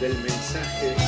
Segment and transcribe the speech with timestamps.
[0.00, 1.05] donde el mensaje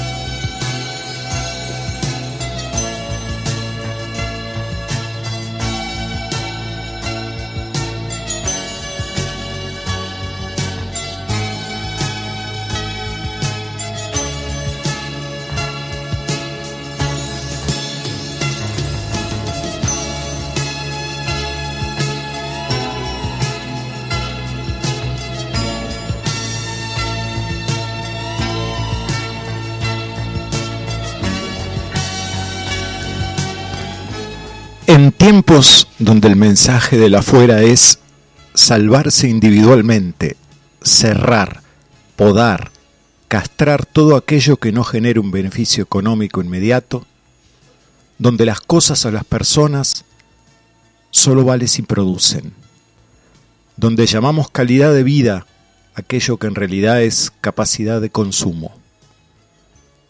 [35.48, 38.00] Tiempos donde el mensaje de la afuera es
[38.52, 40.36] salvarse individualmente,
[40.82, 41.62] cerrar,
[42.16, 42.70] podar,
[43.28, 47.06] castrar todo aquello que no genere un beneficio económico inmediato,
[48.18, 50.04] donde las cosas o las personas
[51.12, 52.52] solo valen si producen,
[53.78, 55.46] donde llamamos calidad de vida
[55.94, 58.74] aquello que en realidad es capacidad de consumo,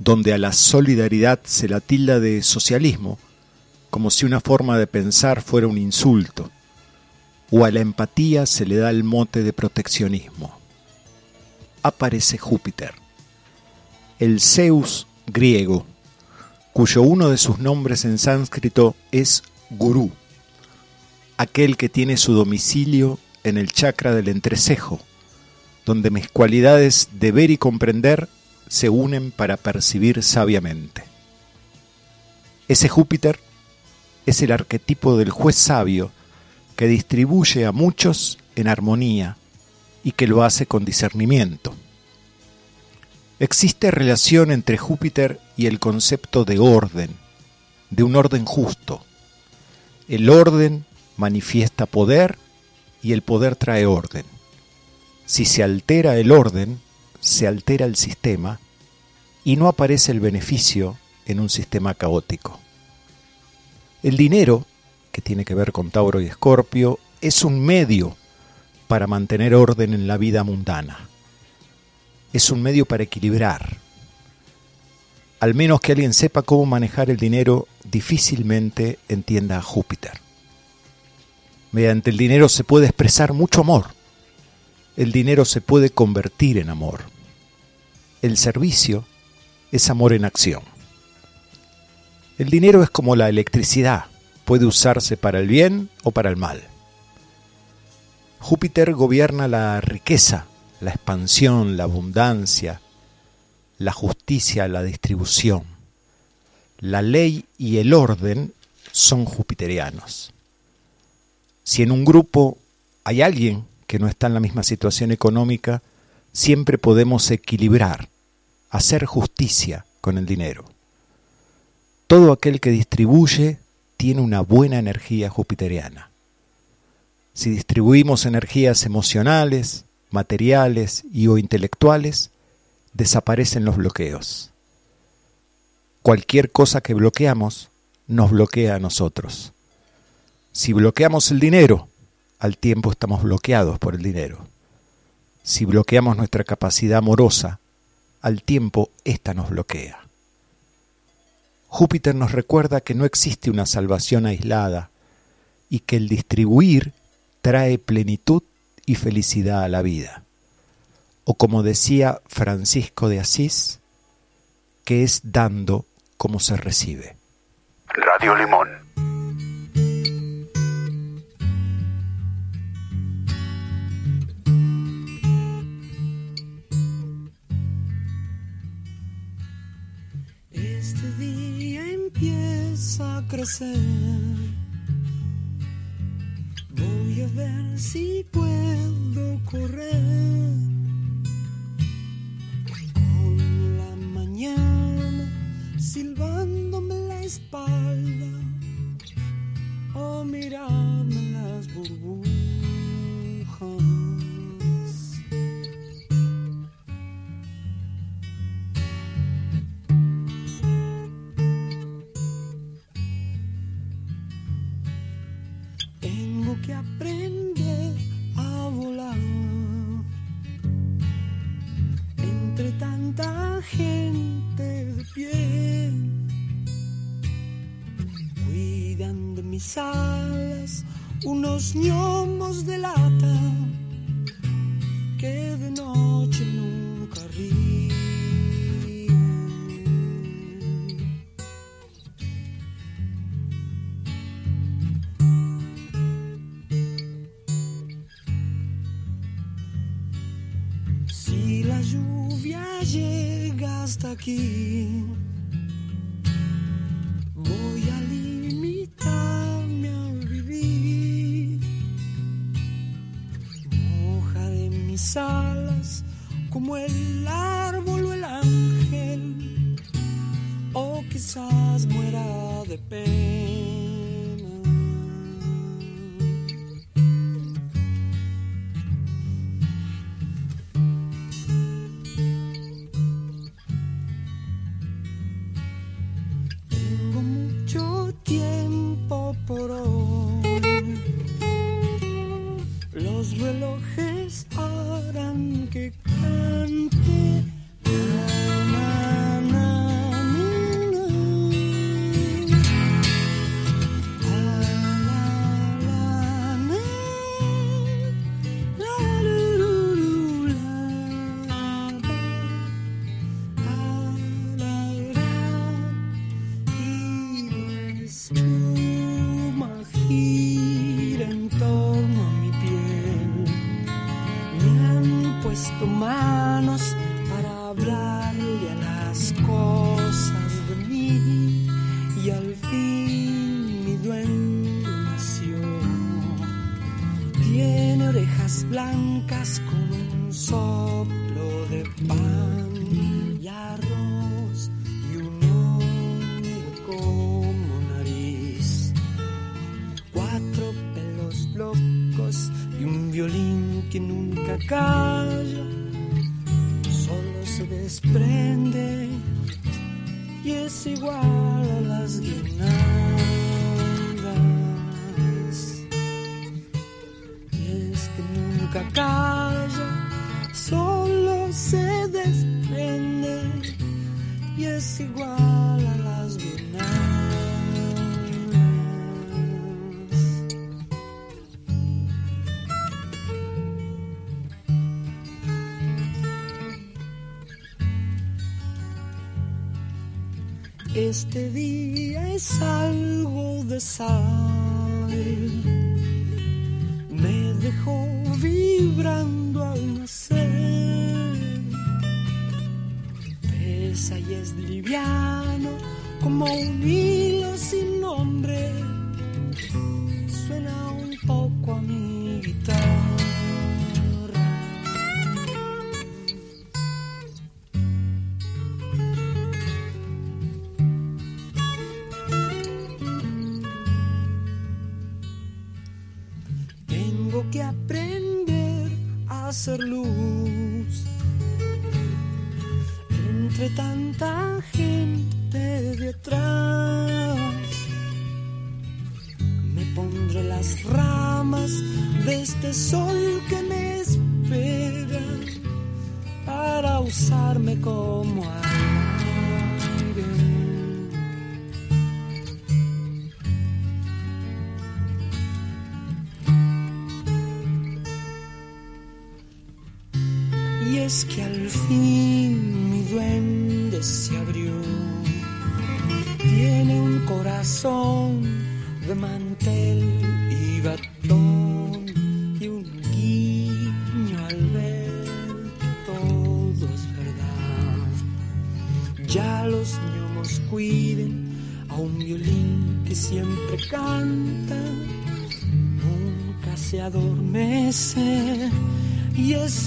[0.00, 3.20] donde a la solidaridad se la tilda de socialismo,
[3.90, 6.50] como si una forma de pensar fuera un insulto,
[7.50, 10.58] o a la empatía se le da el mote de proteccionismo.
[11.82, 12.94] Aparece Júpiter,
[14.18, 15.86] el Zeus griego,
[16.72, 20.10] cuyo uno de sus nombres en sánscrito es Gurú,
[21.36, 25.00] aquel que tiene su domicilio en el chakra del entrecejo,
[25.86, 28.28] donde mis cualidades de ver y comprender
[28.68, 31.04] se unen para percibir sabiamente.
[32.68, 33.40] Ese Júpiter
[34.28, 36.10] es el arquetipo del juez sabio
[36.76, 39.36] que distribuye a muchos en armonía
[40.04, 41.74] y que lo hace con discernimiento.
[43.38, 47.16] Existe relación entre Júpiter y el concepto de orden,
[47.90, 49.04] de un orden justo.
[50.08, 50.84] El orden
[51.16, 52.38] manifiesta poder
[53.02, 54.24] y el poder trae orden.
[55.24, 56.80] Si se altera el orden,
[57.20, 58.60] se altera el sistema
[59.42, 62.60] y no aparece el beneficio en un sistema caótico.
[64.02, 64.64] El dinero,
[65.10, 68.16] que tiene que ver con Tauro y Escorpio, es un medio
[68.86, 71.08] para mantener orden en la vida mundana.
[72.32, 73.78] Es un medio para equilibrar.
[75.40, 80.12] Al menos que alguien sepa cómo manejar el dinero, difícilmente entienda a Júpiter.
[81.72, 83.86] Mediante el dinero se puede expresar mucho amor.
[84.96, 87.02] El dinero se puede convertir en amor.
[88.22, 89.04] El servicio
[89.70, 90.77] es amor en acción.
[92.38, 94.04] El dinero es como la electricidad,
[94.44, 96.62] puede usarse para el bien o para el mal.
[98.38, 100.46] Júpiter gobierna la riqueza,
[100.80, 102.80] la expansión, la abundancia,
[103.78, 105.64] la justicia, la distribución.
[106.78, 108.52] La ley y el orden
[108.92, 110.32] son jupiterianos.
[111.64, 112.56] Si en un grupo
[113.02, 115.82] hay alguien que no está en la misma situación económica,
[116.32, 118.08] siempre podemos equilibrar,
[118.70, 120.77] hacer justicia con el dinero.
[122.08, 123.58] Todo aquel que distribuye
[123.98, 126.10] tiene una buena energía jupiteriana.
[127.34, 132.30] Si distribuimos energías emocionales, materiales y o intelectuales,
[132.94, 134.52] desaparecen los bloqueos.
[136.00, 137.68] Cualquier cosa que bloqueamos
[138.06, 139.52] nos bloquea a nosotros.
[140.52, 141.88] Si bloqueamos el dinero,
[142.38, 144.46] al tiempo estamos bloqueados por el dinero.
[145.42, 147.60] Si bloqueamos nuestra capacidad amorosa,
[148.22, 150.07] al tiempo ésta nos bloquea.
[151.78, 154.90] Júpiter nos recuerda que no existe una salvación aislada
[155.70, 156.92] y que el distribuir
[157.40, 158.42] trae plenitud
[158.84, 160.24] y felicidad a la vida.
[161.22, 163.78] O como decía Francisco de Asís,
[164.84, 165.84] que es dando
[166.16, 167.16] como se recibe.
[167.86, 168.87] Radio Limón.
[182.20, 183.76] Empieza a crecer.
[186.70, 189.94] Voy a ver si puedo correr.
[192.94, 195.30] Con la mañana
[195.78, 198.26] silbándome la espalda
[199.94, 202.38] o mirarme las burbujas.
[216.78, 217.92] Aprender
[218.36, 219.18] a volar
[222.18, 224.62] entre tanta gente
[224.94, 225.92] de pie.
[228.44, 230.84] Cuidan de mis alas
[231.24, 233.36] unos gnomos de lata
[235.18, 238.07] que de noche nunca ríen.
[254.04, 255.04] Aquí.
[257.34, 261.60] Voy a limitarme a vivir.
[263.70, 266.04] Moja de mis alas
[266.50, 269.76] como el árbol o el ángel.
[270.72, 273.87] O quizás muera de pena.
[391.18, 394.27] Este día es algo de sal.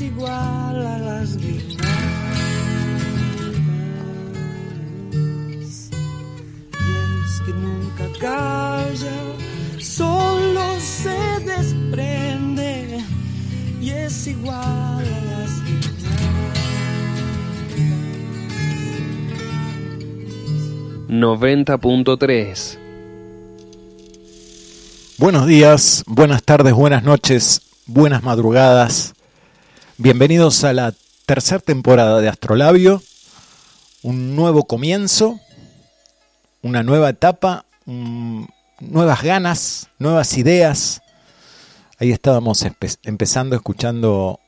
[0.01, 1.91] Es igual a las guirnaldas.
[6.73, 6.91] Y
[7.25, 9.17] es que nunca calla,
[9.79, 13.03] solo se desprende
[13.79, 15.91] y es igual a las guirnaldas.
[21.09, 22.77] 90.3
[25.17, 29.13] Buenos días, buenas tardes, buenas noches, buenas madrugadas.
[30.03, 30.95] Bienvenidos a la
[31.27, 33.03] tercera temporada de Astrolabio.
[34.01, 35.39] Un nuevo comienzo,
[36.63, 41.03] una nueva etapa, nuevas ganas, nuevas ideas.
[41.99, 44.39] Ahí estábamos empe- empezando escuchando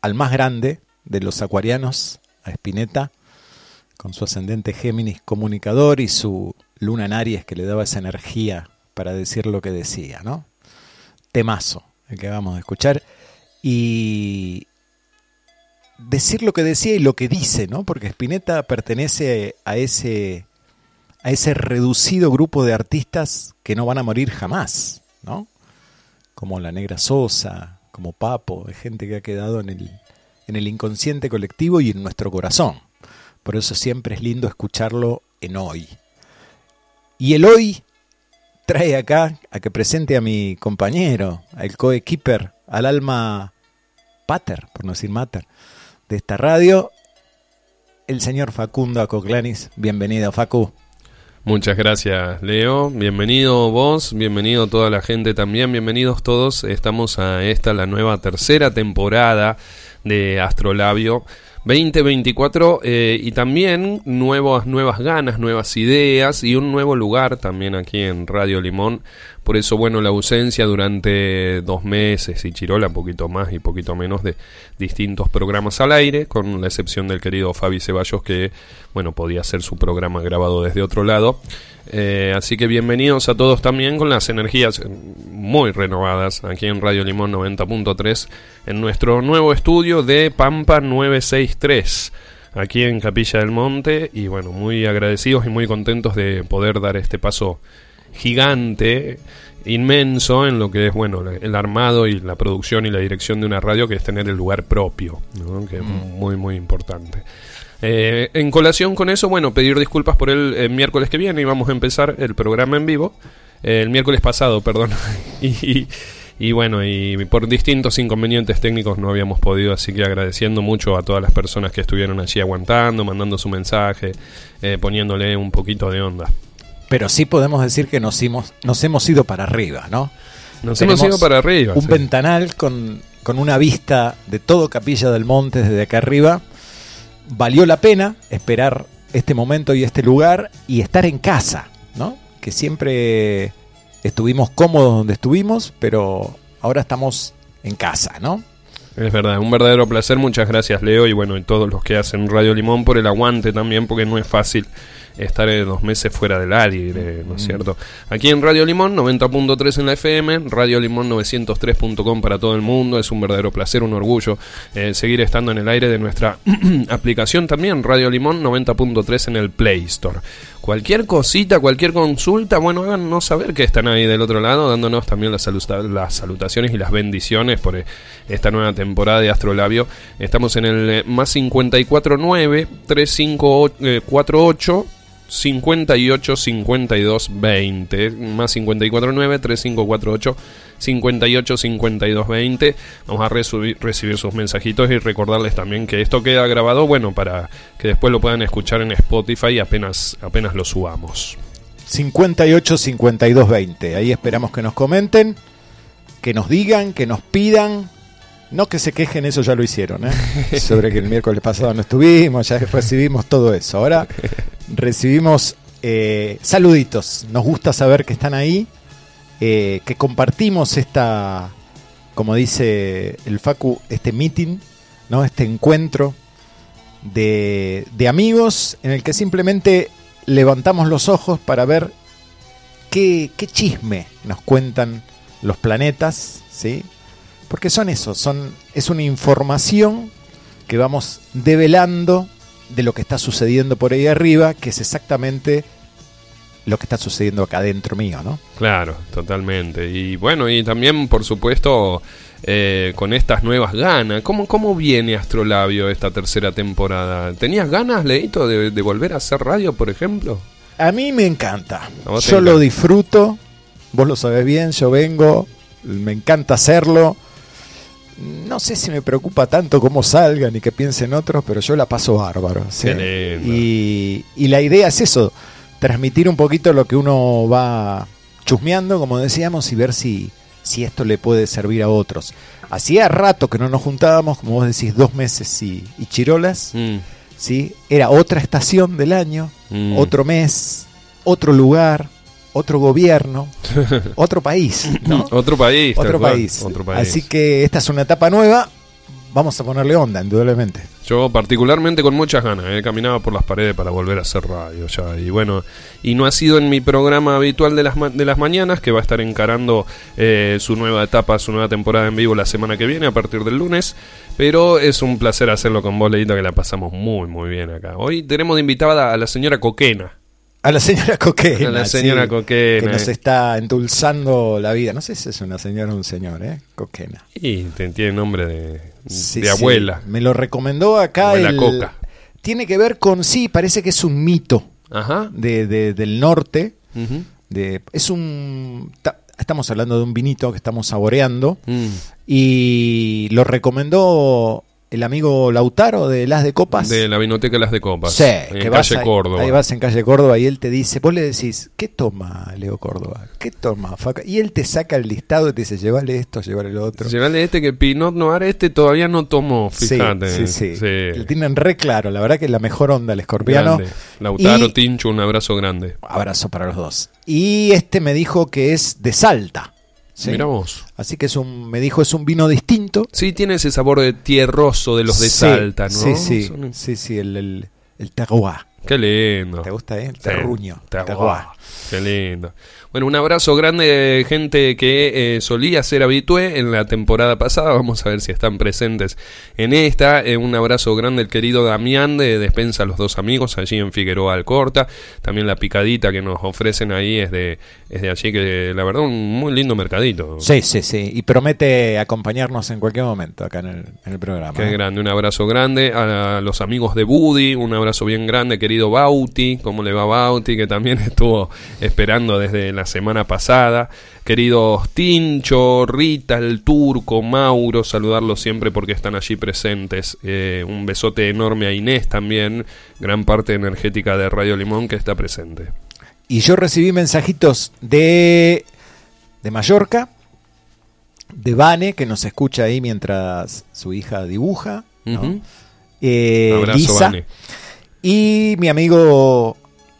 [0.00, 3.10] al más grande de los acuarianos, a Spinetta,
[3.96, 8.70] con su ascendente Géminis comunicador y su luna en Aries que le daba esa energía
[8.94, 10.44] para decir lo que decía, ¿no?
[11.32, 13.02] Temazo, el que vamos a escuchar.
[13.62, 14.66] Y
[15.98, 17.84] decir lo que decía y lo que dice, ¿no?
[17.84, 20.46] Porque Spinetta pertenece a ese,
[21.22, 25.46] a ese reducido grupo de artistas que no van a morir jamás, ¿no?
[26.34, 29.90] Como la Negra Sosa, como Papo, es gente que ha quedado en el,
[30.48, 32.80] en el inconsciente colectivo y en nuestro corazón.
[33.42, 35.88] Por eso siempre es lindo escucharlo en hoy.
[37.18, 37.82] Y el hoy
[38.66, 43.52] trae acá a que presente a mi compañero, al coequiper, al alma
[44.26, 45.44] pater, por no decir mater,
[46.08, 46.90] de esta radio,
[48.08, 49.70] el señor Facundo Acoclanis.
[49.76, 50.72] Bienvenido, Facu.
[51.44, 52.88] Muchas gracias, Leo.
[52.88, 56.64] Bienvenido vos, bienvenido toda la gente también, bienvenidos todos.
[56.64, 59.58] Estamos a esta, la nueva tercera temporada
[60.02, 61.24] de Astrolabio
[61.64, 68.00] 2024 eh, y también nuevas, nuevas ganas, nuevas ideas y un nuevo lugar también aquí
[68.00, 69.02] en Radio Limón.
[69.44, 74.22] Por eso, bueno, la ausencia durante dos meses y Chirola, poquito más y poquito menos
[74.22, 74.36] de
[74.78, 78.52] distintos programas al aire, con la excepción del querido Fabi Ceballos que,
[78.94, 81.40] bueno, podía hacer su programa grabado desde otro lado.
[81.90, 84.80] Eh, así que bienvenidos a todos también con las energías
[85.32, 88.28] muy renovadas aquí en Radio Limón 90.3
[88.66, 92.12] en nuestro nuevo estudio de Pampa 963
[92.54, 96.96] aquí en Capilla del Monte y bueno, muy agradecidos y muy contentos de poder dar
[96.96, 97.58] este paso
[98.12, 99.18] gigante,
[99.64, 103.46] inmenso en lo que es bueno el armado y la producción y la dirección de
[103.46, 105.20] una radio que es tener el lugar propio,
[105.68, 106.18] que es mm.
[106.18, 107.22] muy muy importante.
[107.84, 111.68] Eh, en colación con eso, bueno, pedir disculpas por el, miércoles que viene y vamos
[111.68, 113.12] a empezar el programa en vivo.
[113.64, 114.90] el miércoles pasado, perdón.
[115.42, 115.88] y,
[116.38, 121.02] y, bueno, y por distintos inconvenientes técnicos no habíamos podido, así que agradeciendo mucho a
[121.02, 124.12] todas las personas que estuvieron allí aguantando, mandando su mensaje,
[124.62, 126.30] eh, poniéndole un poquito de onda.
[126.92, 130.10] Pero sí podemos decir que nos hemos, nos hemos ido para arriba, ¿no?
[130.62, 131.72] Nos hemos ido para arriba.
[131.74, 136.42] Un ventanal con, con una vista de todo Capilla del Monte desde acá arriba
[137.30, 138.84] valió la pena esperar
[139.14, 142.18] este momento y este lugar y estar en casa, ¿no?
[142.42, 143.54] Que siempre
[144.02, 147.32] estuvimos cómodos donde estuvimos, pero ahora estamos
[147.62, 148.42] en casa, ¿no?
[148.98, 150.18] Es verdad, un verdadero placer.
[150.18, 153.50] Muchas gracias, Leo, y bueno, y todos los que hacen Radio Limón por el aguante
[153.50, 154.66] también, porque no es fácil
[155.18, 157.46] estar dos meses fuera del aire, ¿no es mm.
[157.46, 157.76] cierto?
[158.10, 162.98] Aquí en Radio Limón, 90.3 en la FM, Radio Limón 903.com para todo el mundo.
[162.98, 164.38] Es un verdadero placer, un orgullo
[164.74, 166.38] eh, seguir estando en el aire de nuestra
[166.88, 170.20] aplicación también, Radio Limón 90.3 en el Play Store.
[170.62, 175.32] Cualquier cosita, cualquier consulta, bueno, háganos saber que están ahí del otro lado, dándonos también
[175.32, 177.84] las, las salutaciones y las bendiciones por eh,
[178.28, 179.88] esta nueva temporada de Astrolabio.
[180.20, 184.86] Estamos en el eh, más 549 3548
[185.32, 190.36] 58 52 20 más 549 3548
[190.76, 196.86] 58 52 20 vamos a recibir sus mensajitos y recordarles también que esto queda grabado
[196.86, 197.48] bueno para
[197.78, 201.38] que después lo puedan escuchar en Spotify apenas apenas lo subamos
[201.86, 205.34] 58 52 20 ahí esperamos que nos comenten
[206.20, 207.88] que nos digan que nos pidan
[208.50, 210.60] no que se quejen, eso ya lo hicieron, ¿eh?
[210.60, 213.78] sobre que el miércoles pasado no estuvimos, ya recibimos todo eso.
[213.78, 214.06] Ahora
[214.72, 218.66] recibimos eh, saluditos, nos gusta saber que están ahí,
[219.40, 221.50] eh, que compartimos esta,
[222.14, 224.58] como dice el Facu, este meeting,
[225.08, 225.24] ¿no?
[225.24, 226.14] este encuentro
[227.02, 229.90] de, de amigos en el que simplemente
[230.26, 231.92] levantamos los ojos para ver
[232.90, 235.02] qué, qué chisme nos cuentan
[235.42, 236.84] los planetas, ¿sí?
[237.48, 240.10] Porque son eso, son, es una información
[240.68, 242.28] que vamos develando
[242.74, 245.64] de lo que está sucediendo por ahí arriba, que es exactamente
[246.64, 248.38] lo que está sucediendo acá dentro mío, ¿no?
[248.56, 249.90] Claro, totalmente.
[249.90, 252.02] Y bueno, y también, por supuesto,
[252.44, 254.22] eh, con estas nuevas ganas.
[254.22, 257.32] ¿Cómo, ¿Cómo viene Astrolabio esta tercera temporada?
[257.34, 260.38] ¿Tenías ganas, Leito, de, de volver a hacer radio, por ejemplo?
[260.78, 261.90] A mí me encanta.
[262.20, 263.38] Yo lo disfruto,
[263.92, 265.46] vos lo sabés bien, yo vengo,
[265.82, 267.16] me encanta hacerlo
[268.22, 271.86] no sé si me preocupa tanto cómo salgan y que piensen otros, pero yo la
[271.86, 272.64] paso bárbaro.
[272.84, 275.32] Y, la idea es eso,
[275.78, 278.06] transmitir un poquito lo que uno va
[278.44, 280.30] chusmeando, como decíamos, y ver si,
[280.62, 282.34] si esto le puede servir a otros.
[282.70, 286.70] Hacía rato que no nos juntábamos, como vos decís, dos meses y, chirolas.
[286.74, 286.98] Mm.
[287.36, 287.74] ¿sí?
[287.88, 289.96] Era otra estación del año, mm.
[289.98, 290.86] otro mes,
[291.24, 292.08] otro lugar,
[292.52, 293.48] otro gobierno,
[294.16, 295.24] otro país, ¿no?
[295.30, 297.08] otro país, otro país.
[297.08, 298.68] Así que esta es una etapa nueva.
[299.34, 300.82] vamos a ponerle onda, indudablemente.
[301.06, 304.86] Yo particularmente con muchas ganas, he caminado por las paredes para volver a hacer radio
[304.86, 305.18] ya.
[305.18, 305.64] Y bueno,
[306.02, 308.92] y no ha sido en mi programa habitual de las, ma- de las mañanas, que
[308.92, 309.84] va a estar encarando
[310.16, 313.42] eh, su nueva etapa, su nueva temporada en vivo la semana que viene, a partir
[313.42, 313.96] del lunes.
[314.36, 317.94] Pero es un placer hacerlo con vos, Leito, que la pasamos muy, muy bien acá.
[317.96, 320.18] Hoy tenemos de invitada a la señora Coquena.
[320.62, 321.68] A la señora Coquena.
[321.68, 322.86] A la señora Coquena.
[322.86, 324.92] Que nos está endulzando la vida.
[324.92, 326.60] No sé si es una señora o un señor, ¿eh?
[326.76, 327.24] Coquena.
[327.34, 329.52] Y te- tiene nombre de, Sí, de sí.
[329.52, 330.02] abuela.
[330.06, 331.34] Me lo recomendó acá.
[331.34, 331.94] El- Coca.
[332.42, 335.28] Tiene que ver con, sí, parece que es un mito Ajá.
[335.32, 336.74] de, de- del norte.
[337.48, 338.92] De, es un.
[339.02, 341.58] ta- estamos hablando de un vinito que estamos saboreando.
[341.66, 341.86] Mm.
[342.26, 346.88] Y lo recomendó el amigo Lautaro de Las de Copas.
[346.88, 348.12] De la Vinoteca Las de Copas.
[348.12, 349.40] Sí, en que vas calle Córdoba.
[349.42, 352.76] Ahí vas en calle Córdoba y él te dice, vos le decís, ¿qué toma Leo
[352.78, 353.26] Córdoba?
[353.38, 354.22] ¿Qué toma Faca?
[354.24, 357.08] Y él te saca el listado y te dice, llévale esto, llévale lo otro.
[357.08, 360.46] Llevale este que Pinot Noir este todavía no tomó, Sí, fíjate.
[360.46, 363.78] sí, sí, Lo tienen re claro, la verdad que es la mejor onda el escorpiano.
[363.78, 363.92] Grande.
[364.20, 365.96] Lautaro Y- Tincho, un abrazo grande.
[366.02, 367.10] Abrazo para los dos.
[367.24, 369.72] Y este me dijo que es de Salta.
[370.22, 370.30] ¿Sí?
[370.30, 370.84] Mira vos.
[370.96, 373.04] Así que es un, me dijo es un vino distinto.
[373.12, 375.90] Sí, tiene ese sabor de tierroso de los de Sí, Salta, ¿no?
[375.90, 378.56] Sí, sí, Son- sí, sí, el, el, el terroir.
[378.86, 379.62] Qué lindo.
[379.62, 380.06] ¿Te gusta, eh?
[380.06, 380.82] El Sí, terruño.
[380.88, 381.06] terroir.
[381.16, 381.42] terroir.
[381.90, 382.52] Qué lindo.
[382.92, 387.72] Bueno, un abrazo grande, gente que eh, solía ser habitué en la temporada pasada.
[387.72, 389.16] Vamos a ver si están presentes
[389.56, 390.22] en esta.
[390.22, 393.92] Eh, un abrazo grande el querido Damián de Despensa a los dos amigos, allí en
[393.92, 394.88] Figueroa Alcorta.
[395.22, 399.02] También la picadita que nos ofrecen ahí es de, es de allí, que la verdad
[399.02, 400.36] un muy lindo mercadito.
[400.40, 401.10] Sí, sí, sí.
[401.14, 404.52] Y promete acompañarnos en cualquier momento acá en el, en el programa.
[404.52, 404.72] Qué ¿eh?
[404.72, 409.58] grande, un abrazo grande a los amigos de Buddy, un abrazo bien grande, querido Bauti,
[409.62, 410.56] ¿cómo le va Bauti?
[410.56, 411.48] Que también estuvo
[411.80, 413.90] esperando desde la semana pasada.
[414.24, 420.16] Queridos Tincho, Rita, el Turco, Mauro, saludarlos siempre porque están allí presentes.
[420.22, 422.64] Eh, un besote enorme a Inés también,
[423.00, 425.68] gran parte energética de Radio Limón que está presente.
[426.28, 428.64] Y yo recibí mensajitos de,
[429.42, 430.08] de Mallorca,
[431.34, 434.84] de Vane, que nos escucha ahí mientras su hija dibuja.
[436.00, 437.04] Eh, Abrazo, Lisa.
[437.06, 437.24] Vane.
[438.02, 439.56] Y mi amigo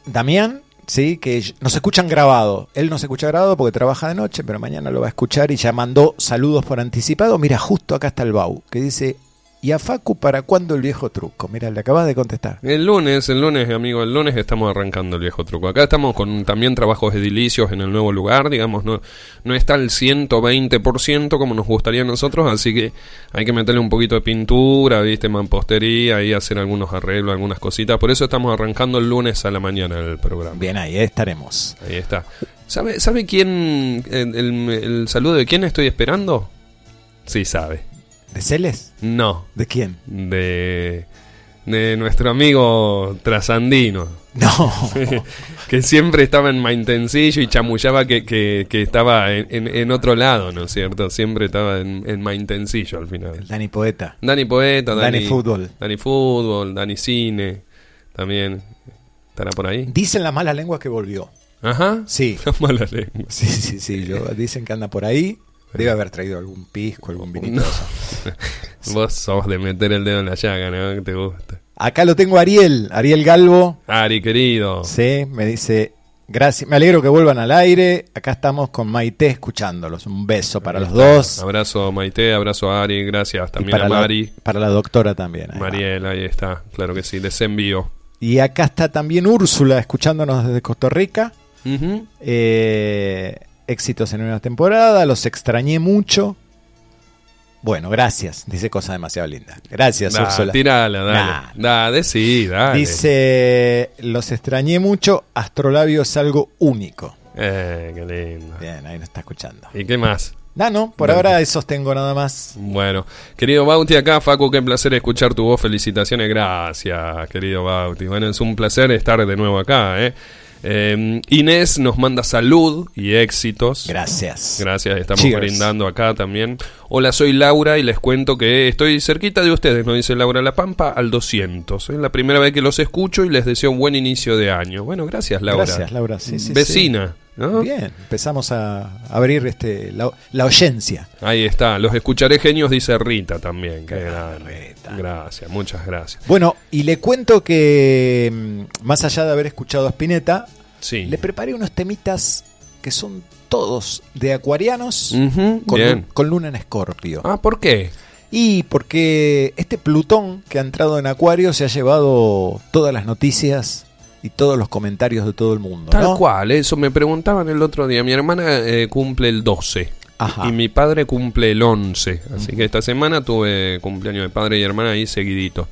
[0.07, 2.69] Damián, sí, que nos escuchan grabado.
[2.75, 5.57] Él nos escucha grabado porque trabaja de noche, pero mañana lo va a escuchar y
[5.57, 7.39] ya mandó saludos por anticipado.
[7.39, 9.17] Mira, justo acá está el Bau, que dice,
[9.63, 11.49] ¿y a Facu para cuándo el viejo truco?
[11.49, 12.59] Mira, le acabas de contestar.
[12.63, 15.69] El lunes, el lunes, amigo, el lunes estamos arrancando el viejo truco.
[15.69, 19.01] Acá estamos con también trabajos edilicios en el nuevo lugar, digamos, no,
[19.45, 22.93] no está al 120% como nos gustaría a nosotros, así que
[23.33, 27.99] hay que meterle un poquito de pintura, viste, mampostería y hacer algunos arreglos, algunas cositas.
[27.99, 30.57] Por eso estamos arrancando el lunes a la mañana el programa.
[30.59, 31.77] Bien, ahí estaremos.
[31.87, 32.25] Ahí está.
[32.67, 36.49] ¿Sabe, ¿sabe quién, el, el- el saludo de quién estoy esperando?
[37.27, 37.92] Sí, sabe.
[38.35, 38.93] ¿De Celes?
[39.01, 39.97] No, ¿De quién?
[40.07, 41.05] de,
[41.67, 44.09] de nuestro amigo trasandino.
[44.35, 44.73] No.
[45.69, 50.15] que siempre estaba en Maintencillo y chamullaba que, que, que estaba en, en- en otro
[50.17, 51.11] lado, ¿no es cierto?
[51.11, 53.47] Siempre estaba en, en Maintencillo al final.
[53.47, 54.17] Dani Poeta.
[54.23, 55.71] Dani Poeta, Dani, Dani Fútbol.
[55.79, 57.63] Dani Fútbol, Dani Cine,
[58.17, 58.63] también.
[59.29, 59.87] ¿Estará por ahí?
[59.93, 61.29] Dicen las malas lenguas que volvió.
[61.61, 62.03] Ajá.
[62.07, 62.39] Sí.
[62.47, 63.27] La mala lengua.
[63.29, 64.05] Sí, sí, sí.
[64.05, 65.37] Yo, dicen que anda por ahí.
[65.75, 67.63] Debe haber traído algún pisco, algún vinito.
[67.63, 68.33] No.
[68.95, 70.95] Vos sos de meter el dedo en la llaga, ¿no?
[70.95, 71.61] Que te gusta.
[71.77, 73.81] Acá lo tengo Ariel, Ariel Galvo.
[73.87, 74.85] Ari, querido.
[74.85, 75.95] Sí, me dice,
[76.29, 78.05] gracias, me alegro que vuelvan al aire.
[78.15, 80.07] Acá estamos con Maite escuchándolos.
[80.07, 81.39] Un beso para los dos.
[81.41, 84.33] Abrazo Maite, abrazo a Ari, gracias Y también para a la- Mari.
[84.43, 85.51] para la doctora también.
[85.53, 85.67] ahí va.
[85.71, 87.91] Mariel, ahí está, claro que sí, les envío.
[88.21, 91.33] Y acá está también Úrsula escuchándonos desde Costa Rica.
[91.65, 92.07] Ujú.
[92.21, 96.37] Eh, éxitos en una temporada, los extrañé mucho.
[97.63, 98.45] Bueno, gracias.
[98.47, 99.57] Dice cosa demasiado linda.
[99.71, 100.53] Gracias, Da, Úrsula.
[100.53, 101.53] tirala, dale.
[101.55, 102.03] Nah.
[102.03, 102.79] Sí, dale.
[102.81, 107.17] Dice, los extrañé mucho, Astrolabio es algo único.
[107.37, 108.57] Eh, qué lindo.
[108.61, 109.69] Bien, ahí nos está escuchando.
[109.73, 110.35] ¿Y qué más?
[110.55, 112.55] No, no, por ahora esos tengo nada más.
[112.57, 115.61] Bueno, querido Bauti, acá, Facu, qué placer escuchar tu voz.
[115.61, 118.07] Felicitaciones, gracias, querido Bauti.
[118.07, 120.13] Bueno, es un placer estar de nuevo acá, ¿eh?
[120.63, 123.87] Eh, Inés nos manda salud y éxitos.
[123.89, 124.59] Gracias.
[124.61, 125.41] Gracias, estamos Cheers.
[125.41, 126.59] brindando acá también.
[126.89, 130.55] Hola, soy Laura y les cuento que estoy cerquita de ustedes, nos dice Laura La
[130.55, 131.91] Pampa, al 200.
[131.91, 134.85] Es la primera vez que los escucho y les deseo un buen inicio de año.
[134.85, 135.65] Bueno, gracias, Laura.
[135.65, 136.19] Gracias, Laura.
[136.19, 137.15] Sí, sí, Vecina,
[137.49, 137.61] ¿no?
[137.61, 141.09] Bien, empezamos a abrir este la, la oyencia.
[141.21, 143.85] Ahí está, los escucharé genios, dice Rita también.
[143.87, 143.97] Qué.
[144.39, 144.97] Rita.
[144.97, 146.23] Gracias, muchas gracias.
[146.27, 150.47] Bueno, y le cuento que mm, más allá de haber escuchado a Spinetta,
[150.81, 151.05] Sí.
[151.05, 152.45] le preparé unos temitas
[152.81, 155.15] que son todos de acuarianos
[155.67, 156.07] con, bien.
[156.13, 157.21] con luna en escorpio.
[157.25, 157.91] Ah, ¿por qué?
[158.33, 163.85] Y porque este Plutón que ha entrado en Acuario se ha llevado todas las noticias
[164.23, 165.91] y todos los comentarios de todo el mundo.
[165.91, 166.17] Tal ¿no?
[166.17, 168.05] cual, eso me preguntaban el otro día.
[168.05, 170.49] Mi hermana eh, cumple el 12 Ajá.
[170.49, 172.23] y mi padre cumple el 11.
[172.37, 175.67] Así que esta semana tuve cumpleaños de padre y hermana ahí seguidito.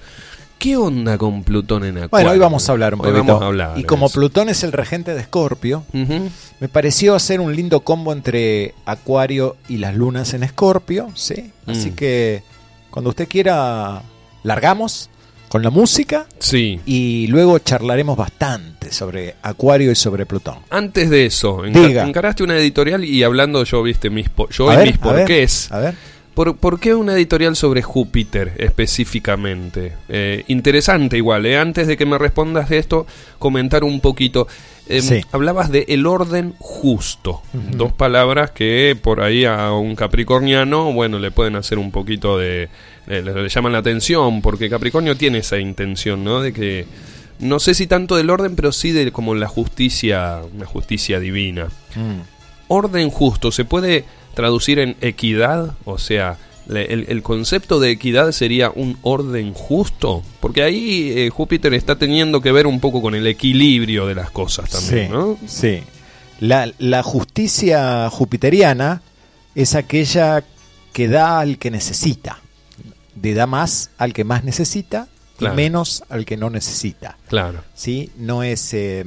[0.59, 2.09] ¿Qué onda con Plutón en Acuario?
[2.11, 3.25] Bueno, hoy vamos a hablar un Hoy poquito.
[3.25, 4.11] vamos a hablar y como.
[4.11, 9.79] Plutón es el regente de Escorpio, me pareció hacer un lindo combo entre Acuario y
[9.79, 11.51] las lunas en Escorpio, ¿sí?
[11.67, 11.95] Así Mm.
[11.95, 12.43] que
[12.91, 14.03] cuando usted quiera,
[14.43, 15.09] largamos
[15.51, 16.79] con la música Sí.
[16.87, 20.59] y luego charlaremos bastante sobre Acuario y sobre Plutón.
[20.71, 22.07] Antes de eso, Diga.
[22.07, 25.13] encaraste una editorial y hablando yo, viste, mis po- yo A y ver, mis a
[25.13, 25.73] ver, porqués.
[25.73, 25.95] A ver.
[26.35, 29.93] ¿Por, por qué una editorial sobre Júpiter específicamente?
[30.09, 31.59] Eh, interesante igual, ¿eh?
[31.59, 33.07] antes de que me respondas de esto,
[33.39, 34.47] comentar un poquito.
[34.89, 35.21] Em, Sí.
[35.33, 41.31] Hablabas de el orden justo, dos palabras que por ahí a un capricorniano, bueno, le
[41.31, 42.69] pueden hacer un poquito de...
[43.11, 46.41] le, le- le llaman la atención, porque Capricornio tiene esa intención, ¿no?
[46.41, 46.87] De que...
[47.41, 51.69] No sé si tanto del orden, pero sí de como la justicia, la justicia divina
[51.97, 52.21] Mm.
[52.69, 56.37] orden justo se puede traducir en equidad, o sea,
[56.69, 61.97] le- el, el concepto de equidad sería un orden justo, porque ahí eh, Júpiter está
[61.97, 65.39] teniendo que ver un poco con el equilibrio de las cosas también, sí, ¿no?
[65.47, 65.81] sí.
[66.41, 69.01] La, la justicia jupiteriana
[69.55, 70.45] es aquella
[70.93, 72.39] que da al que necesita.
[73.21, 75.55] De da más al que más necesita Claro.
[75.55, 77.17] y menos al que no necesita.
[77.29, 78.11] Claro, ¿sí?
[78.19, 79.05] No es eh,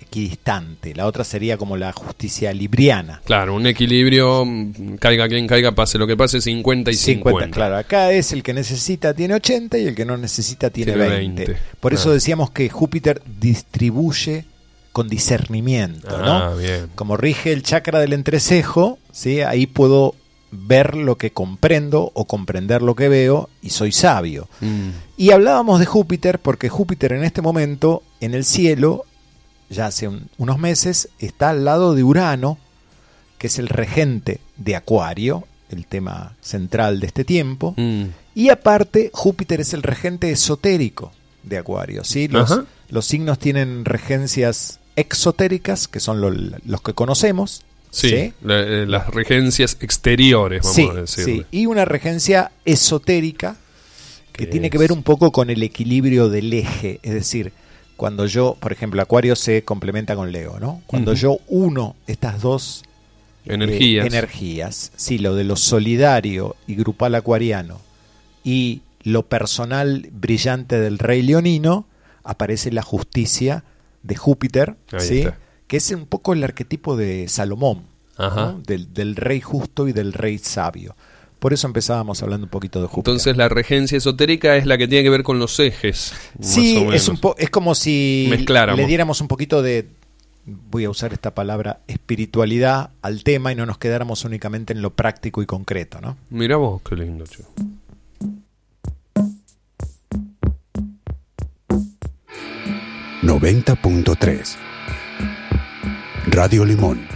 [0.00, 0.94] equidistante.
[0.94, 3.20] La otra sería como la justicia libriana.
[3.24, 7.50] claro, un equilibrio, mm, caiga quien caiga, pase lo que pase, 50 y 50.
[7.50, 7.76] claro.
[7.76, 11.44] Acá es el que necesita tiene 80 y el que no necesita tiene, Tiene 20.
[11.44, 14.44] 20, Por eso decíamos que Júpiter distribuye
[14.92, 16.56] con discernimiento, Ah, ¿no?
[16.56, 16.88] bien.
[16.94, 19.40] Como rige el chakra del entrecejo, ¿sí?
[19.42, 20.14] ahí puedo
[20.58, 24.48] ver lo que comprendo o comprender lo que veo y soy sabio.
[24.60, 29.04] Mm, Y hablábamos de Júpiter porque Júpiter en este momento en el cielo,
[29.70, 32.58] ya hace un- unos meses, está al lado de Urano,
[33.38, 37.74] que es el regente de Acuario, el tema central de este tiempo.
[37.76, 38.04] mm.
[38.34, 42.04] Y aparte, Júpiter es el regente esotérico de Acuario.
[42.04, 42.28] ¿sí?
[42.28, 42.64] Los, Ajá.
[42.90, 47.62] los signos tienen regencias exotéricas, que son lo- los que conocemos.
[48.00, 51.34] Sí, la- eh, las regencias exteriores, vamos Sí, a decirle.
[51.34, 51.46] sí.
[51.50, 53.56] Y una regencia esotérica
[54.32, 57.00] que ¿Qué tiene que ver un poco con el equilibrio del eje.
[57.02, 57.52] Es decir,
[57.96, 60.82] cuando yo, por ejemplo, Acuario se complementa con Leo, ¿no?
[60.86, 62.82] Cuando yo uno estas dos
[63.46, 64.04] eh, Energías.
[64.06, 67.80] energías, sí, lo de lo solidario y grupal acuariano
[68.44, 71.86] y lo personal brillante del rey leonino,
[72.24, 73.64] aparece la justicia
[74.02, 75.18] de Júpiter, Ahí ¿sí?
[75.20, 75.38] está.
[75.66, 77.82] Que es un poco el arquetipo de Salomón,
[78.16, 78.52] Ajá.
[78.52, 78.60] ¿no?
[78.66, 80.96] del, del rey justo y del rey sabio.
[81.38, 83.12] Por eso empezábamos hablando un poquito de Júpiter.
[83.12, 86.14] Entonces la regencia esotérica es la que tiene que ver con los ejes.
[86.40, 87.08] sí, es, menos.
[87.08, 88.80] un po- es como si Mezcláramos.
[88.80, 89.86] le diéramos un poquito de,
[90.46, 94.94] voy a usar esta palabra, espiritualidad al tema y no nos quedáramos únicamente en lo
[94.94, 96.16] práctico y concreto, ¿no?
[96.30, 97.42] Mira vos, qué lindo, che.
[103.22, 104.56] .3
[106.28, 107.15] Radio Limón.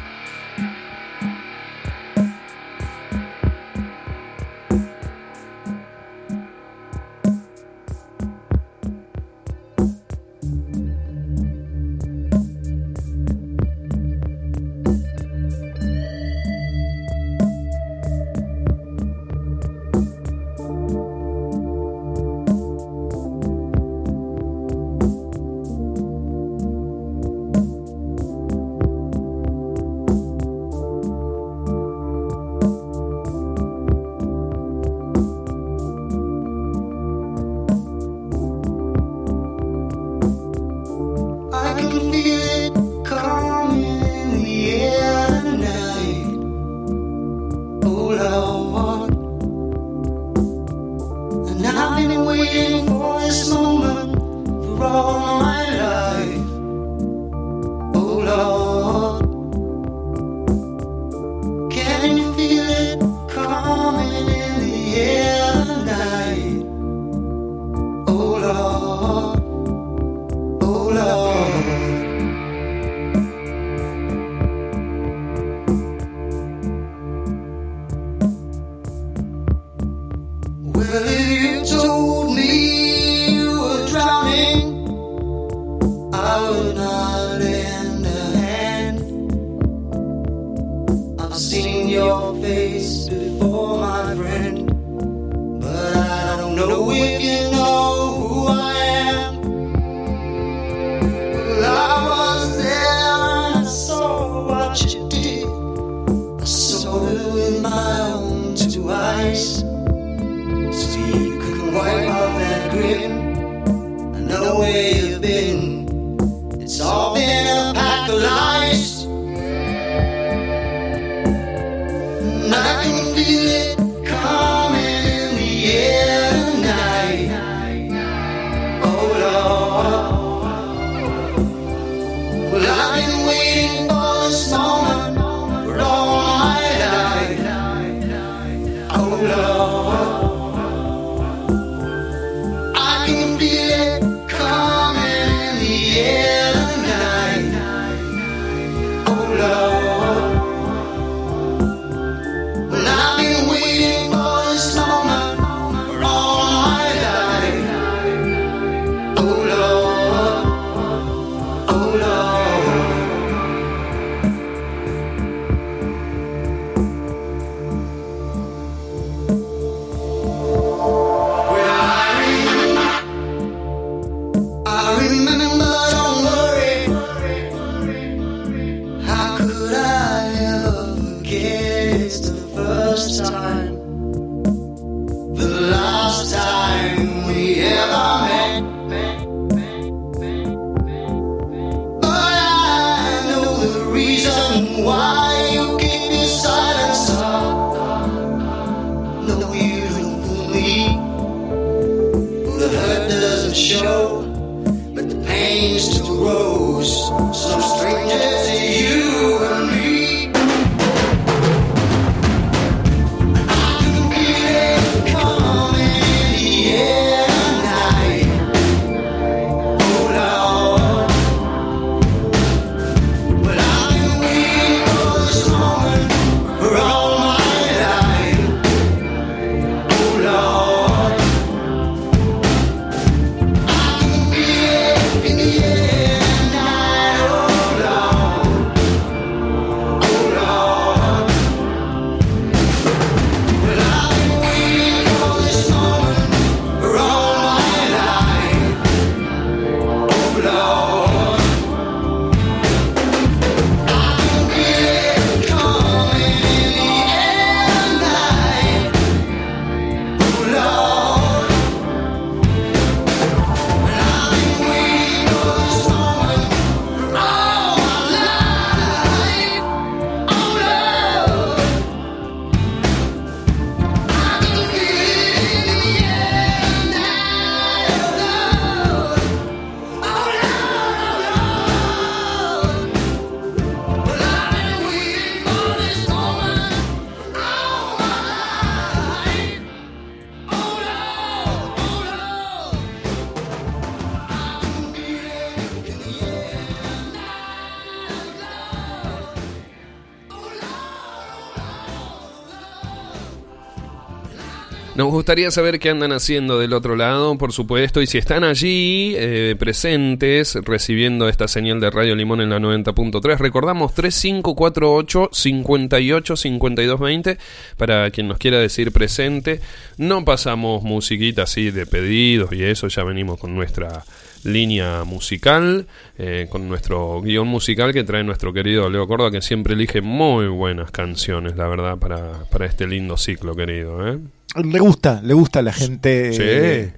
[305.11, 309.15] Nos gustaría saber qué andan haciendo del otro lado, por supuesto, y si están allí
[309.17, 313.39] eh, presentes recibiendo esta señal de Radio Limón en la 90.3.
[313.39, 317.39] Recordamos 3548 58 52 20
[317.77, 319.59] para quien nos quiera decir presente.
[319.97, 324.05] No pasamos musiquita así de pedidos y eso, ya venimos con nuestra
[324.45, 329.75] línea musical, eh, con nuestro guion musical que trae nuestro querido Leo Córdoba, que siempre
[329.75, 334.07] elige muy buenas canciones, la verdad, para, para este lindo ciclo, querido.
[334.07, 334.21] ¿eh?
[334.55, 336.33] Le gusta, le gusta a la gente.
[336.33, 336.43] Sí.
[336.45, 336.93] eh,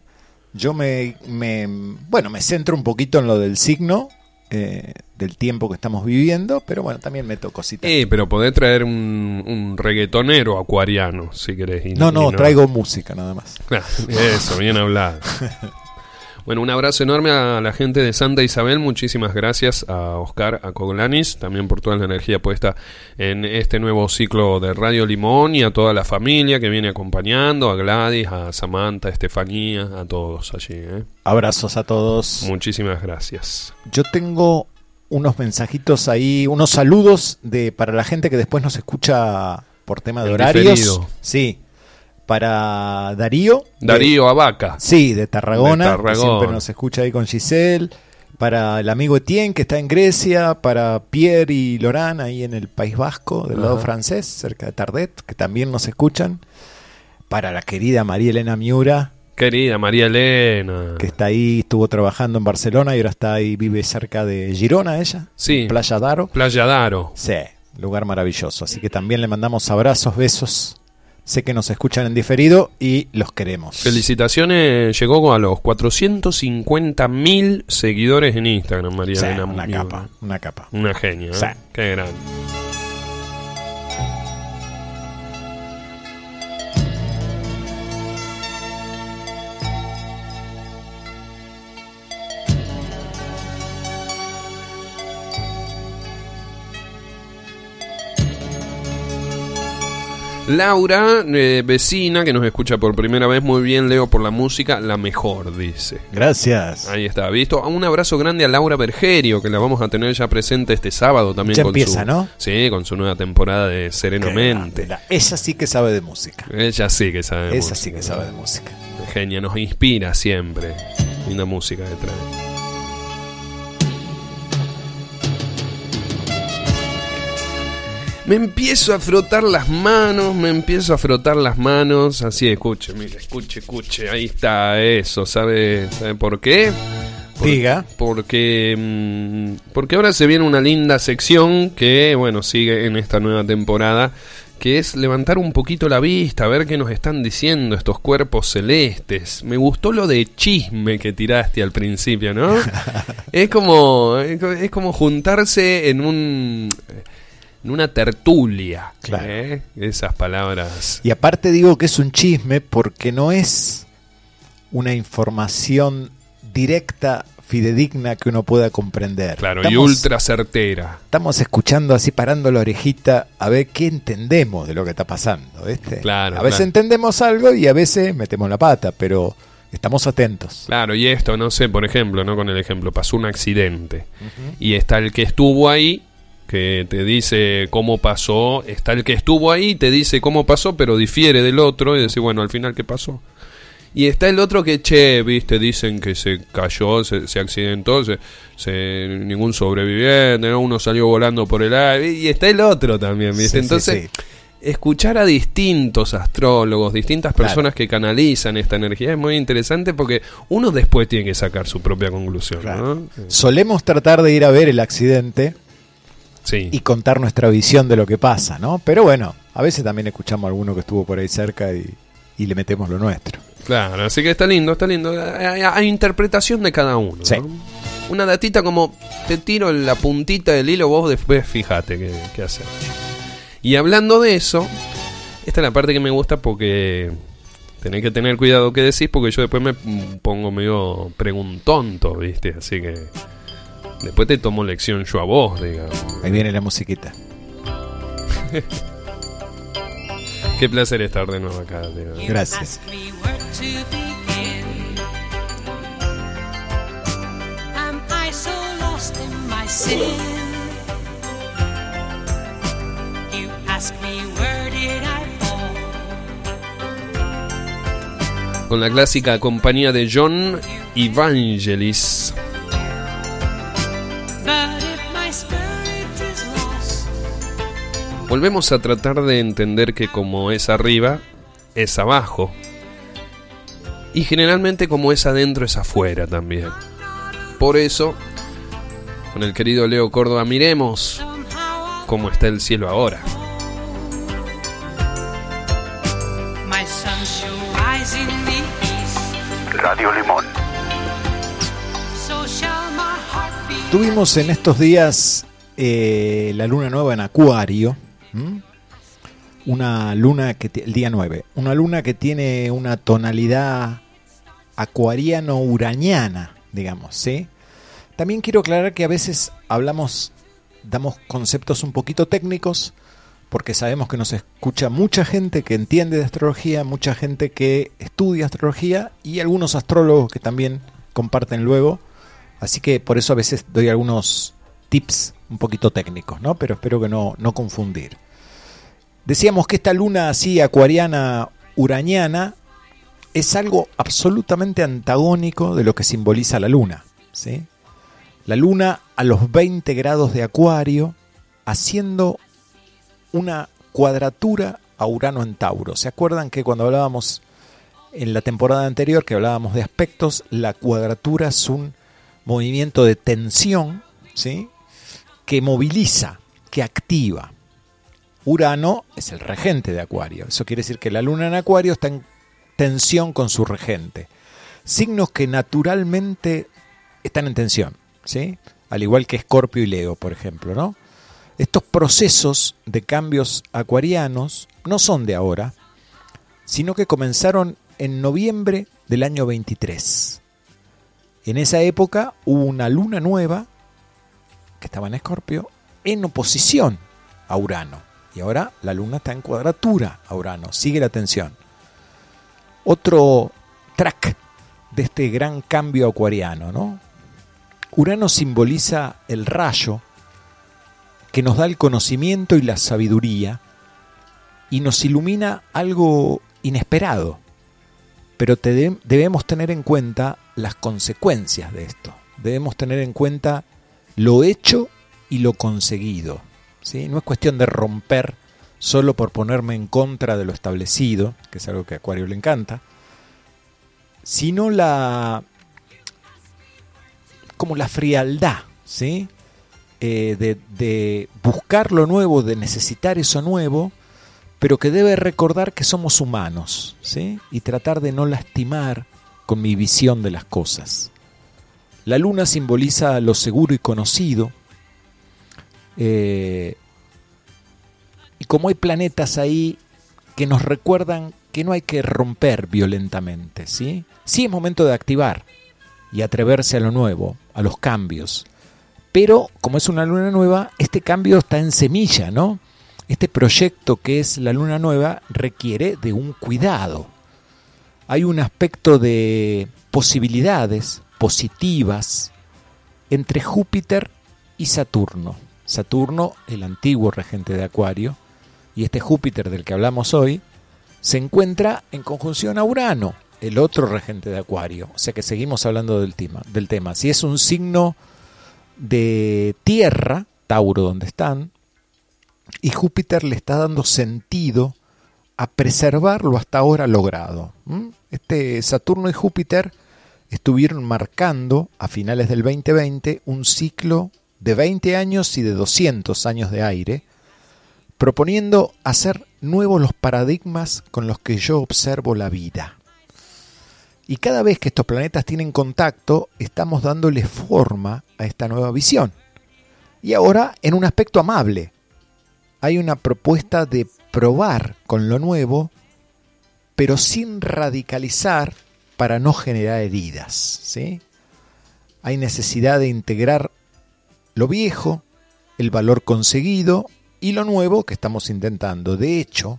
[0.55, 1.67] Yo me, me-
[2.09, 4.09] bueno, me centro un poquito en lo del signo,
[4.51, 7.91] eh, del tiempo que estamos viviendo, pero bueno, también meto cositas.
[7.91, 11.87] Eh, pero podés traer un, un reggaetonero acuariano, si querés.
[11.87, 13.57] y- no, y no, traigo música nada más.
[13.71, 15.21] Ah, Eso, bien hablado.
[16.44, 18.81] Bueno, un abrazo enorme a la gente de Santa Isabel.
[18.81, 22.74] Muchísimas gracias a Oscar Acoglanis, también por toda la energía puesta
[23.16, 27.70] en este nuevo ciclo de Radio Limón y a toda la familia que viene acompañando,
[27.70, 30.74] a Gladys, a Samantha, a Estefanía, a todos allí.
[30.74, 31.05] ¿eh?
[31.22, 32.42] Abrazos a todos.
[32.48, 33.72] Muchísimas gracias.
[33.92, 34.66] Yo tengo
[35.11, 40.24] unos mensajitos ahí, unos saludos de para la gente que después nos escucha por tema
[40.24, 40.64] de horarios.
[40.64, 41.07] diferido.
[41.20, 41.62] Sí.
[42.33, 43.64] Para Darío.
[43.79, 44.77] de- Darío Abaca.
[44.79, 46.14] Sí, de Tarragona, De que Tarragona.
[46.38, 47.90] siempre nos escucha ahí con Giselle.
[48.38, 50.55] Para el amigo Etienne, que está en Grecia.
[50.62, 55.21] Para Pierre y Lorán, ahí en el País Vasco, del lado francés, cerca de Tardet,
[55.27, 56.40] que también nos escuchan.
[57.29, 60.95] Para la querida María Elena Miura, Querida María Elena.
[60.99, 64.99] que está ahí, estuvo trabajando en Barcelona y ahora está ahí, vive cerca de Girona
[65.01, 65.66] ella, Sí.
[65.68, 66.29] Playa Daro.
[66.29, 67.12] Playa Daro.
[67.14, 67.35] Sí,
[67.79, 68.64] lugar maravilloso.
[68.64, 70.77] Así que también le mandamos abrazos, besos.
[71.25, 73.77] Sé que nos escuchan en diferido y los queremos.
[73.79, 79.45] Felicitaciones, llegó a los 450 mil seguidores en Instagram, María Sí, Elena.
[79.45, 79.83] una Muñoz.
[79.85, 80.69] capa, una capa.
[80.73, 81.55] Una genia, ¿eh?
[81.73, 82.13] Qué grande.
[100.57, 104.81] Laura, eh, vecina que nos escucha por primera vez, muy bien, Leo, por la música,
[104.81, 105.99] la mejor, dice.
[106.12, 106.88] Gracias.
[106.88, 107.62] Ahí está, visto.
[107.62, 111.35] Un abrazo grande a Laura Bergerio, que la vamos a tener ya presente este sábado
[111.35, 111.57] también.
[111.57, 112.29] Ya con empieza, su, ¿no?
[112.37, 114.87] Sí, con su nueva temporada de Serenamente.
[114.87, 116.47] grande, Ella sí que sabe de música.
[116.53, 117.51] Ella sí que sabe.
[117.51, 117.75] de Esa música.
[117.77, 118.73] sí que sabe de música.
[119.12, 120.75] Genia, nos inspira siempre.
[121.29, 122.15] Linda música detrás.
[128.27, 132.23] Me empiezo a frotar las manos, me empiezo a frotar las manos.
[132.23, 134.09] Así, escuche, mire, escuche, escuche.
[134.11, 135.27] Ahí está, eso.
[135.27, 136.71] ¿Sabe, ¿sabe por qué?
[137.37, 137.85] Por- Diga.
[137.99, 143.43] Porque, mm, porque ahora se viene una linda sección que, bueno, sigue en esta nueva
[143.45, 144.13] temporada,
[144.61, 149.43] que es levantar un poquito la vista, ver qué nos están diciendo estos cuerpos celestes.
[149.43, 152.55] Me gustó lo de chisme que tiraste al principio, ¿no?
[153.33, 156.69] es como, es co- es como juntarse en un...
[157.64, 158.92] En una tertulia.
[159.03, 159.25] Claro.
[159.27, 159.62] ¿eh?
[159.77, 161.01] Esas palabras.
[161.03, 163.87] Y aparte digo que es un chisme porque no es
[164.72, 166.11] una información
[166.53, 169.37] directa, fidedigna que uno pueda comprender.
[169.37, 170.98] Claro, y ultra certera.
[171.05, 175.64] Estamos escuchando así, parando la orejita, a ver qué entendemos de lo que está pasando.
[175.66, 176.01] ¿viste?
[176.01, 176.68] Claro, a veces claro.
[176.68, 179.37] entendemos algo y a veces metemos la pata, pero
[179.70, 180.64] estamos atentos.
[180.66, 182.37] Claro, y esto, no sé, por ejemplo, ¿no?
[182.37, 184.07] Con el ejemplo, pasó un accidente.
[184.59, 186.03] Y está el que estuvo ahí,
[186.53, 188.62] que te dice cómo pasó.
[188.67, 191.97] Está el que estuvo ahí, te dice cómo pasó, pero difiere del otro.
[191.99, 193.23] Y dice, bueno, al final, ¿qué pasó?
[193.95, 198.19] Y está el otro que, che, viste, dicen que se cayó, se, se accidentó, se,
[198.57, 200.61] se- ningún sobreviviente, ¿no?
[200.61, 202.12] uno salió volando por el aire.
[202.12, 203.59] Y está el otro también, viste.
[203.59, 204.23] Sí, Entonces, sí.
[204.61, 207.49] escuchar a distintos astrólogos, distintas Claro.
[207.49, 211.81] personas que canalizan esta energía es muy interesante porque uno después tiene que sacar su
[211.81, 212.61] propia conclusión.
[212.61, 212.95] Claro.
[212.95, 213.09] ¿no?
[213.29, 215.55] Solemos tratar de ir a ver el accidente
[216.45, 216.68] Sí.
[216.72, 218.80] y contar nuestra visión de lo que pasa, ¿no?
[218.84, 221.84] Pero bueno, a veces también escuchamos a alguno que estuvo por ahí cerca y,
[222.38, 223.40] y le metemos lo nuestro.
[223.64, 225.11] Claro, así que está lindo, está lindo.
[225.11, 227.24] Hay, hay interpretación de cada uno.
[227.24, 227.36] Sí.
[227.38, 227.49] ¿no?
[228.11, 228.95] Una datita como
[229.28, 232.66] te tiro la puntita del hilo, vos después fíjate qué, qué hacer.
[233.62, 234.66] Y hablando de eso,
[235.47, 237.12] esta es la parte que me gusta porque
[237.80, 239.74] tenés que tener cuidado que decís porque yo después me
[240.20, 242.55] pongo medio preguntonto, ¿viste?
[242.59, 242.95] Así que
[244.03, 246.05] después te tomo lección yo a vos, digamos.
[246.22, 247.12] Ahí viene la musiquita.
[250.59, 251.80] Qué placer estar de nuevo acá.
[251.80, 252.14] Leo.
[252.28, 252.80] Gracias.
[268.68, 270.61] Con la clásica compañía de John
[270.94, 272.34] Evangelis.
[278.28, 281.18] Volvemos a tratar de entender que como es arriba,
[281.74, 282.51] es abajo.
[284.14, 286.70] Y generalmente como es adentro, es afuera también.
[287.59, 288.14] Por eso,
[289.32, 291.22] con el querido Leo Córdoba, miremos
[292.07, 293.20] cómo está el cielo ahora.
[299.72, 300.41] Radio Limón.
[303.93, 305.45] Tuvimos en estos días
[305.76, 307.95] eh, la luna nueva en Acuario.
[309.66, 314.01] Una luna que el día 9, una luna que tiene una tonalidad
[314.76, 317.49] acuariano-urañana, digamos, ¿sí?
[318.16, 320.32] También quiero aclarar que a veces hablamos,
[320.84, 322.95] damos conceptos un poquito técnicos,
[323.51, 328.47] porque sabemos que nos escucha mucha gente que entiende de astrología, mucha gente que estudia
[328.47, 330.80] astrología y algunos astrólogos que también
[331.12, 332.01] comparten luego.
[332.63, 334.55] Así que por eso a veces doy algunos
[334.89, 336.55] tips un poquito técnicos, ¿no?
[336.55, 338.17] Pero espero que no, no confundir.
[339.25, 342.55] Decíamos que esta luna así acuariana urañana
[343.35, 347.65] es algo absolutamente antagónico de lo que simboliza la luna, ¿sí?
[348.47, 351.17] La luna a los 20 grados de acuario
[351.65, 352.39] haciendo
[353.33, 355.97] una cuadratura a Urano en Tauro.
[355.97, 357.43] ¿Se acuerdan que cuando hablábamos
[358.13, 361.95] en la temporada anterior que hablábamos de aspectos, la cuadratura es un
[362.45, 364.03] movimiento de tensión,
[364.34, 364.68] ¿sí?
[365.47, 366.40] Que moviliza,
[366.70, 367.53] que activa.
[368.45, 370.47] Urano es el regente de Acuario.
[370.49, 372.24] Eso quiere decir que la luna en Acuario está en
[372.76, 374.28] tensión con su regente.
[374.84, 376.68] Signos que naturalmente
[377.22, 378.59] están en tensión, ¿sí?
[378.90, 380.97] Al igual que Escorpio y Leo, por ejemplo, ¿no?
[381.59, 385.74] Estos procesos de cambios acuarianos no son de ahora,
[386.64, 390.41] sino que comenzaron en noviembre del año 23.
[391.45, 393.66] En esa época hubo una luna nueva
[394.78, 395.68] que estaba en Escorpio
[396.05, 396.99] en oposición
[397.49, 398.01] a Urano.
[398.34, 400.72] Y ahora la luna está en cuadratura a Urano.
[400.72, 401.55] Sigue la tensión.
[402.84, 403.53] Otro
[403.97, 404.36] track
[404.93, 406.99] de este gran cambio acuariano, ¿no?
[407.93, 410.01] Urano simboliza el rayo
[411.30, 413.61] que nos da el conocimiento y la sabiduría
[414.70, 417.38] y nos ilumina algo inesperado.
[418.37, 422.14] Pero debemos tener en cuenta las consecuencias de esto.
[422.39, 423.64] Debemos tener en cuenta
[424.16, 424.89] lo hecho
[425.30, 426.41] y lo conseguido.
[426.80, 427.09] ¿sí?
[427.09, 428.35] No es cuestión de romper
[428.78, 432.35] solo por ponerme en contra de lo establecido, que es algo que a Acuario le
[432.35, 432.80] encanta,
[434.24, 435.45] sino la
[437.57, 439.28] como la frialdad, ¿sí?
[440.01, 443.93] Eh, de buscar lo nuevo, de necesitar eso nuevo,
[444.63, 447.41] pero que debe recordar que somos humanos, ¿sí?
[447.51, 449.07] Y tratar de no lastimar
[449.45, 451.11] con mi visión de las cosas.
[452.05, 454.53] La luna simboliza lo seguro y conocido.
[455.97, 456.77] eh,
[458.39, 459.79] y como hay planetas ahí
[460.37, 464.05] que nos recuerdan que no hay que romper violentamente, ¿sí?
[464.25, 465.45] Sí es momento de activar
[466.13, 468.47] y atreverse a lo nuevo, a los cambios.
[469.11, 472.61] Pero como es una luna nueva, este cambio está en semilla, ¿no?
[473.13, 477.09] Este proyecto que es la luna nueva requiere de un cuidado.
[478.07, 482.33] Hay un aspecto de posibilidades positivas
[483.11, 484.11] entre Júpiter
[484.57, 485.37] y Saturno.
[485.67, 488.17] Saturno, el antiguo regente de Acuario,
[488.75, 490.41] y este Júpiter del que hablamos hoy,
[491.03, 494.89] se encuentra en conjunción a Urano, el otro regente de Acuario.
[494.95, 496.41] O sea que seguimos hablando del tema.
[496.51, 496.95] Del tema.
[496.95, 497.95] Si es un signo
[498.79, 501.51] de tierra, Tauro donde están,
[502.61, 504.74] y Júpiter le está dando sentido
[505.36, 507.53] a preservar lo hasta ahora logrado.
[508.11, 509.72] Este Saturno y Júpiter
[510.30, 516.51] estuvieron marcando a finales del 2020 un ciclo de 20 años y de 200 años
[516.51, 517.03] de aire,
[517.97, 522.76] proponiendo hacer nuevos los paradigmas con los que yo observo la vida.
[524.07, 529.12] Y cada vez que estos planetas tienen contacto, estamos dándole forma a esta nueva visión.
[530.03, 531.72] Y ahora en un aspecto amable.
[532.63, 535.73] Hay una propuesta de probar con lo nuevo,
[536.77, 538.55] pero sin radicalizar
[538.97, 540.33] para no generar heridas.
[540.63, 541.01] ¿sí?
[542.03, 543.51] Hay necesidad de integrar
[544.37, 545.03] lo viejo,
[545.59, 546.87] el valor conseguido
[547.21, 548.97] y lo nuevo que estamos intentando.
[548.97, 549.59] De hecho,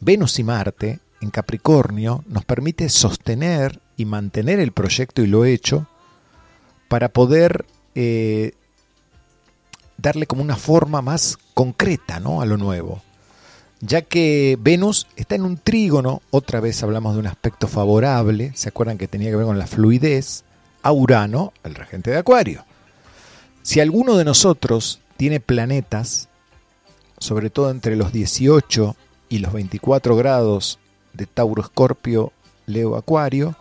[0.00, 5.86] Venus y Marte en Capricornio nos permite sostener y mantener el proyecto y lo hecho
[6.88, 8.54] para poder eh,
[10.00, 12.40] darle como una forma más concreta ¿no?
[12.40, 13.02] a lo nuevo.
[13.80, 18.68] Ya que Venus está en un trígono, otra vez hablamos de un aspecto favorable, se
[18.68, 20.44] acuerdan que tenía que ver con la fluidez,
[20.82, 22.64] a Urano, el regente de Acuario.
[23.62, 26.28] Si alguno de nosotros tiene planetas,
[27.18, 28.96] sobre todo entre los 18
[29.28, 30.78] y los 24 grados
[31.12, 32.32] de Tauro Escorpio,
[32.66, 33.56] Leo Acuario,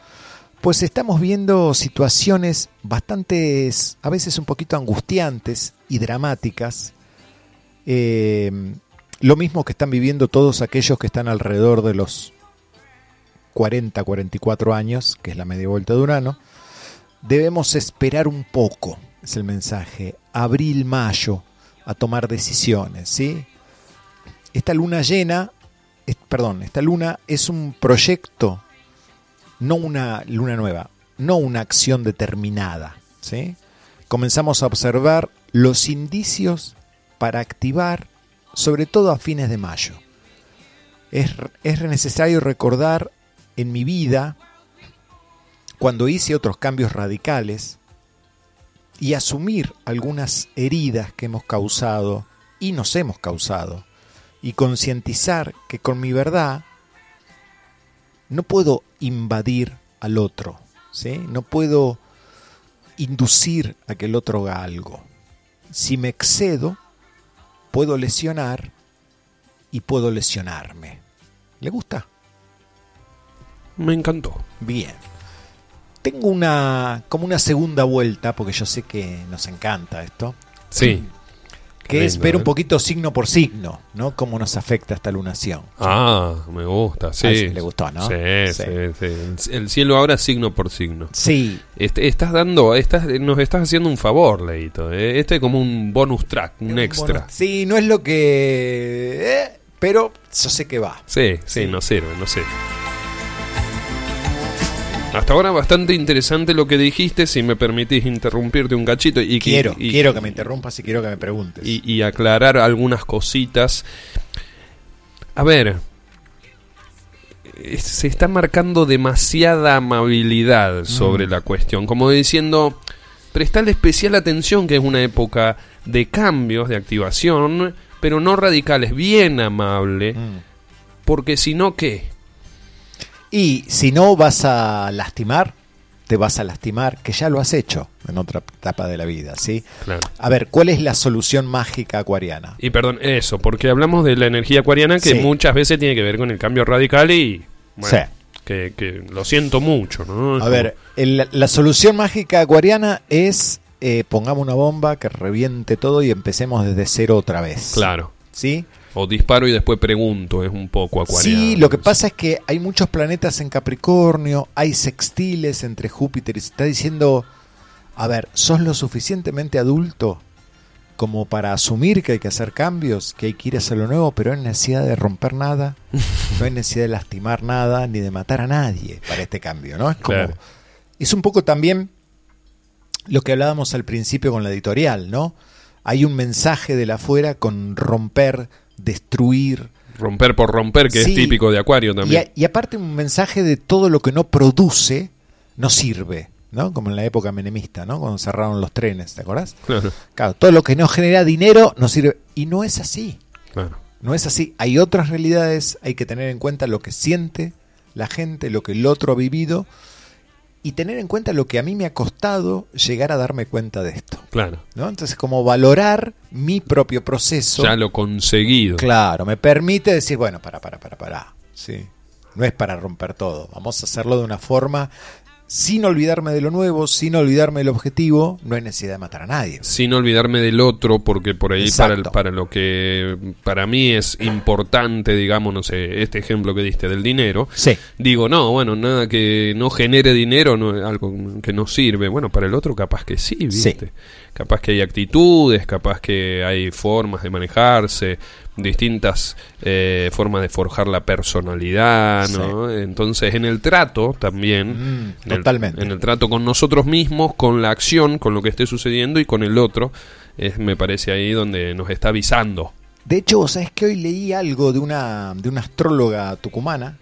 [0.61, 3.69] pues estamos viendo situaciones bastante,
[4.01, 6.93] a veces un poquito angustiantes y dramáticas.
[7.85, 8.51] Eh,
[9.21, 12.33] lo mismo que están viviendo todos aquellos que están alrededor de los
[13.53, 16.37] 40, 44 años, que es la media vuelta de Urano.
[17.21, 21.43] Debemos esperar un poco, es el mensaje, abril, mayo,
[21.85, 23.45] a tomar decisiones, ¿sí?
[24.53, 25.51] Esta luna llena,
[26.27, 28.63] perdón, esta luna es un proyecto,
[29.59, 33.55] no una luna nueva, no una acción determinada, ¿sí?
[34.07, 36.75] Comenzamos a observar los indicios
[37.17, 38.07] para activar,
[38.53, 39.93] sobre todo a fines de mayo.
[41.11, 41.33] Es,
[41.63, 43.11] es necesario recordar
[43.57, 44.37] en mi vida,
[45.77, 47.77] cuando hice otros cambios radicales,
[48.99, 52.25] y asumir algunas heridas que hemos causado
[52.59, 53.85] y nos hemos causado,
[54.41, 56.63] y concientizar que con mi verdad
[58.29, 60.59] no puedo invadir al otro,
[60.91, 61.17] ¿sí?
[61.29, 61.97] no puedo
[62.97, 65.01] inducir a que el otro haga algo.
[65.71, 66.77] Si me excedo,
[67.71, 68.71] puedo lesionar
[69.71, 70.99] y puedo lesionarme.
[71.59, 72.07] ¿Le gusta?
[73.77, 74.35] Me encantó.
[74.59, 74.93] Bien.
[76.01, 80.33] Tengo una como una segunda vuelta, porque yo sé que nos encanta esto,
[80.69, 81.03] Sí.
[81.89, 82.37] Que es lindo, ver ¿eh?
[82.37, 84.15] un poquito signo por signo, ¿no?
[84.15, 85.61] Cómo nos afecta esta lunación.
[85.79, 87.49] Ah, me gusta, sí.
[87.49, 88.07] Le gustó, ¿no?
[88.07, 88.63] Sí, Sí.
[88.99, 89.51] sí, sí.
[89.51, 91.09] El cielo ahora signo por signo.
[91.11, 94.91] Sí, Este- estás dando, estás, nos estás haciendo un favor, Leito.
[94.93, 95.19] ¿eh?
[95.19, 97.25] Este es como un bonus track, un extra.
[97.29, 99.19] Sí, no es lo que...
[99.21, 101.01] eh, pero yo sé que va.
[101.05, 101.67] Sí, sí, Sí.
[101.67, 102.47] nos sirve, nos sirve.
[105.13, 109.19] Hasta ahora bastante interesante lo que dijiste, si me permitís interrumpirte un cachito.
[109.21, 111.65] Y Quiero, y- quiero que me interrumpas y quiero que me preguntes.
[111.67, 113.85] y, y aclarar algunas cositas.
[115.35, 115.77] A ver,
[117.57, 121.29] eh, se está marcando demasiada amabilidad sobre Mm.
[121.31, 122.79] la cuestión, como diciendo,
[123.31, 129.39] prestale especial atención que es una época de cambios, de activación, pero no radicales, bien
[129.39, 130.37] amable, Mm.
[131.03, 132.09] porque si no, ¿qué?
[133.31, 135.53] Y si no vas a lastimar,
[136.07, 139.35] te vas a lastimar, que ya lo has hecho en otra etapa de la vida,
[139.37, 139.63] ¿sí?
[139.85, 140.01] Claro.
[140.17, 142.55] A ver, ¿cuál es la solución mágica acuariana?
[142.57, 145.19] Y perdón, eso, porque hablamos de la energía acuariana que Sí.
[145.19, 147.43] muchas veces tiene que ver con el cambio radical y...
[147.75, 148.11] Bueno, Sí.
[148.43, 150.37] que, que lo siento mucho, ¿no?
[150.37, 155.77] Es A ver, el- la solución mágica acuariana es eh, pongamos una bomba que reviente
[155.77, 157.71] todo y empecemos desde cero otra vez.
[157.75, 158.11] Claro.
[158.33, 158.65] ¿Sí?
[158.93, 161.39] O disparo y después pregunto, es un poco acuariano.
[161.39, 166.37] Sí, lo que pasa es que hay muchos planetas en Capricornio, hay sextiles entre Júpiter
[166.37, 167.25] y se está diciendo,
[167.95, 170.19] a ver, ¿sos lo suficientemente adulto
[170.99, 173.87] como para asumir que hay que hacer cambios, que hay que ir a hacer lo
[173.87, 175.77] nuevo, pero no hay necesidad de romper nada,
[176.39, 179.89] no hay necesidad de lastimar nada, ni de matar a nadie para este cambio, ¿no?
[179.89, 180.17] Es como...
[180.17, 180.33] Claro.
[180.99, 181.89] Es un poco también
[183.07, 185.35] lo que hablábamos al principio con la editorial, ¿no?
[185.85, 188.49] Hay un mensaje de la afuera con romper,
[188.83, 191.11] destruir, Romper por romper, que Sí.
[191.11, 192.21] es típico de acuario y, también.
[192.27, 195.09] a- y aparte un mensaje de todo lo que no produce
[195.57, 196.71] no sirve, ¿no?
[196.73, 197.99] Como en la época menemista, ¿no?
[197.99, 199.55] Cuando cerraron los trenes, ¿te acordás?
[199.65, 202.17] Claro, Claro, todo lo que no genera dinero no sirve.
[202.33, 203.19] Y no es así,
[203.53, 203.77] claro.
[204.01, 204.53] no es así.
[204.57, 207.51] Hay otras realidades, hay que tener en cuenta lo que siente
[207.93, 209.65] la gente, lo que el otro ha vivido
[210.61, 213.81] y tener en cuenta lo que a mí me ha costado llegar a darme cuenta
[213.81, 214.59] de esto, Claro.
[214.75, 214.89] ¿no?
[214.89, 217.63] Entonces, como valorar mi propio proceso.
[217.63, 218.75] Ya lo conseguido.
[218.77, 221.33] Claro, me permite decir, bueno, para, para, para, para.
[221.53, 221.87] Sí.
[222.35, 223.49] No es para romper todo.
[223.53, 224.89] Vamos a hacerlo de una forma
[225.51, 228.39] sin olvidarme de lo nuevo, sin olvidarme del objetivo.
[228.43, 229.57] No hay necesidad de matar a nadie.
[229.63, 235.15] Sin olvidarme del otro, porque por ahí para, para lo que para mí es importante,
[235.15, 237.75] digamos, no sé, este ejemplo que diste del dinero, Sí.
[237.97, 242.09] digo, no, bueno, nada que no genere dinero, no, algo que no sirve.
[242.09, 243.91] Bueno, para el otro capaz que sí, ¿viste?
[244.33, 248.19] Capaz que hay actitudes, capaz que hay formas de manejarse,
[248.61, 252.69] distintas eh, formas de forjar la personalidad, ¿no?
[252.71, 255.81] Entonces, en el trato también, Mm, en el- totalmente.
[255.83, 259.25] en el trato con nosotros mismos, con la acción, con lo que esté sucediendo y
[259.25, 259.91] con el otro,
[260.37, 262.73] es, me parece ahí donde nos está avisando.
[263.05, 266.97] De hecho, vos sabés que hoy leí algo de una, de una astróloga tucumana.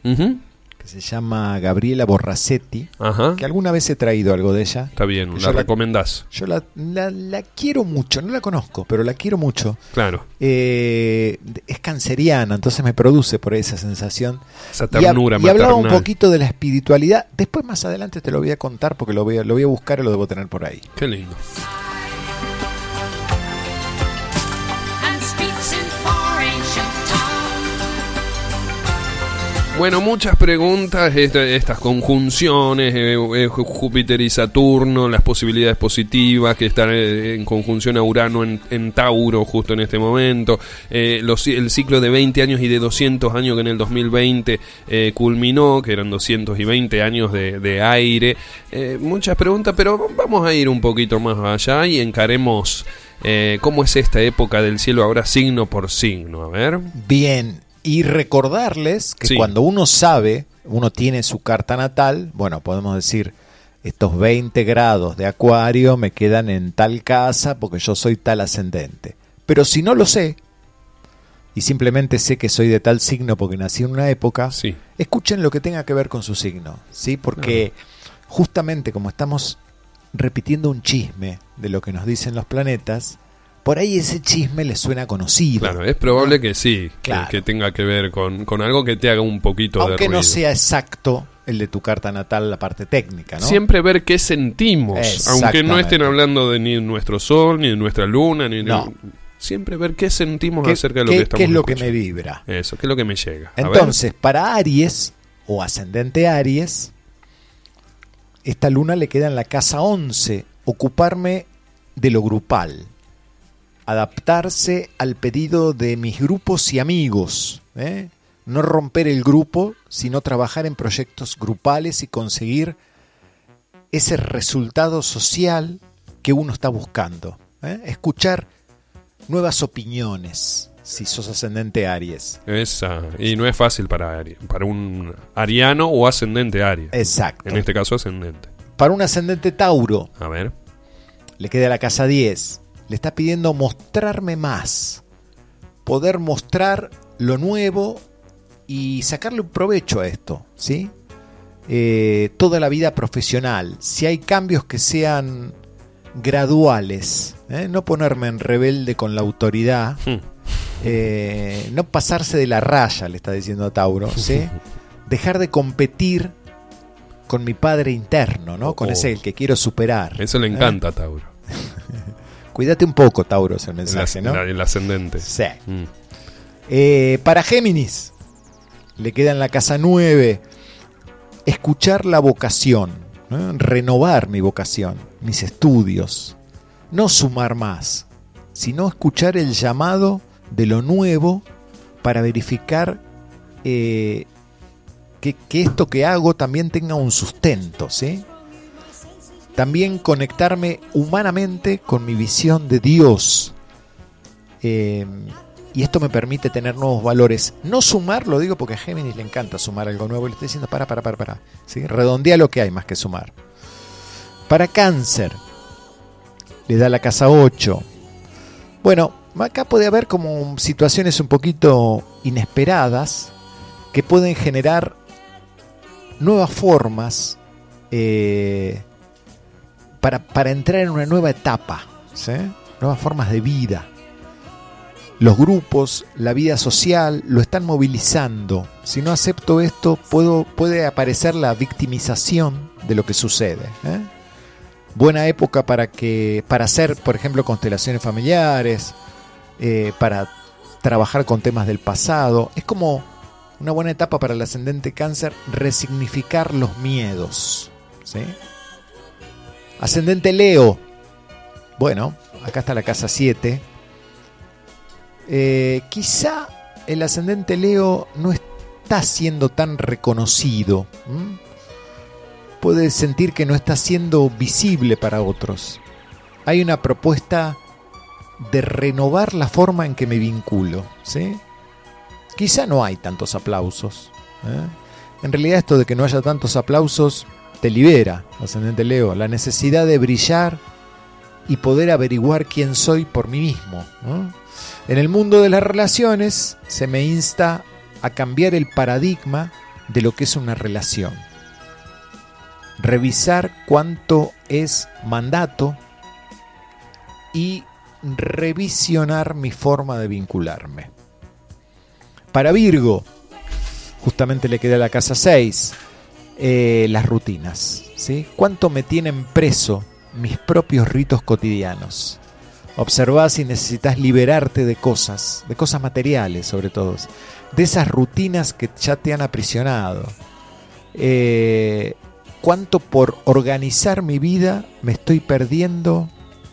[0.88, 3.36] Que se llama Gabriela Borracetti, Ajá.
[3.36, 4.86] que alguna vez he traído algo de ella.
[4.90, 6.26] Está bien, la yo la- recomendás.
[6.32, 9.78] Yo la, la- la quiero mucho, no la conozco, pero la quiero mucho.
[9.94, 10.26] Claro.
[10.40, 14.40] Eh, es canceriana, entonces me produce por ahí esa sensación.
[14.72, 17.26] Esa Y, ternura y hablaba un poquito de la espiritualidad.
[17.36, 19.68] Después más adelante te lo voy a contar porque lo voy a, lo voy a
[19.68, 20.82] buscar y lo debo tener por ahí.
[20.96, 21.36] Qué lindo.
[29.78, 36.66] Bueno, muchas preguntas, esta- estas conjunciones, eh, eh, Júpiter y Saturno, las posibilidades positivas que
[36.66, 40.60] están eh, en conjunción a Urano en, Tauro justo en este momento,
[40.90, 44.60] eh, los- el ciclo de 20 años y de 200 años que en el 2020
[44.88, 48.36] eh, culminó, que eran 220 años de, de aire,
[49.00, 52.84] muchas preguntas, pero vamos a ir un poquito más allá y encaremos
[53.62, 56.80] cómo es esta época del cielo ahora signo por signo, a ver.
[57.08, 59.36] Bien, y recordarles que Sí.
[59.38, 63.34] cuando uno sabe, uno tiene su carta natal, bueno, podemos decir,
[63.84, 69.16] estos 20 grados de acuario me quedan en tal casa porque yo soy tal ascendente.
[69.46, 70.36] Pero si no lo sé,
[71.56, 74.76] y simplemente sé que soy de tal signo porque nací en una época, Sí.
[74.98, 77.16] escuchen lo que tenga que ver con su signo, ¿sí?
[77.18, 77.72] Porque
[78.28, 79.58] justamente como estamos
[80.14, 83.18] repitiendo un chisme de lo que nos dicen los planetas,
[83.68, 85.60] por ahí ese chisme les suena conocido.
[85.60, 87.28] Claro, es probable que sí, que- Claro.
[87.30, 90.20] que, tenga que ver con, con algo que te haga un poquito de Aunque ruido.
[90.20, 93.46] no sea exacto el de tu carta natal, la parte técnica, ¿no?
[93.46, 98.06] Siempre ver qué sentimos, aunque no estén hablando de ni nuestro sol, ni de nuestra
[98.06, 98.94] luna, ni de- No.
[99.38, 101.76] Siempre ver qué sentimos ¿Qué, acerca de lo qué- que estamos qué es lo que
[101.76, 102.44] me vibra?
[102.48, 103.52] Eso, qué es lo que me llega.
[103.58, 105.14] Entonces, para Aries,
[105.46, 106.92] o ascendente Aries,
[108.44, 111.46] esta luna le queda en la casa 11, ocuparme
[111.96, 112.86] de lo grupal,
[113.88, 118.10] adaptarse al pedido de mis grupos y amigos, ¿eh?
[118.46, 122.76] no romper el grupo, sino trabajar en proyectos grupales y conseguir
[123.92, 125.80] ese resultado social
[126.22, 127.38] que uno está buscando.
[127.64, 127.80] ¿eh?
[127.86, 128.46] Escuchar
[129.30, 132.42] nuevas opiniones, si sos ascendente Aries.
[132.46, 136.90] Esa, y no es fácil para, Ari- para un ariano o ascendente Aries.
[136.94, 137.50] Exacto.
[137.50, 138.50] En este caso ascendente.
[138.76, 140.52] Para un ascendente Tauro, A ver.
[141.38, 142.62] le queda la casa 10.
[142.88, 145.04] Le está pidiendo mostrarme más.
[145.84, 148.00] Poder mostrar lo nuevo
[148.68, 150.90] y sacarle un provecho a esto, ¿sí?
[151.70, 153.76] Eh, toda la vida profesional.
[153.80, 155.54] Si hay cambios que sean
[156.22, 157.68] graduales, ¿eh?
[157.70, 160.20] no ponerme en rebelde con la autoridad, Hmm.
[160.84, 164.48] eh, no pasarse de la raya, le está diciendo a Tauro, ¿sí?
[165.10, 166.32] Dejar de competir
[167.28, 168.74] con mi padre interno, ¿no?
[168.76, 168.92] Con Oh.
[168.92, 170.22] ese el que quiero superar.
[170.22, 171.26] Eso le encanta a Tauro.
[172.58, 174.34] Cuídate un poco, Tauro, es el mensaje, ¿no?
[174.34, 175.20] la- el ascendente.
[175.20, 175.44] Sí.
[175.68, 175.84] Mm.
[176.72, 178.14] Eh, para Géminis,
[178.98, 180.42] le queda en la casa 9
[181.46, 182.90] escuchar la vocación,
[183.30, 183.54] ¿no?
[183.60, 186.36] renovar mi vocación, mis estudios,
[186.90, 188.08] no sumar más,
[188.54, 191.44] sino escuchar el llamado de lo nuevo
[192.02, 193.00] para verificar
[193.64, 194.26] eh,
[195.22, 198.26] que, que esto que hago también tenga un sustento, ¿sí?
[199.58, 203.56] También conectarme humanamente con mi visión de Dios.
[204.62, 205.04] Eh,
[205.74, 207.56] y esto me permite tener nuevos valores.
[207.64, 210.28] No sumar, lo digo porque a Géminis le encanta sumar algo nuevo.
[210.28, 211.42] Y le estoy diciendo, para, para, para, para.
[211.66, 211.88] ¿sí?
[211.88, 213.34] Redondea lo que hay más que sumar.
[214.48, 215.32] Para cáncer,
[216.68, 217.82] le da la casa 8.
[218.84, 223.32] Bueno, acá puede haber como situaciones un poquito inesperadas
[223.92, 224.96] que pueden generar
[226.20, 227.40] nuevas formas
[227.90, 228.84] eh,
[230.34, 231.82] para, entrar en una nueva etapa,
[232.80, 233.88] nuevas formas de vida.
[235.20, 238.68] Los grupos, la vida social lo están movilizando.
[238.84, 243.66] Si no acepto esto, puedo, puede aparecer la victimización de lo que sucede.
[243.84, 244.00] ¿eh?
[244.94, 248.94] Buena época para que para hacer, por ejemplo, constelaciones familiares,
[249.60, 250.30] eh, para
[250.84, 252.52] trabajar con temas del pasado.
[252.56, 253.04] Es como
[253.60, 257.72] una buena etapa para el ascendente cáncer resignificar los miedos.
[258.04, 258.20] ¿sí?
[259.80, 260.80] Ascendente Leo.
[261.80, 263.62] Bueno, acá está la casa 7.
[265.30, 266.48] Eh, quizá
[266.88, 270.88] el ascendente Leo no está siendo tan reconocido.
[272.62, 275.80] Puede sentir que no está siendo visible para otros.
[276.46, 277.58] Hay una propuesta
[278.52, 280.86] de renovar la forma en que me vinculo.
[281.04, 281.38] ¿sí?
[282.36, 284.12] Quizá no hay tantos aplausos.
[284.46, 284.68] ¿eh?
[285.24, 287.28] En realidad esto de que no haya tantos aplausos
[287.62, 290.58] te libera, ascendente Leo, la necesidad de brillar
[291.48, 293.86] y poder averiguar quién soy por mí mismo.
[294.88, 297.64] En el mundo de las relaciones se me insta
[298.02, 299.52] a cambiar el paradigma
[299.88, 301.14] de lo que es una relación.
[302.80, 305.76] Revisar cuánto es mandato
[307.34, 307.64] y
[308.04, 310.92] revisionar mi forma de vincularme.
[312.32, 313.04] Para Virgo,
[314.02, 315.74] justamente le queda la casa 6,
[316.38, 317.84] eh, las rutinas.
[317.96, 318.28] ¿sí?
[318.36, 319.84] ¿Cuánto me tienen preso
[320.14, 322.20] mis propios ritos cotidianos?
[322.76, 326.96] Observá si necesitas liberarte de cosas, de cosas materiales sobre todo,
[327.56, 330.06] de esas rutinas que ya te han aprisionado.
[330.94, 331.96] Eh,
[332.42, 336.08] ¿Cuánto por organizar mi vida me estoy perdiendo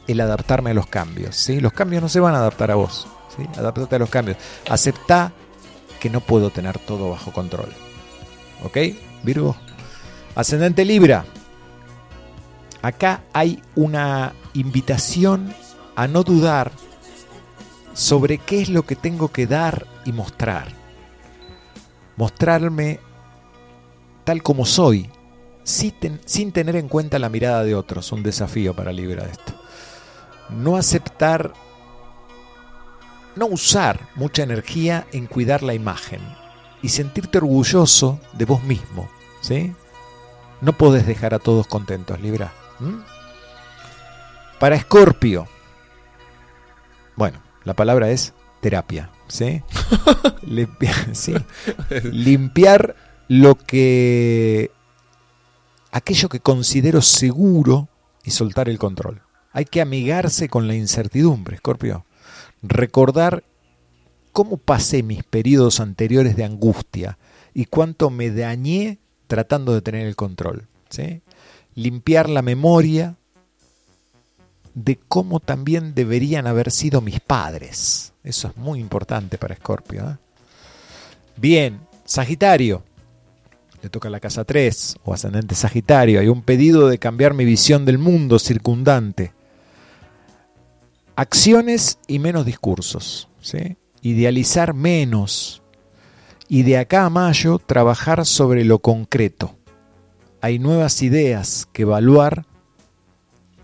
[0.09, 1.37] el adaptarme a los cambios?
[1.37, 1.61] ¿sí?
[1.61, 3.07] Los cambios no se van a adaptar a vos.
[3.37, 3.47] ¿sí?
[3.59, 4.39] Adaptate a los cambios.
[4.69, 5.33] Aceptá
[6.01, 7.69] que no puedo tener todo bajo control.
[8.65, 8.79] ¿Ok?
[9.23, 9.57] Virgo.
[10.35, 11.25] Ascendente Libra.
[12.83, 15.55] Acá hay una invitación
[15.97, 16.73] a no dudar
[17.95, 20.69] sobre qué es lo que tengo que dar y mostrar.
[22.17, 23.01] Mostrarme
[24.25, 25.09] tal como soy,
[25.63, 28.11] sin, ten- sin tener en cuenta la mirada de otros.
[28.13, 29.55] Un desafío para Libra esto.
[30.51, 31.53] No aceptar,
[33.37, 36.21] no usar mucha energía en cuidar la imagen
[36.83, 39.09] y sentirte orgulloso de vos mismo.
[39.41, 39.73] ¿sí?
[40.65, 42.55] No podés dejar a todos contentos, Libra.
[42.81, 43.03] ¿m?
[44.59, 45.47] Para Escorpio,
[47.17, 49.63] bueno, la palabra es terapia, sí.
[52.05, 52.97] Limpiar
[53.29, 54.71] lo que
[55.93, 57.91] aquello que considero seguro
[58.25, 59.21] y soltar el control.
[59.53, 62.07] Hay que amigarse con la incertidumbre, Escorpio.
[62.63, 63.45] Recordar
[64.33, 67.19] cómo pasé mis periodos anteriores de angustia
[67.53, 70.67] y cuánto me dañé tratando de tener el control.
[71.75, 73.17] Limpiar la memoria
[74.75, 78.13] de cómo también deberían haber sido mis padres.
[78.23, 80.11] Eso es muy importante para Escorpio.
[80.11, 80.17] ¿eh?
[81.37, 82.83] Bien, Sagitario.
[83.83, 86.21] Le toca la casa 3 o ascendente Sagitario.
[86.21, 89.33] Hay un pedido de cambiar mi visión del mundo circundante.
[91.17, 93.29] Acciones y menos discursos.
[94.01, 95.63] Idealizar menos.
[96.49, 99.57] Y de acá a mayo trabajar sobre lo concreto.
[100.41, 102.45] Hay nuevas ideas que evaluar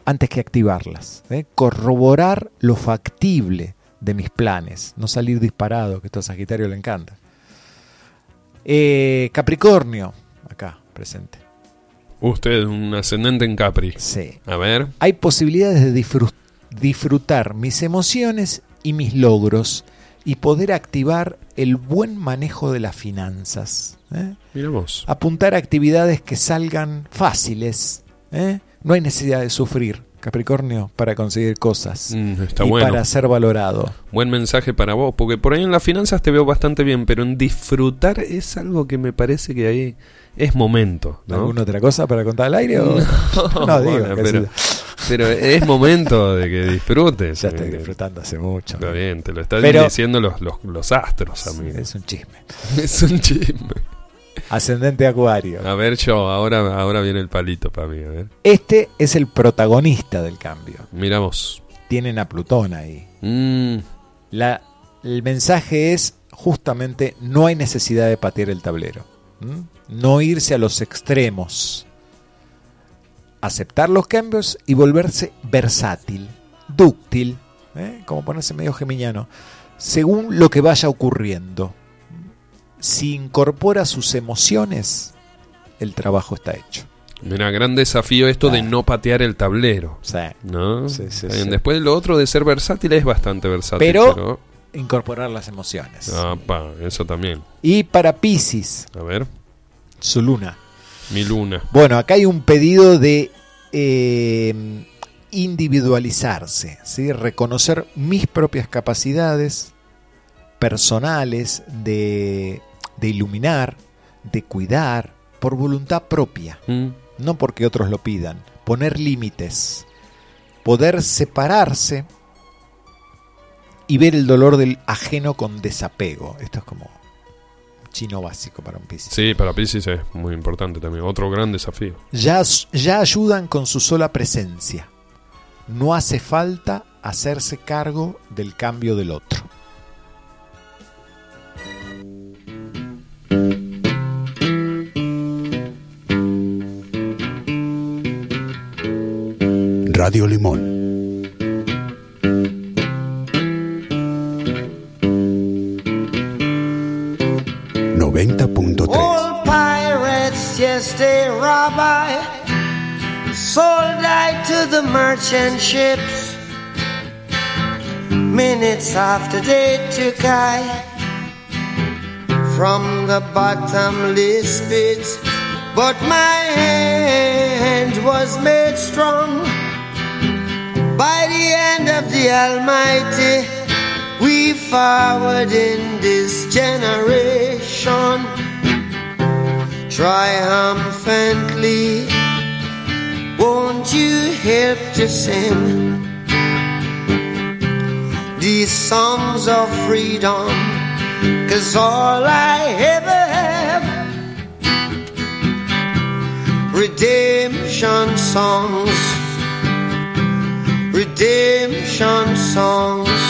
[0.06, 1.22] antes que activarlas.
[1.30, 1.44] ¿eh?
[1.54, 4.94] Corroborar lo factible de mis planes.
[4.96, 7.16] No salir disparado, que esto a Sagitario le encanta.
[8.64, 10.12] Eh, Capricornio,
[10.48, 11.38] acá presente.
[12.20, 13.94] Usted, un ascendente en Capri.
[13.96, 14.38] Sí.
[14.46, 14.88] A ver.
[14.98, 16.34] Hay posibilidades de disfrut-
[16.70, 19.84] disfrutar mis emociones y mis logros
[20.24, 23.98] y poder activar el buen manejo de las finanzas.
[24.14, 24.34] ¿eh?
[24.54, 25.04] Mira vos.
[25.06, 28.02] Apuntar a actividades que salgan fáciles.
[28.32, 28.60] ¿eh?
[28.82, 32.88] No hay necesidad de sufrir, Capricornio, para conseguir cosas Mm, está y bueno.
[32.88, 33.92] para ser valorado.
[34.12, 37.22] Buen mensaje para vos, porque por ahí en las finanzas te veo bastante bien, pero
[37.22, 39.96] en disfrutar es algo que me parece que ahí
[40.36, 41.22] es momento.
[41.26, 41.36] ¿no?
[41.36, 42.80] ¿Alguna otra cosa para contar al aire?
[42.80, 42.96] o-
[43.54, 44.46] No, No, digo, bueno, pero.
[45.10, 47.42] Pero es momento de que disfrutes.
[47.42, 48.76] Ya estoy Eh, disfrutando hace mucho.
[48.76, 51.78] Está bien, te lo están Pero- diciendo los, los, los astros, amigo.
[51.78, 52.38] Es un chisme.
[52.82, 53.74] Es un chisme.
[54.48, 55.60] Ascendente Acuario.
[55.68, 58.02] A ver, yo, ahora, ahora viene el palito para mí.
[58.02, 58.26] A ver.
[58.42, 60.76] Este es el protagonista del cambio.
[60.92, 61.62] Mira vos.
[61.88, 63.06] Tienen a Plutón ahí.
[63.20, 63.78] Mm,
[64.30, 64.62] La,
[65.04, 69.04] el mensaje es justamente no hay necesidad de patear el tablero.
[69.88, 71.86] No irse a los extremos.
[73.40, 76.28] Aceptar los cambios y volverse versátil,
[76.68, 77.38] dúctil,
[77.74, 78.02] ¿eh?
[78.04, 79.28] como ponerse medio geminiano,
[79.78, 81.72] según lo que vaya ocurriendo.
[82.80, 85.14] Si incorpora sus emociones,
[85.78, 86.84] el trabajo está hecho.
[87.22, 88.62] mira, gran desafío esto de Ah.
[88.62, 89.98] no patear el tablero.
[90.00, 90.88] Sea, ¿No?
[90.88, 91.48] Sí, sí, sí.
[91.50, 93.86] Después lo otro de ser versátil es bastante versátil.
[93.86, 94.40] Pero- Pero,
[94.72, 96.10] incorporar las emociones.
[96.14, 97.42] Apa, eso también.
[97.60, 99.26] Y para Pisces, A ver,
[99.98, 100.56] su luna.
[101.10, 101.62] Mi luna.
[101.72, 103.30] Bueno, acá hay un pedido de
[103.72, 104.84] eh,
[105.30, 107.12] individualizarse, ¿sí?
[107.12, 109.72] reconocer mis propias capacidades
[110.58, 112.60] personales de,
[112.96, 113.76] de iluminar,
[114.24, 116.88] de cuidar, por voluntad propia, Mm,
[117.18, 118.44] no porque otros lo pidan.
[118.64, 119.86] Poner límites,
[120.62, 122.04] poder separarse
[123.88, 126.36] y ver el dolor del ajeno con desapego.
[126.40, 126.88] Esto es como
[127.90, 129.12] chino básico para un Piscis.
[129.12, 131.04] Sí, para Pisces es muy importante también.
[131.04, 131.94] Otro gran desafío.
[132.12, 134.88] ya, ya ayudan con su sola presencia.
[135.68, 139.40] No hace falta hacerse cargo del cambio del otro.
[149.92, 150.79] Radio Limón.
[158.20, 161.72] Old pirates, yes, they rob
[163.34, 166.36] Sold I to the merchant ships.
[168.10, 170.60] Minutes after they took I
[172.56, 175.06] from the bottomless pit.
[175.74, 179.38] But my hand was made strong
[180.98, 183.59] by the hand of the Almighty.
[184.20, 188.20] We forward in this generation
[189.88, 192.06] triumphantly.
[193.38, 196.02] Won't you help to sing
[198.38, 200.50] these songs of freedom?
[201.48, 202.58] Cause all I
[202.96, 203.84] ever have,
[206.74, 208.90] redemption songs,
[210.92, 213.29] redemption songs.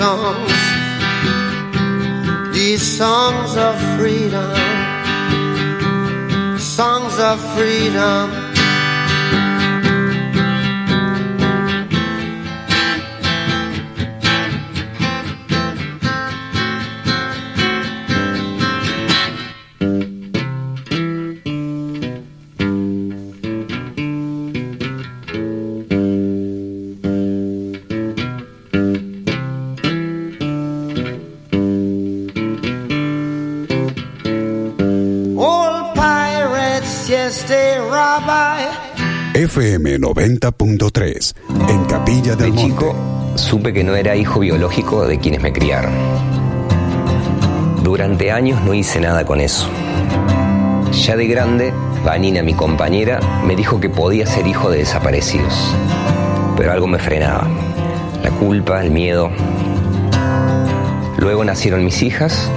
[0.00, 0.52] songs.
[2.54, 4.56] These songs of freedom,
[6.58, 8.39] songs of freedom.
[39.50, 41.34] FM 90.3
[41.68, 42.62] en Capilla del De Monte.
[42.62, 42.94] chico
[43.34, 45.92] supe que no era hijo biológico de quienes me criaron.
[47.82, 49.68] Durante años no hice nada con eso.
[50.92, 51.72] Ya de grande,
[52.04, 55.74] Vanina, mi compañera, me dijo que podía ser hijo de desaparecidos.
[56.56, 57.48] Pero algo me frenaba.
[58.22, 59.32] La culpa, el miedo.
[61.18, 62.48] Luego nacieron mis hijas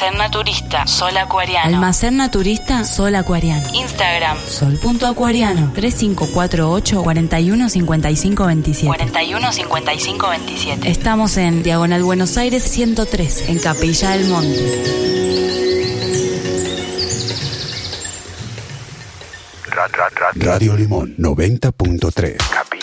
[0.00, 1.76] Almacén Naturista, Sol Acuariano.
[1.76, 3.68] Almacén Naturista, Sol Acuariano.
[3.74, 5.72] Instagram, sol.acuariano.
[5.74, 15.10] 3548 415527 415527 Estamos en Diagonal Buenos Aires 103, en Capilla del Monte.
[20.36, 22.79] Radio Limón 90.3.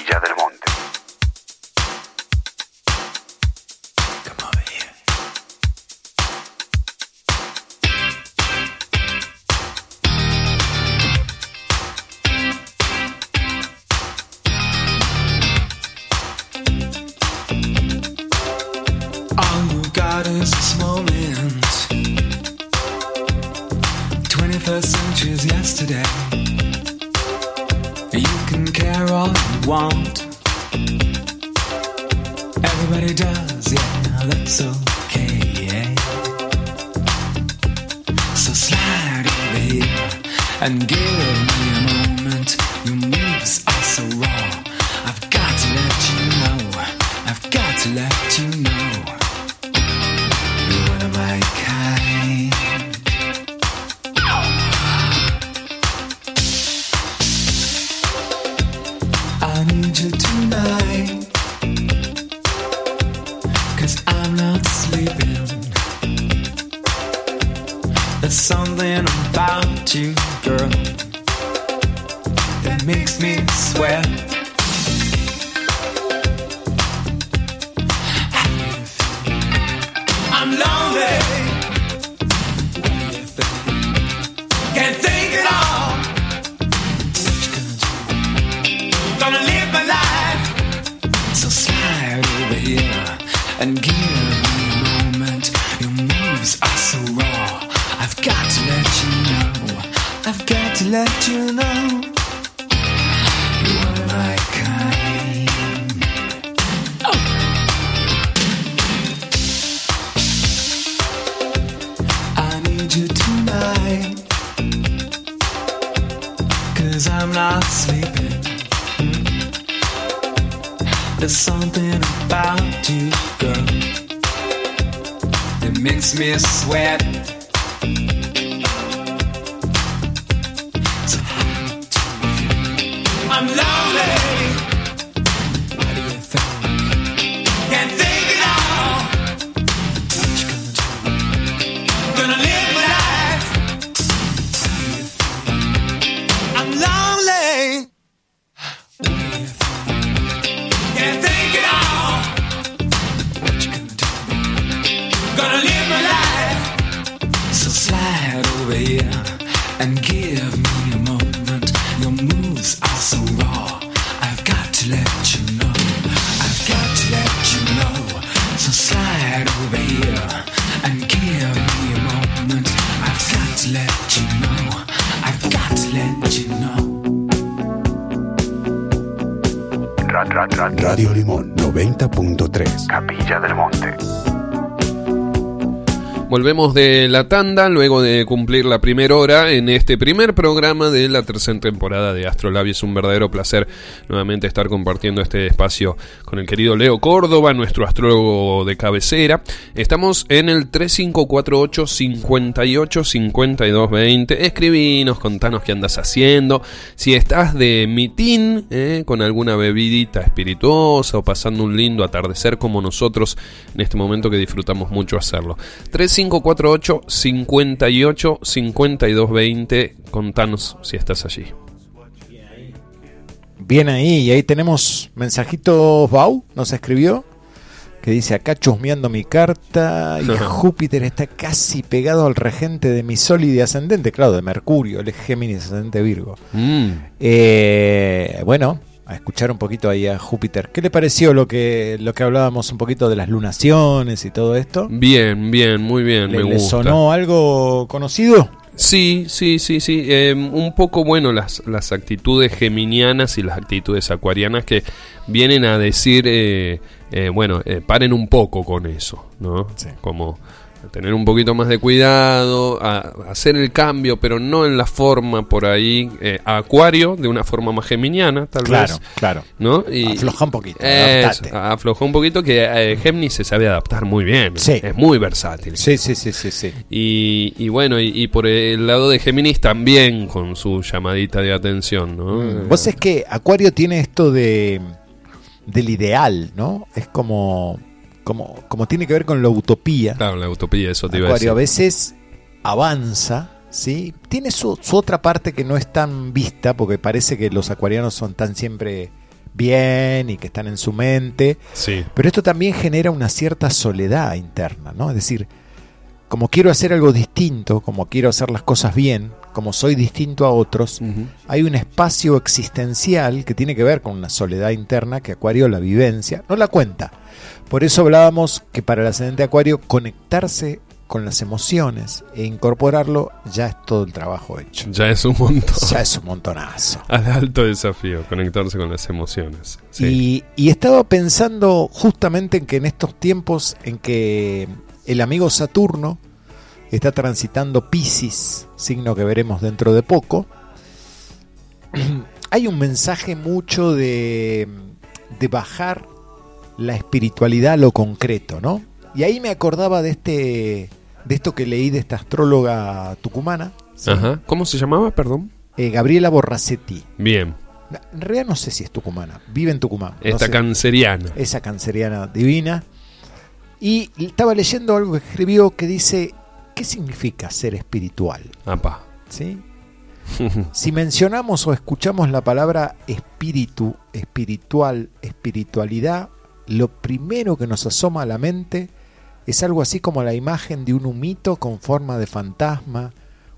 [186.38, 191.10] Volvemos de la tanda luego de cumplir la primera hora en este primer programa de
[191.10, 192.74] la tercera temporada de Astrolabio.
[192.74, 193.68] Es un verdadero placer
[194.08, 199.42] nuevamente estar compartiendo este espacio con el querido Leo Córdoba, nuestro astrólogo de cabecera.
[199.74, 204.46] Estamos en el 3548 58 52 20.
[204.46, 206.62] Escribinos, contanos qué andas haciendo.
[206.94, 212.80] Si estás de mitin eh, con alguna bebidita espirituosa o pasando un lindo atardecer como
[212.80, 213.40] nosotros
[213.74, 215.58] en este momento que disfrutamos mucho hacerlo.
[216.30, 219.96] 3548 58 52 20.
[220.12, 221.46] Contanos si estás allí.
[223.60, 226.10] Bien ahí, y ahí tenemos mensajitos.
[226.10, 227.26] Bau nos escribió
[228.08, 233.18] que dice acá chusmeando mi carta y Júpiter está casi pegado al regente de mi
[233.18, 236.38] Sol y de ascendente, claro, de Mercurio, el Géminis ascendente Virgo.
[236.54, 236.92] Mm.
[237.20, 240.70] Eh, bueno, a escuchar un poquito ahí a Júpiter.
[240.74, 244.56] ¿Qué le pareció lo que lo que hablábamos un poquito de las lunaciones y todo
[244.56, 244.88] esto?
[244.90, 246.70] Bien, bien, muy bien, ¿Le, me le gusta.
[246.70, 248.50] sonó algo conocido?
[248.76, 250.06] Sí, sí, sí, sí.
[250.08, 254.84] Eh, un poco, bueno, las, las actitudes geminianas y las actitudes acuarianas que
[255.26, 256.80] vienen a decir, eh,
[257.12, 259.68] eh, bueno, eh, paren un poco con eso, ¿no?
[260.02, 260.38] Como
[260.92, 262.98] tener un poquito más de cuidado, a,
[263.28, 267.28] a hacer el cambio, pero no en la forma por ahí, eh, a Acuario, de
[267.28, 269.02] una forma más geminiana, tal Claro, vez.
[269.16, 269.44] claro.
[269.60, 269.84] ¿no?
[269.92, 271.50] Y, Afloja un poquito, adaptate.
[271.54, 274.54] afloja un poquito que eh, Gemini se sabe adaptar muy bien.
[274.58, 274.80] Sí.
[274.84, 275.78] Es muy versátil.
[275.78, 276.74] Sí, sí, sí, sí, sí.
[276.90, 281.54] Y, y bueno, y, y por el lado de Géminis también con su llamadita de
[281.54, 282.38] atención, ¿no?
[282.42, 282.68] Mm.
[282.70, 284.82] Vos es que Acuario tiene esto de
[285.66, 286.88] del ideal, ¿no?
[286.96, 287.78] Es como
[288.28, 290.16] como como tiene que ver con la utopía.
[290.16, 291.80] Claro, la utopía, eso te iba a Acuario decir.
[291.80, 292.16] a veces
[292.62, 294.14] avanza, ¿sí?
[294.28, 298.14] Tiene su, su otra parte que no es tan vista, porque parece que los acuarianos
[298.14, 299.12] son tan siempre
[299.54, 301.58] bien y que están en su mente.
[301.72, 302.04] Sí.
[302.14, 305.08] Pero esto también genera una cierta soledad interna, ¿no?
[305.08, 305.48] Es decir,
[306.28, 310.52] como quiero hacer algo distinto, como quiero hacer las cosas bien, como soy distinto a
[310.52, 311.00] otros,
[311.48, 315.80] hay un espacio existencial que tiene que ver con una soledad interna que Acuario la
[315.80, 317.12] vivencia, no la cuenta.
[317.70, 323.68] Por eso hablábamos que para el ascendente Acuario conectarse con las emociones e incorporarlo ya
[323.68, 324.90] es todo el trabajo hecho.
[324.92, 325.76] Ya es un montón.
[325.90, 327.02] Ya es un montonazo.
[327.08, 329.80] Al alto desafío, conectarse con las emociones.
[329.90, 330.44] Sí.
[330.56, 334.68] Y, y estaba pensando justamente en que en estos tiempos en que
[335.06, 336.20] el amigo Saturno
[336.92, 340.46] está transitando Pisces, signo que veremos dentro de poco,
[342.50, 344.68] hay un mensaje mucho de,
[345.40, 346.06] de bajar
[346.78, 348.82] la espiritualidad a lo concreto, ¿no?
[349.16, 350.90] Y ahí me acordaba de este
[351.26, 354.12] de esto que leí de esta astróloga tucumana, ¿sí?
[354.12, 354.40] Ajá.
[354.46, 355.52] ¿Cómo se llamaba, perdón?
[355.76, 357.04] Eh, Gabriela Borracetti.
[357.18, 357.56] Bien.
[358.14, 360.14] En realidad no sé si es tucumana, vive en Tucumán.
[360.14, 360.52] no Esta sé.
[360.52, 361.32] canceriana.
[361.36, 362.84] Esa canceriana divina.
[363.80, 366.34] Y estaba leyendo algo que escribió que dice,
[366.76, 368.42] ¿qué significa ser espiritual?
[368.66, 369.04] Apa.
[369.30, 369.60] ¿Sí?
[370.74, 376.30] Si mencionamos o escuchamos la palabra espíritu, espiritual, espiritualidad,
[376.68, 378.90] lo primero que nos asoma a la mente
[379.46, 383.14] es algo así como la imagen de un humito con forma de fantasma,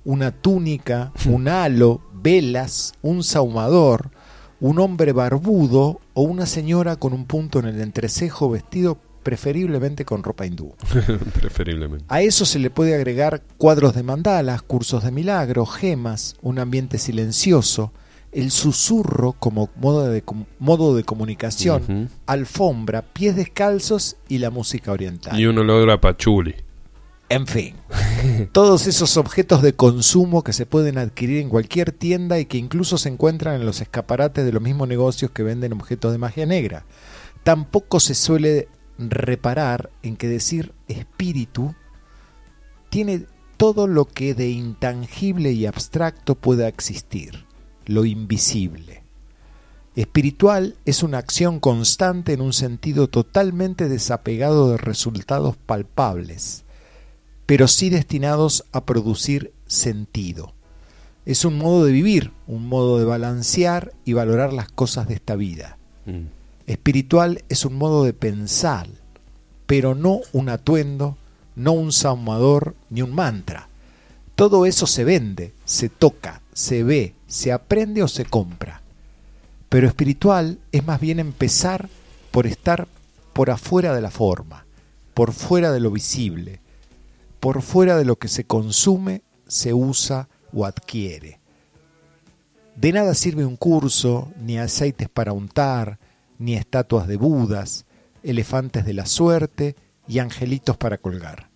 [0.05, 4.11] una túnica, un halo, velas, un sahumador,
[4.59, 10.23] un hombre barbudo o una señora con un punto en el entrecejo vestido preferiblemente con
[10.23, 10.73] ropa hindú.
[11.33, 12.05] Preferiblemente.
[12.07, 16.97] A eso se le puede agregar cuadros de mandalas, cursos de milagros, gemas, un ambiente
[16.97, 17.91] silencioso,
[18.31, 24.91] el susurro como modo de, com- modo de comunicación, alfombra, pies descalzos y la música
[24.91, 25.39] oriental.
[25.39, 26.55] Y un olor a pachuli.
[27.31, 27.75] En fin,
[28.51, 32.97] todos esos objetos de consumo que se pueden adquirir en cualquier tienda y que incluso
[32.97, 36.85] se encuentran en los escaparates de los mismos negocios que venden objetos de magia negra.
[37.43, 41.75] Tampoco se suele reparar en que decir espíritu
[42.89, 43.25] tiene
[43.57, 47.45] todo lo que de intangible y abstracto pueda existir,
[47.89, 49.01] lo invisible.
[49.95, 56.65] Espiritual es una acción constante en un sentido totalmente desapegado de resultados palpables,
[57.47, 60.53] pero sí destinados a producir sentido.
[61.25, 65.35] Es un modo de vivir, un modo de balancear y valorar las cosas de esta
[65.35, 65.79] vida.
[66.05, 66.27] Mm.
[66.67, 68.87] Espiritual es un modo de pensar,
[69.65, 71.17] pero no un atuendo,
[71.55, 73.67] no un saumador ni un mantra.
[74.35, 78.81] Todo eso se vende, se toca, se ve, se aprende o se compra.
[79.69, 81.87] Pero espiritual es más bien empezar
[82.31, 82.89] por estar
[83.31, 84.65] por afuera de la forma,
[85.13, 86.59] por fuera de lo visible,
[87.39, 91.39] por fuera de lo que se consume, se usa o adquiere.
[92.75, 95.99] De nada sirve un curso, ni aceites para untar,
[96.37, 97.85] ni estatuas de Budas,
[98.23, 99.75] elefantes de la suerte
[100.07, 101.49] y angelitos para colgar.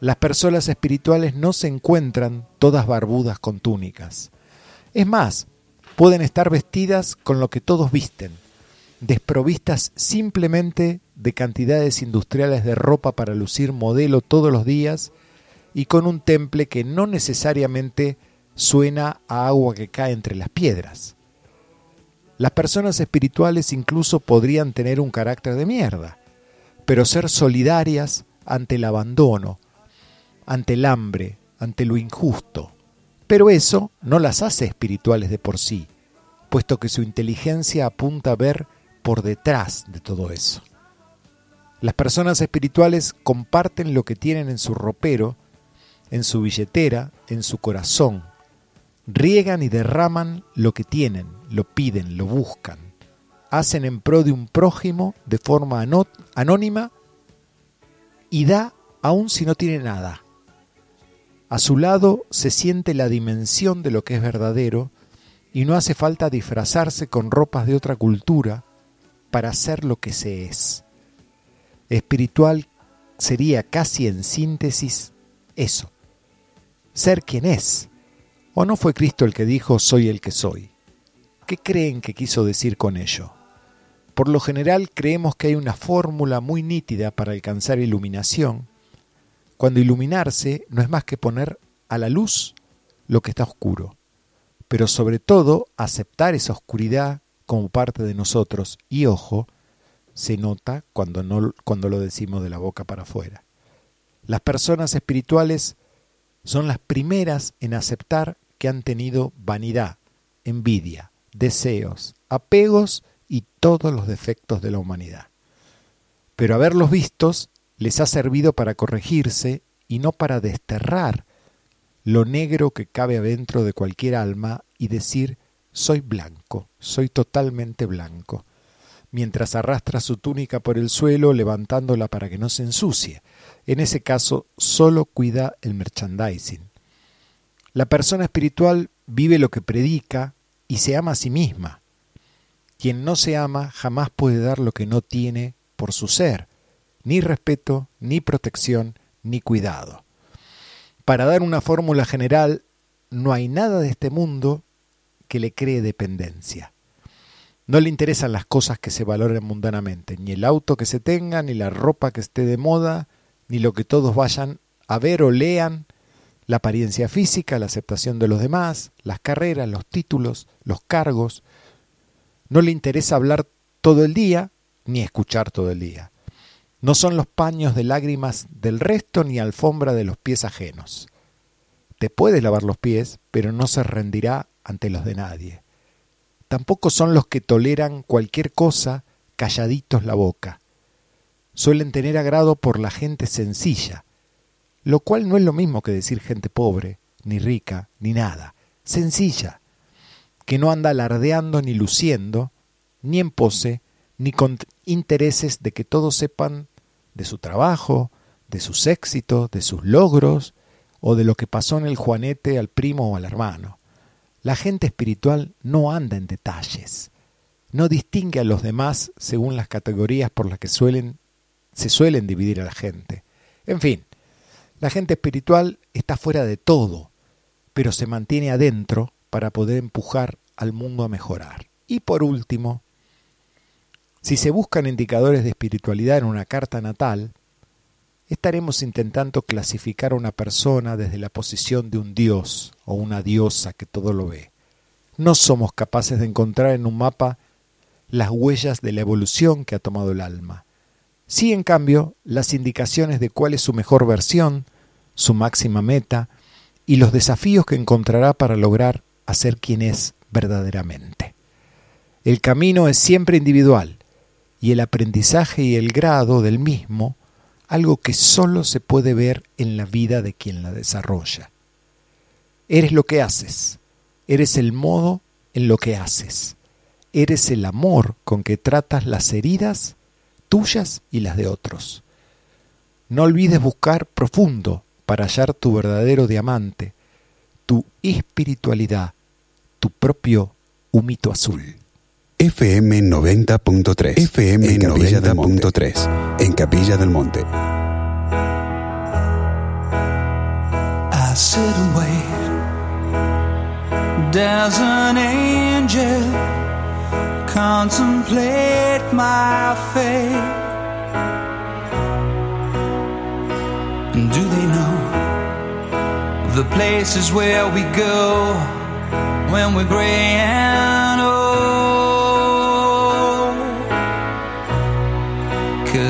[0.00, 4.31] Las personas espirituales no se encuentran todas barbudas con túnicas.
[4.94, 5.46] Es más,
[5.96, 8.32] pueden estar vestidas con lo que todos visten,
[9.00, 15.12] desprovistas simplemente de cantidades industriales de ropa para lucir modelo todos los días
[15.72, 18.18] y con un temple que no necesariamente
[18.54, 21.16] suena a agua que cae entre las piedras.
[22.36, 26.18] Las personas espirituales incluso podrían tener un carácter de mierda,
[26.84, 29.58] pero ser solidarias ante el abandono,
[30.44, 32.72] ante el hambre, ante lo injusto.
[33.32, 35.86] Pero eso no las hace espirituales de por sí,
[36.50, 38.66] puesto que su inteligencia apunta a ver
[39.00, 40.60] por detrás de todo eso.
[41.80, 45.36] Las personas espirituales comparten lo que tienen en su ropero,
[46.10, 48.22] en su billetera, en su corazón.
[49.06, 52.80] Riegan y derraman lo que tienen, lo piden, lo buscan.
[53.50, 56.92] Hacen en pro de un prójimo de forma anó- anónima
[58.28, 60.21] y da aun si no tiene nada.
[61.52, 64.90] A su lado se siente la dimensión de lo que es verdadero
[65.52, 68.64] y no hace falta disfrazarse con ropas de otra cultura
[69.30, 70.82] para ser lo que se es.
[71.90, 72.68] Espiritual
[73.18, 75.12] sería casi en síntesis
[75.54, 75.90] eso,
[76.94, 77.90] ser quien es.
[78.54, 80.70] ¿O no fue Cristo el que dijo soy el que soy?
[81.46, 83.30] ¿Qué creen que quiso decir con ello?
[84.14, 88.68] Por lo general creemos que hay una fórmula muy nítida para alcanzar iluminación,
[89.62, 92.56] cuando iluminarse no es más que poner a la luz
[93.06, 93.96] lo que está oscuro,
[94.66, 99.46] pero sobre todo aceptar esa oscuridad como parte de nosotros y ojo,
[100.14, 103.44] se nota cuando, no, cuando lo decimos de la boca para afuera.
[104.26, 105.76] Las personas espirituales
[106.42, 109.98] son las primeras en aceptar que han tenido vanidad,
[110.42, 115.28] envidia, deseos, apegos y todos los defectos de la humanidad.
[116.34, 117.48] Pero haberlos vistos
[117.82, 121.26] les ha servido para corregirse y no para desterrar
[122.04, 125.36] lo negro que cabe adentro de cualquier alma y decir
[125.72, 128.44] soy blanco, soy totalmente blanco,
[129.10, 133.22] mientras arrastra su túnica por el suelo levantándola para que no se ensucie.
[133.66, 136.70] En ese caso, solo cuida el merchandising.
[137.72, 140.34] La persona espiritual vive lo que predica
[140.68, 141.80] y se ama a sí misma.
[142.78, 146.48] Quien no se ama jamás puede dar lo que no tiene por su ser,
[147.04, 150.04] ni respeto, ni protección, ni cuidado.
[151.04, 152.64] Para dar una fórmula general,
[153.10, 154.62] no hay nada de este mundo
[155.28, 156.72] que le cree dependencia.
[157.66, 161.42] No le interesan las cosas que se valoren mundanamente, ni el auto que se tenga,
[161.42, 163.08] ni la ropa que esté de moda,
[163.48, 164.58] ni lo que todos vayan
[164.88, 165.86] a ver o lean,
[166.46, 171.42] la apariencia física, la aceptación de los demás, las carreras, los títulos, los cargos.
[172.48, 173.46] No le interesa hablar
[173.80, 174.50] todo el día,
[174.84, 176.11] ni escuchar todo el día.
[176.82, 181.06] No son los paños de lágrimas del resto ni alfombra de los pies ajenos.
[182.00, 185.62] Te puedes lavar los pies, pero no se rendirá ante los de nadie.
[186.48, 189.04] Tampoco son los que toleran cualquier cosa
[189.36, 190.58] calladitos la boca.
[191.54, 194.04] Suelen tener agrado por la gente sencilla,
[194.82, 199.60] lo cual no es lo mismo que decir gente pobre, ni rica, ni nada, sencilla,
[200.46, 202.50] que no anda alardeando ni luciendo,
[203.02, 203.82] ni en pose,
[204.18, 206.66] ni con intereses de que todos sepan
[207.14, 208.10] de su trabajo,
[208.48, 210.54] de sus éxitos, de sus logros,
[211.00, 213.78] o de lo que pasó en el juanete al primo o al hermano.
[214.40, 217.10] La gente espiritual no anda en detalles,
[217.72, 221.18] no distingue a los demás según las categorías por las que suelen,
[221.72, 223.24] se suelen dividir a la gente.
[223.66, 224.04] En fin,
[224.78, 227.10] la gente espiritual está fuera de todo,
[227.72, 231.68] pero se mantiene adentro para poder empujar al mundo a mejorar.
[231.86, 232.82] Y por último,
[234.22, 237.32] si se buscan indicadores de espiritualidad en una carta natal,
[238.28, 243.72] estaremos intentando clasificar a una persona desde la posición de un dios o una diosa
[243.72, 244.52] que todo lo ve.
[245.16, 247.38] No somos capaces de encontrar en un mapa
[248.08, 250.66] las huellas de la evolución que ha tomado el alma.
[251.26, 254.66] Sí, en cambio, las indicaciones de cuál es su mejor versión,
[255.14, 256.28] su máxima meta
[256.86, 261.34] y los desafíos que encontrará para lograr hacer quien es verdaderamente.
[262.22, 263.98] El camino es siempre individual
[264.62, 267.16] y el aprendizaje y el grado del mismo
[267.66, 271.50] algo que solo se puede ver en la vida de quien la desarrolla.
[272.68, 273.80] Eres lo que haces,
[274.28, 275.20] eres el modo
[275.52, 276.56] en lo que haces,
[277.12, 279.96] eres el amor con que tratas las heridas
[280.48, 282.04] tuyas y las de otros.
[283.08, 286.94] No olvides buscar profundo para hallar tu verdadero diamante,
[287.66, 289.14] tu espiritualidad,
[289.80, 290.54] tu propio
[290.92, 291.81] humito azul.
[292.42, 294.14] FM 90.3.
[294.16, 296.40] FM 90.3.
[296.40, 297.44] En Capilla del Monte.
[301.12, 302.42] I sit and wait.
[304.32, 306.22] Does an angel
[307.46, 310.34] contemplate my fate?
[314.14, 314.96] And do they know
[316.56, 318.52] the places where we go
[319.52, 321.01] when we're gray and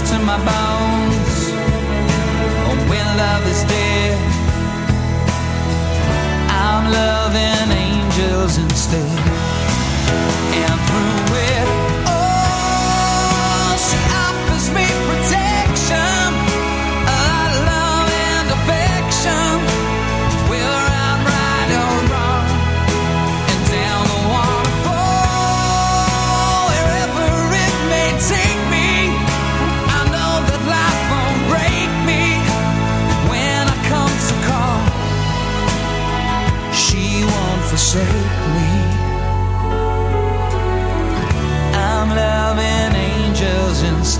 [0.00, 1.50] flesh to my bones.
[2.88, 4.18] When love is dead,
[6.48, 9.18] I'm loving angels instead.
[10.52, 10.89] And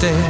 [0.03, 0.30] instead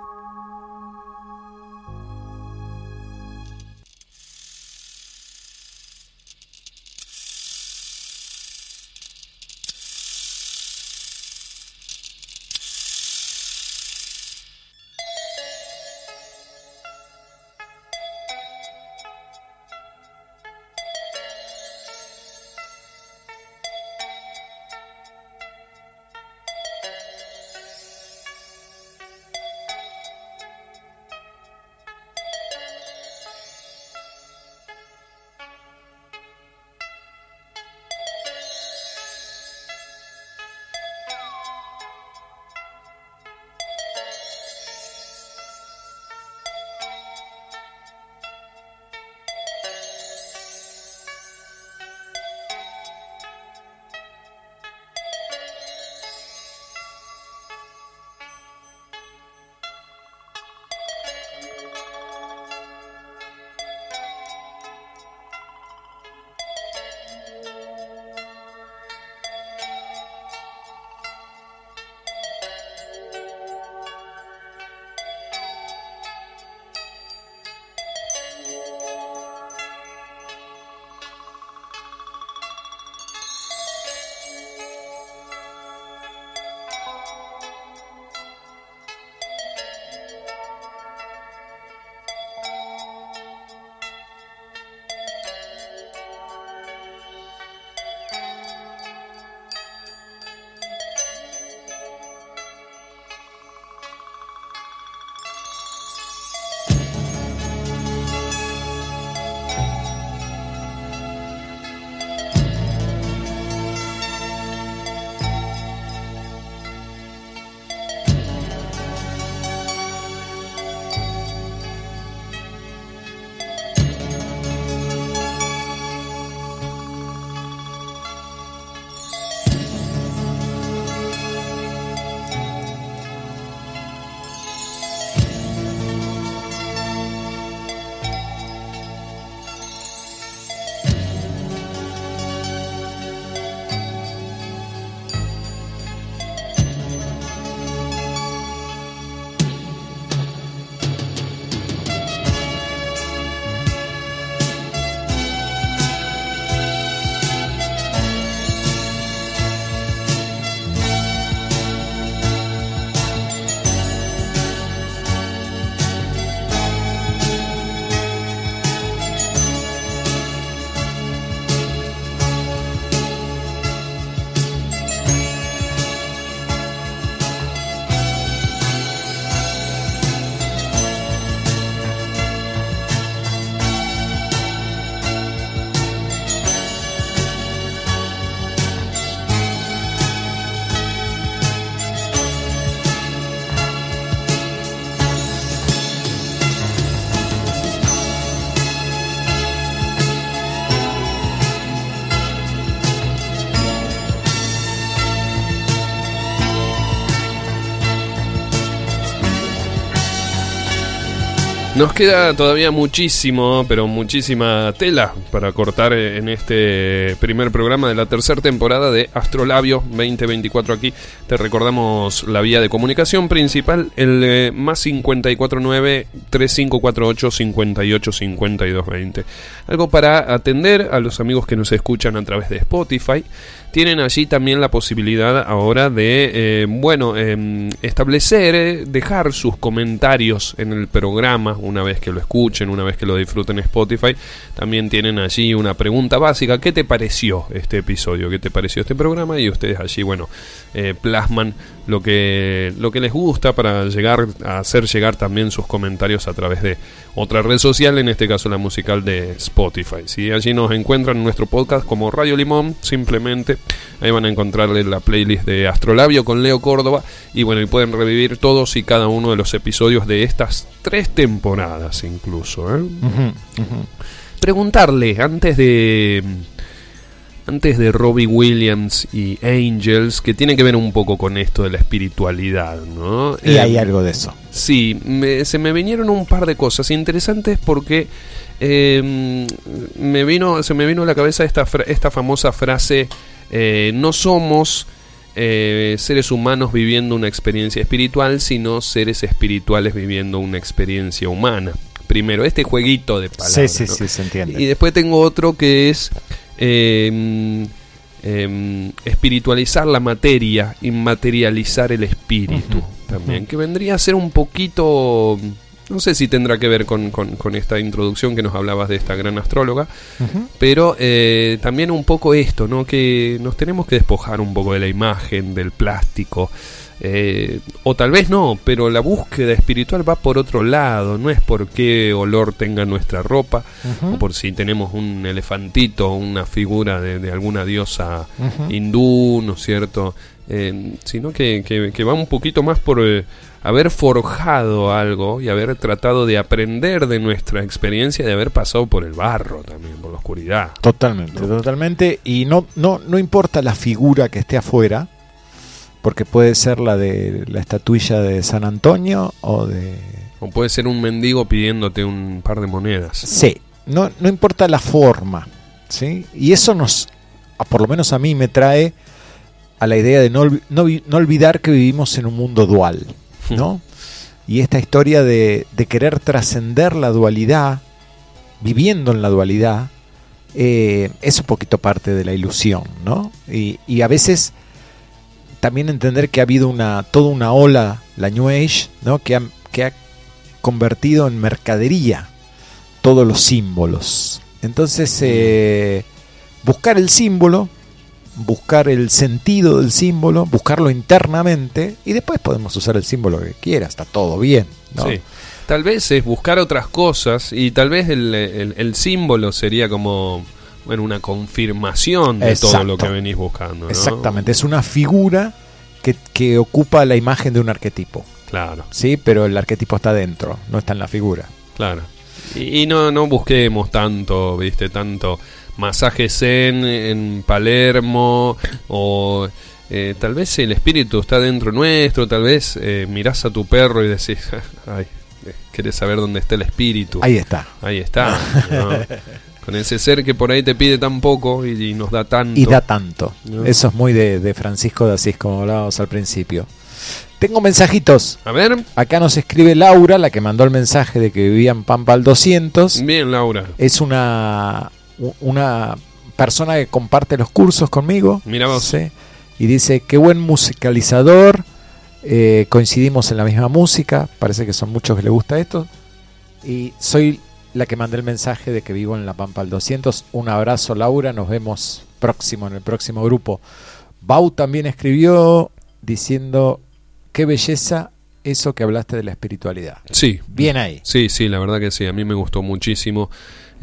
[211.81, 218.05] Nos queda todavía muchísimo, pero muchísima tela para cortar en este primer programa de la
[218.05, 220.93] tercera temporada de Astrolabio 2024 aquí.
[221.25, 224.51] Te recordamos la vía de comunicación principal, el eh,
[226.39, 229.23] más 549-3548-585220.
[229.67, 233.23] Algo para atender a los amigos que nos escuchan a través de Spotify
[233.71, 240.55] tienen allí también la posibilidad ahora de, eh, bueno, em, establecer, eh, dejar sus comentarios
[240.57, 244.13] en el programa una vez que lo escuchen, una vez que lo disfruten en Spotify.
[244.55, 246.59] También tienen allí una pregunta básica.
[246.59, 248.29] ¿Qué te pareció este episodio?
[248.29, 249.39] ¿Qué te pareció este programa?
[249.39, 250.27] Y ustedes allí, bueno,
[250.73, 251.53] eh, plasman
[251.87, 256.33] lo que, lo que les gusta para llegar a hacer llegar también sus comentarios a
[256.33, 256.77] través de
[257.15, 260.03] otra red social, en este caso la musical de Spotify.
[260.05, 263.57] Si allí nos encuentran en nuestro podcast como Radio Limón, simplemente
[263.99, 267.03] ahí van a encontrarle la playlist de Astrolabio con Leo Córdoba
[267.33, 271.09] y bueno, y pueden revivir todos y cada uno de los episodios de estas tres
[271.09, 272.75] temporadas incluso.
[272.75, 272.83] ¿eh?
[274.39, 276.23] Preguntarle antes de
[277.47, 281.71] antes de Robbie Williams y Angels, que tiene que ver un poco con esto de
[281.71, 283.37] la espiritualidad, ¿no?
[283.43, 284.33] Y hay Eh, algo de eso.
[284.51, 288.07] Sí, me- se me vinieron un par de cosas interesantes porque
[288.59, 289.47] eh,
[289.97, 293.07] me vino, se me vino a la cabeza esta, esta famosa frase,
[293.49, 294.85] eh, no somos
[295.35, 301.71] eh, seres humanos viviendo una experiencia espiritual, sino seres espirituales viviendo una experiencia humana.
[302.07, 303.71] Primero, este jueguito de palabras.
[303.71, 303.95] Sí, sí, ¿no?
[303.95, 304.61] sí, se entiende.
[304.61, 306.11] Y después tengo otro que es
[308.23, 315.39] eh, espiritualizar la materia, inmaterializar el espíritu también, que vendría a ser un poquito,
[315.89, 318.95] no sé si tendrá que ver con, con- con esta introducción que nos hablabas de
[318.95, 319.87] esta gran astróloga,
[320.59, 322.85] pero eh, también un poco esto, ¿no?
[322.85, 326.49] Que nos tenemos que despojar un poco de la imagen, del plástico.
[327.03, 331.41] Eh, o tal vez no, pero la búsqueda espiritual va por otro lado, no es
[331.41, 333.63] por qué olor tenga nuestra ropa,
[334.13, 338.27] o por si tenemos un elefantito, una figura de, de alguna diosa
[338.69, 340.15] hindú, ¿no es cierto?
[340.49, 343.25] Eh, sino que, que- que va un poquito más por eh,
[343.63, 349.03] haber forjado algo y haber tratado de aprender de nuestra experiencia de haber pasado por
[349.03, 350.71] el barro también, por la oscuridad.
[350.81, 352.19] Totalmente, totalmente.
[352.23, 355.07] Y no, no, no importa la figura que esté afuera,
[356.01, 359.99] porque puede ser la de la estatuilla de San Antonio o de...
[360.39, 363.17] O puede ser un mendigo pidiéndote un par de monedas.
[363.17, 365.47] Sí, no, no importa la forma,
[365.87, 366.25] ¿sí?
[366.33, 367.07] Y eso nos,
[367.69, 368.93] por lo menos a mí, me trae
[369.79, 373.05] a la idea de no, no no olvidar que vivimos en un mundo dual,
[373.49, 373.81] ¿no?
[374.47, 377.81] Y esta historia de, de querer trascender la dualidad,
[378.61, 379.89] viviendo en la dualidad,
[380.55, 383.31] eh, es un poquito parte de la ilusión, ¿no?
[383.47, 384.53] Y, y a veces
[385.61, 389.19] también entender que ha habido una toda una ola, la New Age, ¿no?
[389.19, 389.93] que, ha, que ha
[390.61, 392.27] convertido en mercadería
[393.01, 394.41] todos los símbolos.
[394.61, 396.03] Entonces, eh,
[396.63, 397.69] buscar el símbolo,
[398.35, 403.87] buscar el sentido del símbolo, buscarlo internamente y después podemos usar el símbolo que quiera,
[403.87, 404.67] está todo bien.
[404.95, 405.07] ¿no?
[405.09, 405.19] Sí.
[405.67, 410.43] Tal vez es buscar otras cosas y tal vez el, el- el símbolo sería como
[410.85, 413.85] bueno una confirmación de todo lo que venís buscando.
[413.85, 413.89] ¿no?
[413.91, 415.53] Exactamente, es una figura
[416.01, 418.25] que, que ocupa la imagen de un arquetipo.
[418.49, 421.45] Claro, Sí, pero el arquetipo está dentro, no está en la figura.
[421.75, 422.01] claro.
[422.55, 425.39] Y, y no, no busquemos tanto, viste, tanto
[425.77, 428.57] masaje zen en Palermo
[428.89, 429.47] o
[429.89, 434.03] eh, tal vez el espíritu está dentro nuestro, tal vez eh, mirás a tu perro
[434.03, 434.39] y decís,
[434.87, 435.05] ay,
[435.45, 437.19] eh, querés saber dónde está el espíritu.
[437.21, 437.67] Ahí está.
[437.81, 438.39] Ahí está.
[438.71, 438.89] ¿no?
[439.65, 442.59] Con ese ser que por ahí te pide tan poco y, y nos da tanto.
[442.59, 443.33] Y da tanto.
[443.45, 443.63] ¿no?
[443.65, 446.65] Eso es muy de, de Francisco de Asís, como hablábamos al principio.
[447.39, 448.39] Tengo mensajitos.
[448.45, 448.83] A ver.
[448.95, 452.23] Acá nos escribe Laura, la que mandó el mensaje de que vivía en Pampa al
[452.23, 453.03] 200.
[453.03, 453.65] Bien, Laura.
[453.77, 454.91] Es una,
[455.39, 455.95] una
[456.35, 458.41] persona que comparte los cursos conmigo.
[458.45, 458.83] Mira vos.
[458.83, 459.11] Sí.
[459.59, 461.63] Y dice, qué buen musicalizador.
[462.23, 464.27] eh, coincidimos en la misma música.
[464.39, 465.87] Parece que son muchos que le gusta esto.
[466.63, 467.39] Y soy
[467.73, 470.25] la que mandé el mensaje de que vivo en La Pampa al 200.
[470.33, 471.33] Un abrazo, Laura.
[471.33, 473.61] Nos vemos próximo en el próximo grupo.
[474.21, 475.71] Bau también escribió
[476.01, 476.79] diciendo,
[477.31, 478.11] qué belleza
[478.43, 479.99] eso que hablaste de la espiritualidad.
[480.11, 480.39] Sí.
[480.47, 481.01] Bien ahí.
[481.03, 482.05] Sí, sí, la verdad que sí.
[482.05, 483.29] A mí me gustó muchísimo.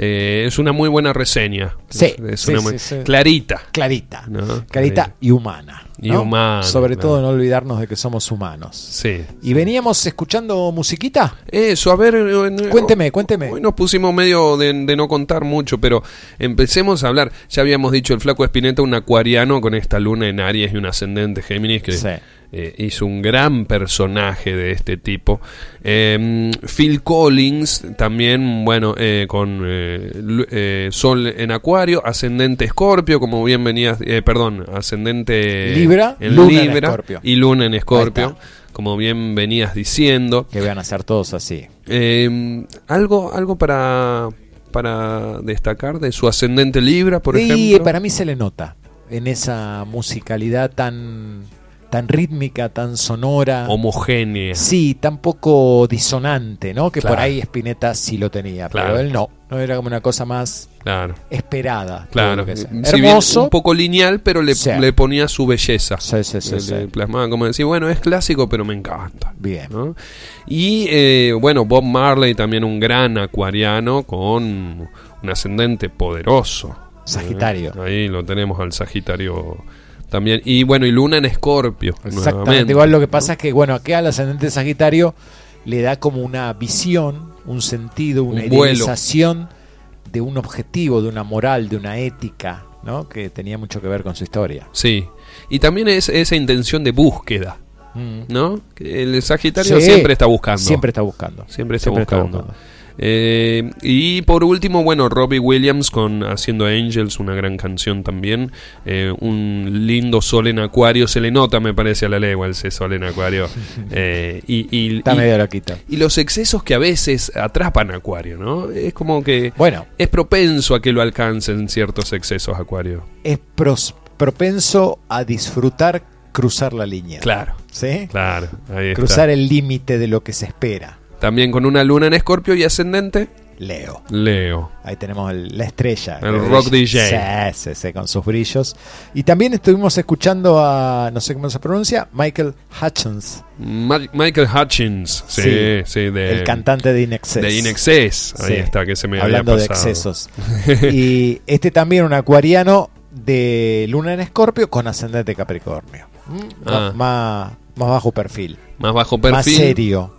[0.00, 1.76] Eh, es una muy buena reseña.
[1.88, 2.96] Sí, Es, sí, sí, muy- sí.
[3.04, 3.60] Clarita.
[3.72, 4.24] Clarita.
[4.28, 4.64] ¿no?
[4.66, 5.82] Clarita y humana.
[6.00, 6.22] Y ¿no?
[6.22, 7.08] humana, Sobre claro.
[7.08, 8.76] todo no olvidarnos de que somos humanos.
[8.76, 9.24] Sí.
[9.42, 11.34] ¿Y veníamos escuchando musiquita?
[11.48, 12.14] Eso, a ver.
[12.14, 13.50] eh, Cuénteme, cuénteme.
[13.50, 16.04] Hoy nos pusimos medio de, de no contar mucho, pero
[16.38, 17.32] empecemos a hablar.
[17.50, 20.86] Ya habíamos dicho el flaco Espineta, un acuariano con esta luna en Aries y un
[20.86, 22.06] ascendente Géminis que Sí.
[22.52, 25.40] Eh, hizo un gran personaje de este tipo.
[25.84, 30.12] Eh, Phil Collins también, bueno, eh, con eh,
[30.50, 36.66] eh, Sol en Acuario, ascendente Escorpio, como bien venías, perdón, ascendente Libra, en Luna en
[36.68, 37.20] Libra Escorpio.
[37.22, 38.36] y Luna en Escorpio,
[38.72, 40.46] como bien venías diciendo.
[40.50, 41.66] Que van a ser todos así.
[41.86, 44.28] Eh, algo, algo para
[44.70, 47.84] para destacar de su ascendente Libra, por y ejemplo.
[47.84, 48.76] para mí se le nota
[49.10, 51.40] en esa musicalidad tan,
[51.90, 53.66] tan rítmica, tan sonora.
[53.68, 54.54] homogénea.
[54.54, 56.90] Sí, tan poco disonante, ¿no?
[56.90, 58.88] Que por ahí Spinetta sí lo tenía, Claro.
[58.94, 59.30] pero él no.
[59.50, 61.14] No era como una cosa más Claro.
[61.30, 62.06] esperada.
[62.10, 62.68] Claro, lo que sea.
[62.68, 63.44] si bien hermoso.
[63.44, 64.70] un poco lineal, pero le, Sí.
[64.78, 65.96] le ponía su belleza.
[65.98, 66.74] Sí, sí, sí, le, sí.
[66.74, 69.32] le plasmaba como decir, bueno, es clásico, pero me encanta.
[69.38, 69.68] Bien.
[69.70, 69.96] ¿no?
[70.46, 74.42] Y eh, bueno, Bob Marley también un gran acuariano con
[75.22, 76.76] un ascendente poderoso.
[77.04, 77.72] Sagitario.
[77.76, 77.80] ¿eh?
[77.86, 79.64] Ahí lo tenemos al Sagitario
[80.08, 80.40] también.
[80.44, 81.94] Y bueno, y Luna en Escorpio.
[82.04, 82.32] Exactamente.
[82.32, 83.10] nuevamente, Igual lo que ¿no?
[83.10, 85.14] pasa es que, bueno, aquí al ascendente Sagitario
[85.64, 89.48] le da como una visión, un sentido, una Un idealización
[90.10, 93.08] de un objetivo, de una moral, de una ética, ¿no?
[93.08, 94.68] Que tenía mucho que ver con su historia.
[94.72, 95.06] Sí.
[95.50, 97.58] Y también es esa intención de búsqueda.
[97.94, 98.20] Mm.
[98.28, 98.60] ¿No?
[98.76, 100.62] El Sagitario Sí, siempre está buscando.
[100.62, 101.44] Siempre está buscando.
[101.48, 102.54] Siempre está Siempre está buscando.
[103.00, 108.50] Eh, y por último, bueno, Robbie Williams con Haciendo Angels, una gran canción también.
[108.84, 112.70] Eh, un lindo sol en acuario, se le nota, me parece, a la legua ese
[112.70, 113.48] sol en acuario.
[113.90, 115.74] Eh, y, y- Está y- medio loquito.
[115.88, 118.70] y los excesos que a veces atrapan a Acuario, ¿no?
[118.70, 123.04] Es como que Bueno, es propenso a que lo alcancen ciertos excesos Acuario.
[123.24, 126.02] es pros- propenso a disfrutar
[126.32, 127.20] cruzar la línea.
[127.20, 128.08] Claro, ¿Sí?
[128.10, 128.48] claro.
[128.74, 128.94] Ahí está.
[129.00, 130.97] Cruzar el límite de lo que se espera.
[131.20, 133.28] También con una luna en Escorpio y ascendente,
[133.58, 134.02] Leo.
[134.10, 134.70] Leo.
[134.84, 136.20] Ahí tenemos el- la estrella.
[136.22, 136.66] El rock.
[136.70, 137.52] DJ.
[137.52, 138.76] Sí, sí, sí, con sus brillos.
[139.14, 145.24] Y también estuvimos escuchando a, no sé cómo se pronuncia, Michael Hutchins, Ma- Michael Hutchins,
[145.26, 147.42] sí, Sí, sí, de, el cantante de Inexcess.
[147.42, 148.34] de Inexcess.
[148.40, 149.88] Ahí está, que se me Hablando había de pasado.
[149.90, 150.30] excesos.
[150.92, 156.06] y este también un acuariano de Luna en Escorpio con ascendente Capricornio.
[156.28, 156.92] Mm, Ah.
[156.94, 158.56] Más, más bajo perfil.
[158.78, 159.56] Más bajo Más perfil.
[159.56, 160.14] serio.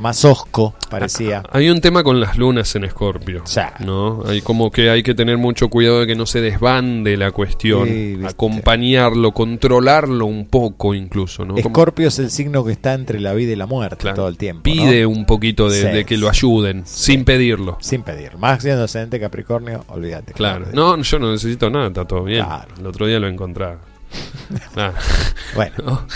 [0.00, 1.42] Más osco, parecía.
[1.52, 3.74] Hay un tema con las lunas en Escorpio, Ya.
[3.84, 4.22] ¿no?
[4.26, 7.86] Hay como que hay que tener mucho cuidado de que no se desbande la cuestión,
[7.86, 11.56] Sí, acompañarlo, controlarlo un poco incluso, ¿no?
[11.56, 14.16] Escorpio es el signo que está entre la vida y la muerte Claro.
[14.16, 14.60] todo el tiempo.
[14.60, 14.62] ¿no?
[14.74, 15.86] pide un poquito de, Sí.
[15.88, 17.76] de que lo ayuden, sin pedirlo.
[17.80, 18.36] Sin pedir.
[18.38, 20.32] Más siendo ascendente Capricornio, olvídate.
[20.32, 20.66] Claro.
[20.72, 22.44] No, yo no necesito nada, está todo bien.
[22.44, 22.74] Claro.
[22.78, 23.66] El otro día lo encontré.
[24.76, 24.92] Ah.
[25.54, 26.06] Bueno, No.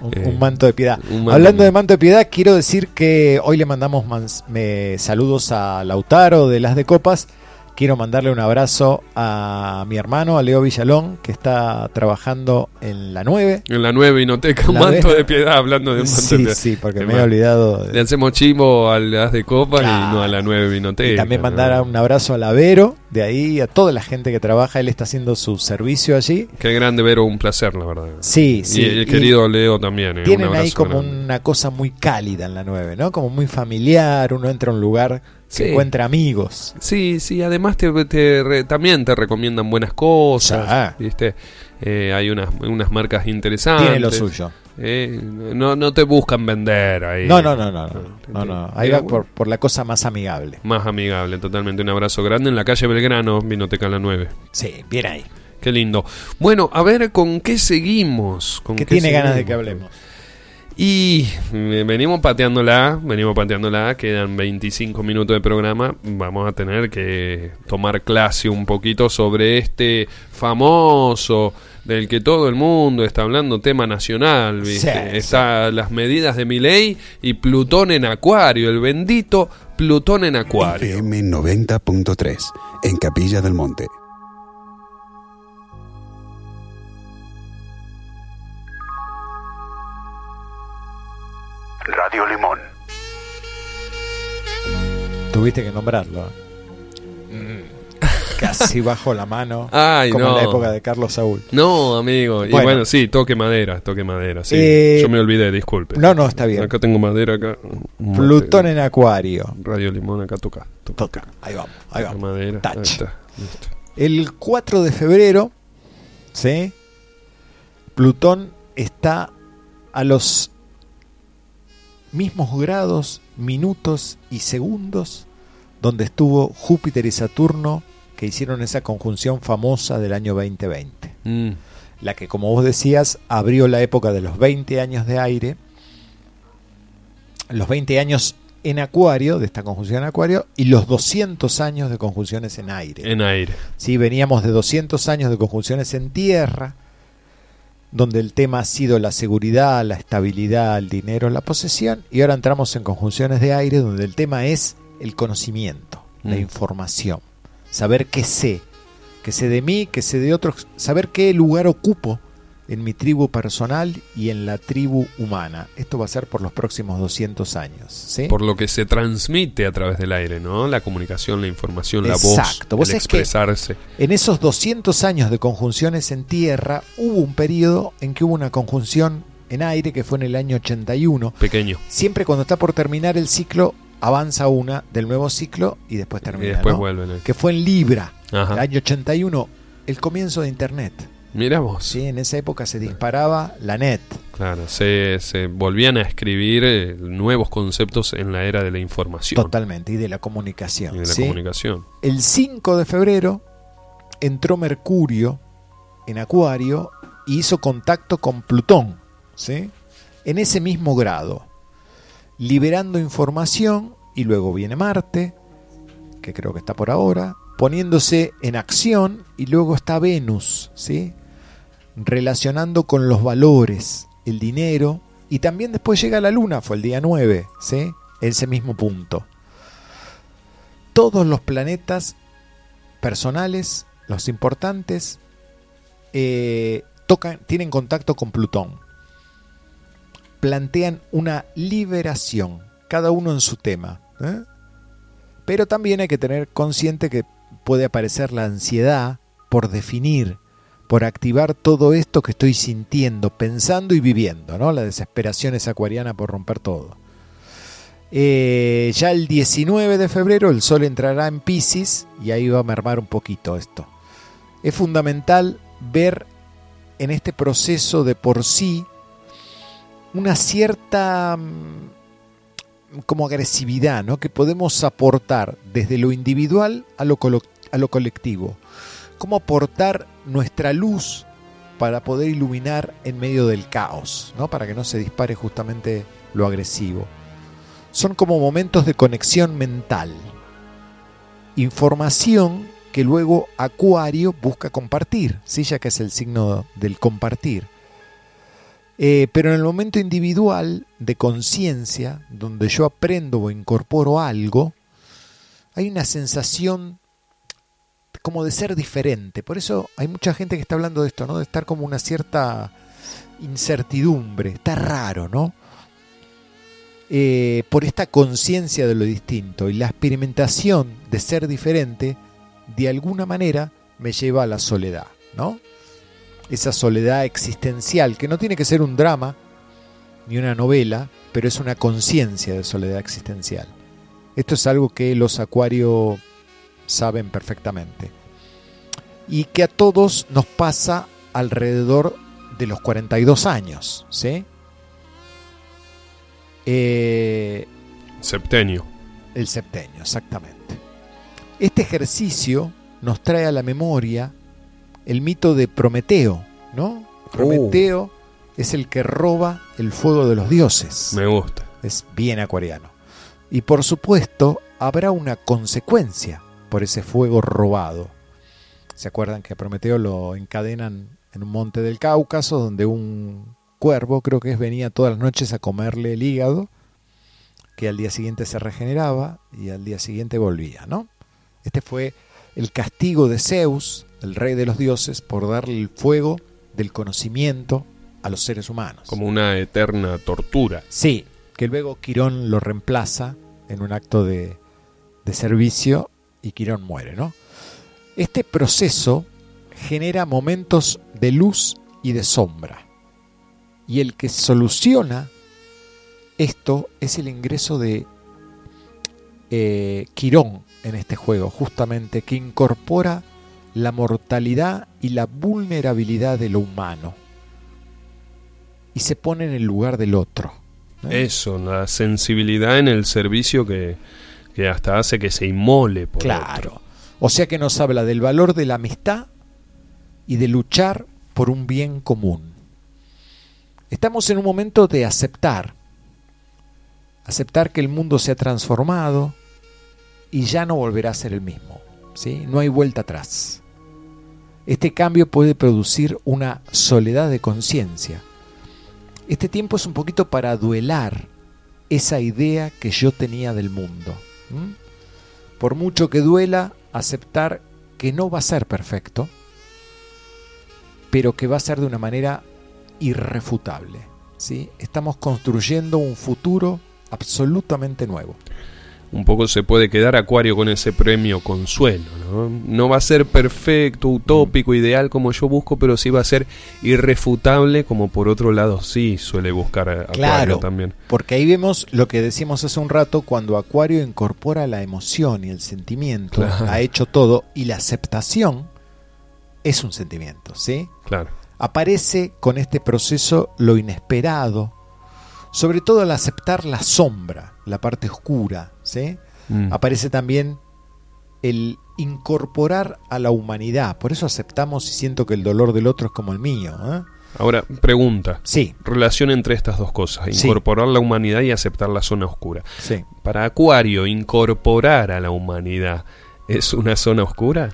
[0.00, 0.98] un, Eh, un manto de piedad.
[0.98, 4.98] manto Hablando de- de manto de piedad, quiero decir que hoy le mandamos mans- me-
[4.98, 7.28] saludos a Lautaro de Las de Copas.
[7.76, 13.22] Quiero mandarle un abrazo a mi hermano, a Leo Villalón, que está trabajando en la
[13.22, 13.64] 9.
[13.68, 16.36] En la nueva vinoteca, un La manto de piedad, hablando de un manto de Sí,
[16.38, 16.54] piedad.
[16.54, 17.84] sí, porque me he olvidado.
[17.84, 19.84] de- Le hacemos chivo al as de copa y
[20.14, 21.12] no a la nueva vinoteca.
[21.12, 21.50] Y también ¿no?
[21.50, 24.80] mandar un abrazo a Lavero, de ahí a toda la gente que trabaja.
[24.80, 26.48] Él está haciendo su servicio allí.
[26.58, 28.06] Qué grande, Vero, un placer, la verdad.
[28.20, 28.80] Sí, sí.
[28.80, 30.16] Y el y querido Leo también.
[30.16, 31.24] eh, Tienen un ahí como grande.
[31.24, 33.12] una cosa muy cálida en la 9, ¿no?
[33.12, 34.32] Como muy familiar.
[34.32, 35.64] Uno entra a un lugar que Sí.
[35.64, 36.74] encuentra amigos.
[36.80, 40.96] Sí, sí, además te, te re- también te recomiendan buenas cosas, Ya.
[40.98, 41.34] ¿viste?
[41.80, 43.86] Eh, hay unas, unas marcas interesantes.
[43.86, 44.50] Tiene lo suyo.
[44.78, 47.26] Eh, no, no te buscan vender ahí.
[47.26, 47.88] No, no, no, no.
[48.28, 48.70] no, no.
[48.74, 50.58] Ahí va por, por la cosa más amigable.
[50.64, 51.80] Más amigable, totalmente.
[51.82, 54.28] Un abrazo grande en la calle Belgrano, Vinoteca La 9.
[54.52, 55.24] Sí, bien ahí.
[55.60, 56.04] Qué lindo.
[56.38, 58.60] Bueno, a ver, ¿con qué seguimos?
[58.62, 59.90] ¿Con qué tiene ganas de que hablemos.
[60.78, 68.02] Y venimos pateándola, venimos pateándola, quedan 25 minutos de programa, vamos a tener que tomar
[68.02, 71.54] clase un poquito sobre este famoso
[71.84, 74.92] del que todo el mundo está hablando, tema nacional, ¿viste?
[74.92, 75.16] Sí, sí.
[75.16, 79.48] Está las medidas de mi ley y Plutón en Acuario, el bendito
[79.78, 80.88] Plutón en Acuario.
[80.88, 82.36] FM 90.3
[82.82, 83.86] en Capilla del Monte.
[91.86, 92.58] Radio Limón.
[95.32, 96.24] Tuviste que nombrarlo.
[98.38, 99.68] Casi bajo la mano.
[99.72, 100.30] Ay, como no.
[100.32, 101.42] en la época de Carlos Saúl.
[101.52, 102.44] No, amigo.
[102.44, 102.64] Y Bueno.
[102.66, 104.56] bueno, sí, toque madera, toque madera, sí.
[104.58, 105.96] Eh, Yo me olvidé, disculpe.
[105.98, 106.62] No, no, está bien.
[106.62, 107.56] Acá tengo madera, acá.
[107.98, 108.18] mate.
[108.18, 109.54] Plutón en Acuario.
[109.62, 110.66] Radio Limón, acá toca.
[110.84, 110.96] toca.
[111.06, 111.24] Toca.
[111.40, 112.22] Ahí vamos, ahí Toca vamos.
[112.30, 112.60] madera.
[112.60, 112.76] Touch.
[112.76, 113.68] Ahí está, listo.
[113.96, 115.50] El 4 de febrero,
[116.32, 116.72] ¿sí?
[117.94, 119.30] Plutón está
[119.94, 120.50] a los
[122.16, 125.26] mismos grados, minutos y segundos
[125.82, 127.82] donde estuvo Júpiter y Saturno
[128.16, 131.14] que hicieron esa conjunción famosa del año 2020.
[131.24, 131.50] Mm,
[132.00, 135.56] la que como vos decías abrió la época de los 20 años de aire,
[137.50, 138.34] los 20 años
[138.64, 143.12] en acuario, de esta conjunción en acuario, y los 200 años de conjunciones en aire.
[143.12, 143.52] En aire.
[143.76, 146.74] Sí, veníamos de 200 años de conjunciones en tierra,
[147.96, 152.34] donde el tema ha sido la seguridad, la estabilidad, el dinero, la posesión, y ahora
[152.34, 156.40] entramos en conjunciones de aire, donde el tema es el conocimiento, la Mm.
[156.40, 157.20] información,
[157.70, 158.60] saber qué sé,
[159.22, 162.20] qué sé de mí, qué sé de otros, saber qué lugar ocupo
[162.68, 165.68] en mi tribu personal y en la tribu humana.
[165.76, 167.92] Esto va a ser por los próximos 200 años.
[167.92, 168.26] ¿sí?
[168.28, 170.66] Por lo que se transmite a través del aire, ¿no?
[170.66, 172.60] La comunicación, la información, la voz,
[172.90, 173.76] el expresarse.
[173.98, 178.50] En esos 200 años de conjunciones en tierra, hubo un periodo en que hubo una
[178.50, 181.34] conjunción en aire que fue en el año 81.
[181.38, 181.78] Pequeño.
[181.88, 186.46] Siempre cuando está por terminar el ciclo, avanza una del nuevo ciclo y después termina.
[186.50, 186.78] Y después ¿no?
[186.80, 187.10] vuelven.
[187.12, 187.20] eh.
[187.24, 188.54] Que fue en Libra, Ajá.
[188.54, 189.48] el año 81,
[189.86, 190.92] el comienzo de Internet.
[191.34, 191.84] Mira vos.
[191.84, 194.00] Sí, en esa época se disparaba la net.
[194.32, 199.42] Claro, se, se volvían a escribir eh, nuevos conceptos en la era de la información.
[199.42, 200.94] Totalmente, y de la comunicación.
[200.94, 201.22] Y de la ¿sí?
[201.22, 201.84] comunicación.
[202.02, 203.42] El 5 de febrero
[204.20, 205.40] entró Mercurio
[206.06, 206.90] en Acuario
[207.26, 208.98] y hizo contacto con Plutón,
[209.34, 209.70] ¿sí?
[210.24, 211.46] En ese mismo grado,
[212.38, 215.34] liberando información y luego viene Marte,
[216.22, 221.12] que creo que está por ahora, poniéndose en acción y luego está Venus, ¿sí?
[221.96, 227.00] Relacionando con los valores, el dinero y también después llega la Luna, fue el día
[227.00, 227.92] 9, ¿sí?
[228.20, 229.24] Ese mismo punto
[230.96, 232.16] todos los planetas
[233.02, 235.18] personales, los importantes,
[236.14, 238.80] eh, tocan, tienen contacto con Plutón.
[240.40, 244.00] Plantean una liberación, cada uno en su tema.
[244.20, 244.42] ¿eh?
[245.44, 247.24] Pero también hay que tener consciente que
[247.64, 249.18] puede aparecer la ansiedad
[249.48, 250.38] por definir,
[250.88, 254.72] por activar todo esto que estoy sintiendo, pensando y viviendo, ¿no?
[254.72, 256.96] La desesperación es acuariana por romper todo.
[258.12, 262.64] Eh, ya el 19 de febrero el Sol entrará en Pisces y ahí va a
[262.64, 263.86] mermar un poquito esto.
[264.62, 265.58] Es fundamental
[265.92, 266.26] ver
[266.98, 268.84] en este proceso de por sí
[270.14, 271.95] una cierta mm,
[273.06, 274.18] como agresividad ¿no?
[274.18, 277.18] que podemos aportar desde lo individual a lo,
[277.70, 278.56] a lo colectivo.
[279.18, 281.26] Cómo aportar nuestra luz
[281.78, 284.48] para poder iluminar en medio del caos, ¿no?
[284.48, 286.04] para que no se dispare justamente
[286.34, 287.06] lo agresivo
[287.96, 290.14] son como momentos de conexión mental.
[291.56, 295.62] Información que luego Acuario busca compartir, ¿sí?
[295.62, 297.68] ya que es el signo del compartir.
[298.98, 304.72] Eh, pero en el momento individual de conciencia, donde yo aprendo o incorporo algo,
[305.74, 306.98] hay una sensación
[308.22, 309.42] como de ser diferente.
[309.42, 311.36] Por eso hay mucha gente que está hablando de esto, ¿no?
[311.36, 312.72] De estar como una cierta
[313.40, 314.50] incertidumbre.
[314.50, 315.52] Está raro, ¿no?
[317.08, 322.16] eh, por esta conciencia de lo distinto y la experimentación de ser diferente,
[322.76, 325.06] de alguna manera me lleva a la soledad,
[325.36, 325.60] ¿no?
[326.50, 329.34] Esa soledad existencial, que no tiene que ser un drama
[330.26, 333.68] ni una novela, pero es una conciencia de soledad existencial.
[334.36, 336.20] Esto es algo que los acuarios
[336.86, 338.10] saben perfectamente.
[339.28, 342.16] Y que a todos nos pasa alrededor
[342.58, 344.44] de los 42 años, ¿sí?
[346.64, 347.66] Eh,
[348.20, 348.84] Septenio.
[349.34, 350.56] el septenio, exactamente.
[351.58, 354.32] Este ejercicio nos trae a la memoria
[355.06, 357.06] el mito de Prometeo, ¿no?
[357.32, 358.10] Prometeo
[358.56, 361.12] es el que roba el fuego de los dioses.
[361.14, 361.64] Me gusta.
[361.82, 362.90] Es bien acuariano.
[363.50, 368.10] Y por supuesto, habrá una consecuencia por ese fuego robado.
[368.94, 374.22] ¿Se acuerdan que a Prometeo lo encadenan en un monte del Cáucaso donde un cuervo,
[374.22, 376.68] creo que es, venía todas las noches a comerle el hígado,
[377.76, 381.06] que al día siguiente se regeneraba y al día siguiente volvía, ¿no?
[381.62, 382.14] Este fue
[382.56, 386.38] el castigo de Zeus, el rey de los dioses, por darle el fuego
[386.76, 387.86] del conocimiento
[388.22, 389.08] a los seres humanos.
[389.08, 390.82] Como una eterna tortura.
[390.88, 391.24] Sí,
[391.56, 393.36] que luego Quirón lo reemplaza
[393.68, 394.56] en un acto de,
[395.24, 396.10] de servicio
[396.42, 397.32] y Quirón muere, ¿no?
[398.16, 399.26] Este proceso
[399.74, 402.86] genera momentos de luz y de sombra.
[403.86, 405.28] Y el que soluciona
[406.38, 408.06] esto es el ingreso de
[409.50, 413.22] eh, Quirón en este juego, justamente, que incorpora
[413.76, 417.14] la mortalidad y la vulnerabilidad de lo humano.
[418.94, 420.54] Y se pone en el lugar del otro.
[421.02, 421.10] ¿no?
[421.10, 423.96] Eso, la sensibilidad en el servicio que,
[424.54, 426.54] que hasta hace que se inmole por Claro.
[426.70, 426.80] otro.
[427.20, 429.26] O sea que nos habla del valor de la amistad
[430.26, 431.04] y de luchar
[431.34, 432.54] por un bien común.
[433.90, 435.74] Estamos en un momento de aceptar,
[437.26, 439.34] aceptar que el mundo se ha transformado
[440.30, 441.80] y ya no volverá a ser el mismo.
[442.14, 442.44] ¿sí?
[442.48, 443.62] No hay vuelta atrás.
[444.66, 448.22] Este cambio puede producir una soledad de conciencia.
[449.28, 451.28] Este tiempo es un poquito para duelar
[451.88, 454.14] esa idea que yo tenía del mundo.
[455.58, 457.60] Por mucho que duela, aceptar
[457.96, 459.28] que no va a ser perfecto,
[461.10, 462.42] pero que va a ser de una manera
[462.98, 464.00] irrefutable.
[464.36, 464.68] ¿sí?
[464.78, 466.80] Estamos construyendo un futuro
[467.10, 468.34] absolutamente nuevo.
[469.12, 472.50] Un poco se puede quedar Acuario con ese premio consuelo, ¿no?
[472.66, 476.46] No va a ser perfecto, utópico, ideal como yo busco, pero sí va a ser
[476.82, 480.92] irrefutable como por otro lado sí suele buscar Acuario Claro, también.
[481.06, 485.50] porque ahí vemos lo que decíamos hace un rato, cuando Acuario incorpora la emoción y
[485.50, 486.66] el sentimiento, Claro.
[486.68, 488.66] ha hecho todo, y la aceptación
[489.64, 490.88] es un sentimiento, ¿sí?
[491.04, 491.30] Claro.
[491.58, 494.72] Aparece con este proceso lo inesperado,
[495.56, 499.16] sobre todo al aceptar la sombra, la parte oscura, ¿sí?
[499.48, 499.72] Mm.
[499.72, 500.58] Aparece también
[501.40, 506.08] el incorporar a la humanidad, por eso aceptamos y siento que el dolor del otro
[506.08, 507.02] es como el mío, ¿eh?
[507.38, 508.40] Ahora, pregunta.
[508.42, 508.74] Sí.
[508.84, 510.26] Relación entre estas dos cosas.
[510.30, 510.46] Sí.
[510.46, 512.62] Incorporar la humanidad y aceptar la zona oscura.
[512.78, 513.06] Sí.
[513.22, 516.04] Para Acuario, incorporar a la humanidad
[516.48, 517.70] es una zona oscura.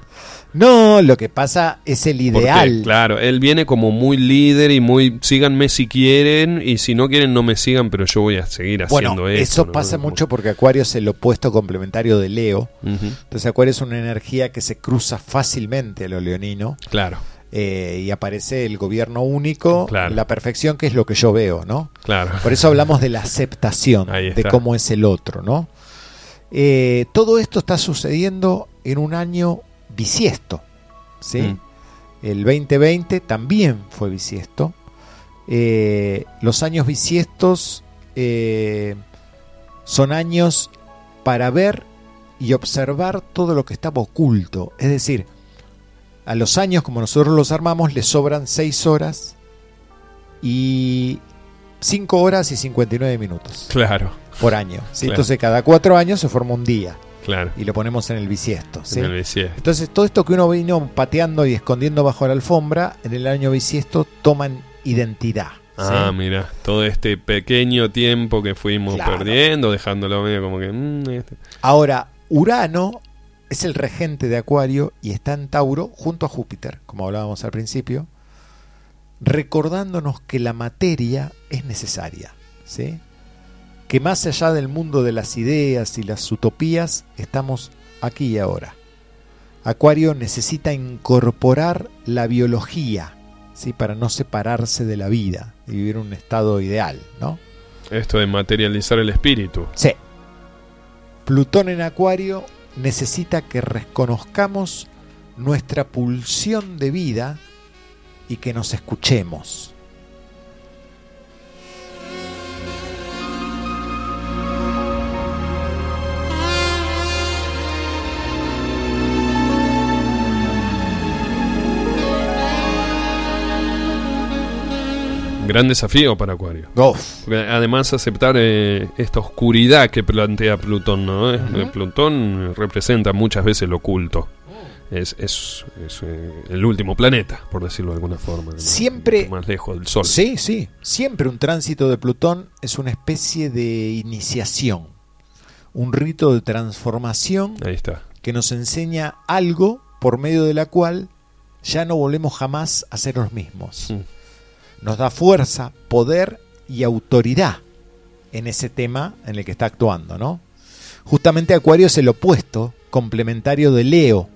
[0.54, 2.80] No, lo que pasa es el Porque, ideal.
[2.84, 7.32] claro, él viene como muy líder y muy síganme si quieren y si no quieren
[7.32, 9.42] no me sigan, pero yo voy a seguir haciendo Bueno, esto.
[9.42, 9.72] eso ¿no?
[9.72, 12.68] pasa mucho porque Acuario es el opuesto complementario de Leo.
[12.84, 16.76] Entonces Acuario es una energía que se cruza fácilmente a lo leonino.
[16.90, 17.18] Claro,
[17.50, 20.14] eh, y aparece el gobierno único, Claro.
[20.14, 21.90] la perfección, que es lo que yo veo, ¿no?
[22.02, 22.30] claro.
[22.42, 25.68] Por eso hablamos de la aceptación, de cómo es el otro, ¿no?
[26.50, 29.60] Eh, todo esto está sucediendo en un año
[29.96, 30.60] bisiesto,
[31.20, 31.42] ¿sí?
[31.42, 31.60] Mm.
[32.22, 34.72] El 2020 también fue bisiesto.
[35.48, 37.82] Eh, los años bisiestos
[38.14, 38.94] eh,
[39.84, 40.70] son años
[41.24, 41.84] para ver
[42.38, 44.72] y observar todo lo que estaba oculto.
[44.78, 45.26] Es decir,
[46.24, 49.34] a los años como nosotros los armamos le sobran 6 horas
[50.42, 51.18] y
[51.80, 54.80] 5 horas y 59 minutos Claro, por año.
[54.92, 55.06] ¿sí?
[55.06, 55.14] Claro.
[55.14, 57.50] Entonces cada 4 años se forma un día claro.
[57.56, 58.84] y lo ponemos en el bisiesto.
[58.84, 58.98] ¿sí?
[59.00, 59.54] En el bisiesto.
[59.56, 63.50] Entonces todo esto que uno vino pateando y escondiendo bajo la alfombra, en el año
[63.50, 65.48] bisiesto toman identidad.
[65.76, 65.84] ¿sí?
[65.88, 69.18] Ah, mira, todo este pequeño tiempo que fuimos Claro.
[69.18, 70.70] perdiendo, dejándolo medio como que...
[70.70, 71.36] mm, este.
[71.62, 73.00] Ahora, Urano
[73.50, 77.50] es el regente de Acuario y está en Tauro junto a Júpiter, como hablábamos al
[77.50, 78.06] principio,
[79.20, 82.32] recordándonos que la materia es necesaria,
[82.64, 82.98] ¿sí?
[83.92, 87.70] Que más allá del mundo de las ideas y las utopías, estamos
[88.00, 88.74] aquí y ahora.
[89.64, 93.12] Acuario necesita incorporar la biología,
[93.52, 93.74] ¿sí?
[93.74, 97.38] Para no separarse de la vida y vivir un estado ideal, ¿no?
[97.90, 99.66] Esto de materializar el espíritu.
[99.74, 99.90] Sí.
[101.26, 102.46] Plutón en Acuario
[102.76, 104.86] necesita que reconozcamos
[105.36, 107.38] nuestra pulsión de vida
[108.26, 109.71] y que nos escuchemos.
[125.52, 126.68] Gran desafío para Acuario.
[126.74, 131.32] Uf, Además, aceptar eh, esta oscuridad que plantea Plutón, ¿no?
[131.32, 134.28] Es- eh, Plutón representa muchas veces lo oculto.
[134.90, 138.52] Es, es- es, eh, el último planeta, por decirlo de alguna forma.
[138.52, 138.58] ¿no?
[138.58, 140.04] Siempre- Más lejos del Sol.
[140.04, 140.68] Sí, sí.
[140.82, 144.88] Siempre un tránsito de Plutón es una especie de iniciación,
[145.72, 148.02] un rito de transformación Ahí está.
[148.20, 151.08] que nos enseña algo por medio de la cual
[151.62, 153.86] ya no volvemos jamás a ser los mismos.
[153.90, 154.00] Mm.
[154.82, 157.58] Nos da fuerza, poder y autoridad
[158.32, 160.40] en ese tema en el que está actuando, ¿no?
[161.04, 164.28] Justamente Acuario es el opuesto, complementario de Leo.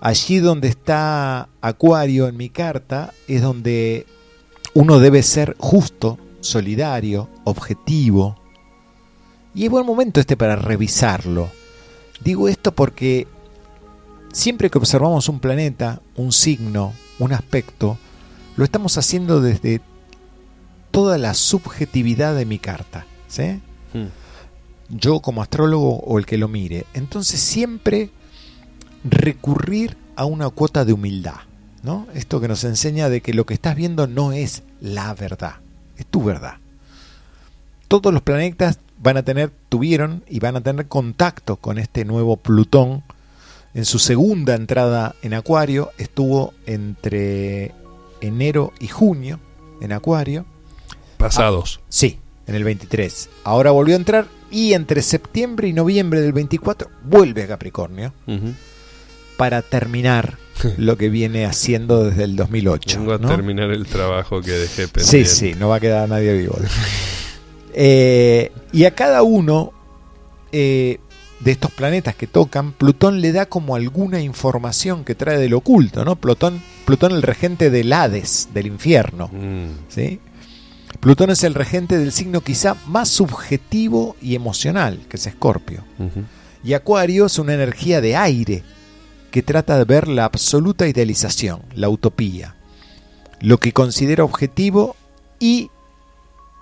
[0.00, 4.06] Allí donde está Acuario en mi carta es donde
[4.74, 8.40] uno debe ser justo, solidario, objetivo.
[9.54, 11.50] Y es buen momento este para revisarlo.
[12.22, 13.26] Digo esto porque
[14.32, 17.98] siempre que observamos un planeta, un signo, un aspecto,
[18.58, 19.80] lo estamos haciendo desde
[20.90, 23.06] toda la subjetividad de mi carta.
[23.28, 23.60] ¿sí?
[23.94, 24.08] Mm.
[24.88, 26.84] Yo como astrólogo o el que lo mire.
[26.92, 28.10] Entonces siempre
[29.04, 31.36] recurrir a una cuota de humildad.
[31.84, 32.08] ¿no?
[32.14, 35.58] Esto que nos enseña de que lo que estás viendo no es la verdad,
[35.96, 36.54] es tu verdad.
[37.86, 42.36] Todos los planetas van a tener, tuvieron y van a tener contacto con este nuevo
[42.36, 43.04] Plutón.
[43.72, 47.72] En su segunda entrada en Acuario estuvo entre
[48.20, 49.40] enero y junio
[49.80, 50.44] en Acuario.
[51.16, 51.80] Pasados.
[51.82, 53.28] Ah, sí, en el 23.
[53.44, 58.12] Ahora volvió a entrar y entre septiembre y noviembre del 24 vuelve a Capricornio
[59.36, 60.38] para terminar
[60.78, 62.98] lo que viene haciendo desde el 2008.
[63.00, 63.28] Vengo a ¿no?
[63.28, 65.24] terminar el trabajo que dejé Sí, pendiente.
[65.28, 66.56] sí, no va a quedar nadie vivo.
[67.80, 69.72] Eh, y a cada uno
[70.50, 70.98] eh,
[71.40, 76.04] de estos planetas que tocan, Plutón le da como alguna información que trae del oculto,
[76.04, 76.16] ¿no?
[76.16, 79.28] Plutón, Plutón el regente del Hades, del infierno.
[79.32, 80.20] Mm, ¿sí?
[81.00, 85.84] Plutón es el regente del signo quizá más subjetivo y emocional, que es Escorpio.
[86.64, 88.64] Y Acuario es una energía de aire
[89.30, 92.56] que trata de ver la absoluta idealización, la utopía,
[93.40, 94.96] lo que considera objetivo
[95.38, 95.70] y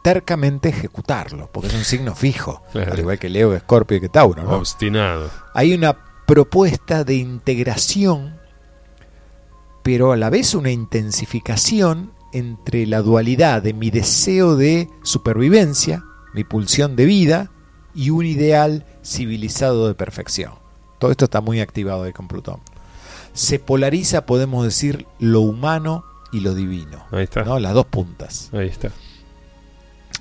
[0.07, 2.93] tercamente ejecutarlo, porque es un signo fijo, Claro.
[2.93, 4.45] al igual que Leo, Escorpio y que Tauro.
[4.45, 4.51] ¿no?
[4.53, 5.28] Obstinado.
[5.53, 5.97] Hay una
[6.27, 8.37] propuesta de integración,
[9.83, 16.05] pero a la vez una intensificación entre la dualidad de mi deseo de supervivencia,
[16.35, 17.51] mi pulsión de vida,
[17.93, 20.53] y un ideal civilizado de perfección.
[21.01, 22.61] Todo esto está muy activado ahí con Plutón.
[23.33, 27.05] Se polariza, podemos decir, lo humano y lo divino.
[27.11, 27.43] Ahí está.
[27.43, 27.59] ¿no?
[27.59, 28.51] Las dos puntas.
[28.53, 28.93] Ahí está.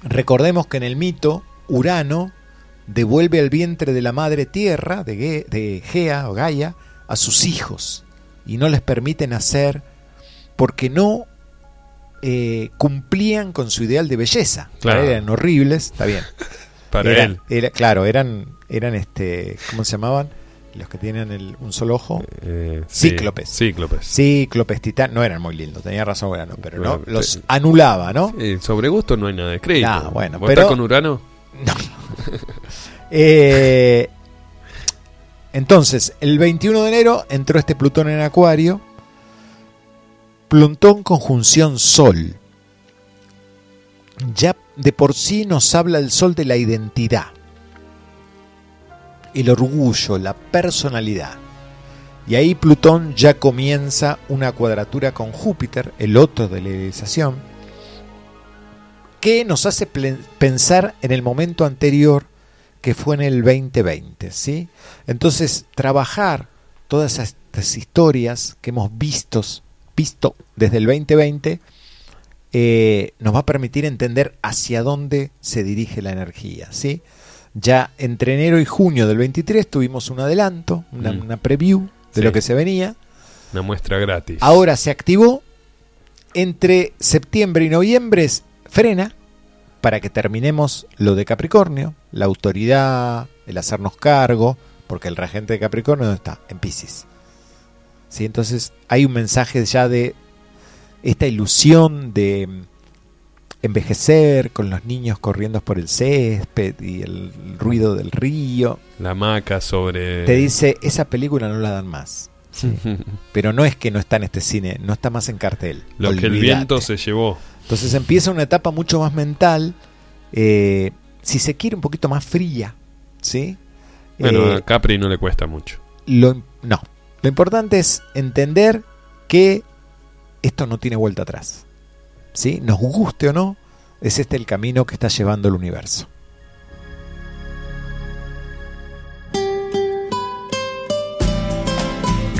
[0.03, 2.31] Recordemos que en el mito, Urano
[2.87, 6.75] devuelve al vientre de la madre tierra, de, Ge- de Gea o Gaia,
[7.07, 8.03] a sus hijos
[8.45, 9.81] y no les permite nacer
[10.55, 11.25] porque no
[12.21, 14.69] eh, cumplían con su ideal de belleza.
[14.81, 15.03] Claro.
[15.03, 16.23] eran horribles, está bien.
[16.91, 17.39] Para Era- él.
[17.49, 20.29] era- claro, eran, eran este, ¿cómo se llamaban?
[20.75, 22.21] Los que tienen el- un solo ojo.
[22.41, 23.49] Eh, sí, Cíclopes.
[23.49, 24.05] Cíclopes.
[24.05, 28.33] Cíclopes, titán, no eran muy lindos, tenía razón Urano, pero no, los anulaba, ¿no?
[28.61, 30.11] Sobre gusto no hay nada de crédito.
[30.11, 31.21] Bueno, ¿Vos pero- con Urano?
[33.11, 34.09] Eh,
[35.53, 38.81] entonces, el 21 de enero entró este Plutón en Acuario.
[40.49, 42.35] Plutón conjunción Sol.
[44.35, 47.27] Ya de por sí nos habla el Sol de la identidad,
[49.35, 51.35] el orgullo, la personalidad.
[52.27, 57.35] Y ahí Plutón ya comienza una cuadratura con Júpiter, el otro de la idealización,
[59.21, 62.25] que nos hace pensar en el momento anterior
[62.81, 64.69] que fue en el 2020, ¿sí?
[65.07, 66.49] Entonces, trabajar
[66.87, 69.41] todas estas historias que hemos visto,
[69.95, 71.59] visto desde el 2020
[72.57, 77.01] eh, nos va a permitir entender hacia dónde se dirige la energía, ¿sí?
[77.57, 81.21] Ya entre enero y junio del 23 tuvimos un adelanto, una, Mm.
[81.21, 81.81] una preview
[82.13, 82.21] de Sí.
[82.21, 82.95] lo que se venía.
[83.53, 84.37] Una muestra gratis.
[84.41, 85.41] Ahora se activó.
[86.33, 89.15] Entre septiembre y noviembre es- frena
[89.79, 94.57] para que terminemos lo de Capricornio, la autoridad, el hacernos cargo,
[94.87, 96.41] porque el regente de Capricornio ¿dónde está?
[96.49, 97.05] En Pisces.
[98.09, 98.25] ¿Sí?
[98.25, 100.13] Entonces hay un mensaje ya de
[101.03, 102.63] esta ilusión de
[103.65, 108.79] envejecer con los niños corriendo por el césped y el ruido del río.
[108.99, 110.25] La hamaca sobre.
[110.25, 112.29] Te dice, esa película no la dan más.
[112.51, 112.73] Sí.
[113.33, 115.83] Pero no es que no está en este cine, no está más en cartel.
[115.97, 117.37] Lo que el viento se llevó.
[117.63, 119.73] Entonces empieza una etapa mucho más mental,
[120.31, 122.75] eh, si se quiere un poquito más fría,
[123.21, 123.57] ¿sí?
[124.19, 125.79] Bueno, Eh, a Capri no le cuesta mucho.
[126.05, 126.79] lo, no,
[127.21, 128.83] lo importante es entender
[129.27, 129.63] que
[130.43, 131.64] esto no tiene vuelta atrás,
[132.35, 132.59] ¿sí?
[132.61, 133.55] Nos guste o no,
[134.01, 136.07] es este el camino que está llevando el universo.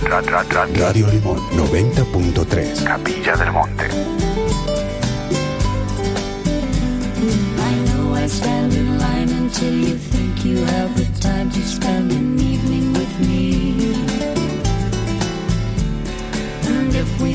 [0.04, 3.86] Ra- ra- ra- Radio Limón 90.3 Capilla del Monte
[7.58, 12.12] I know I stand in line until you think you have the time to spend
[12.12, 12.35] an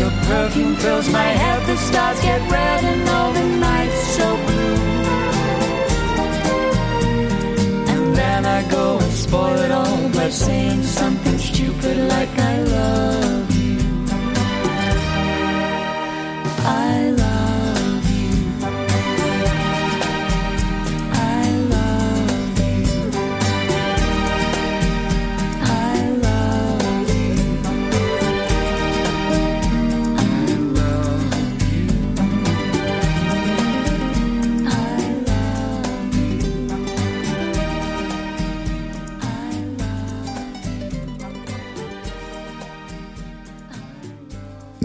[0.00, 1.66] your perfume fills my head.
[1.66, 4.78] The stars get red and all the nights so blue.
[7.92, 13.50] And then I go and spoil it all by saying something stupid like I love
[13.50, 13.57] you.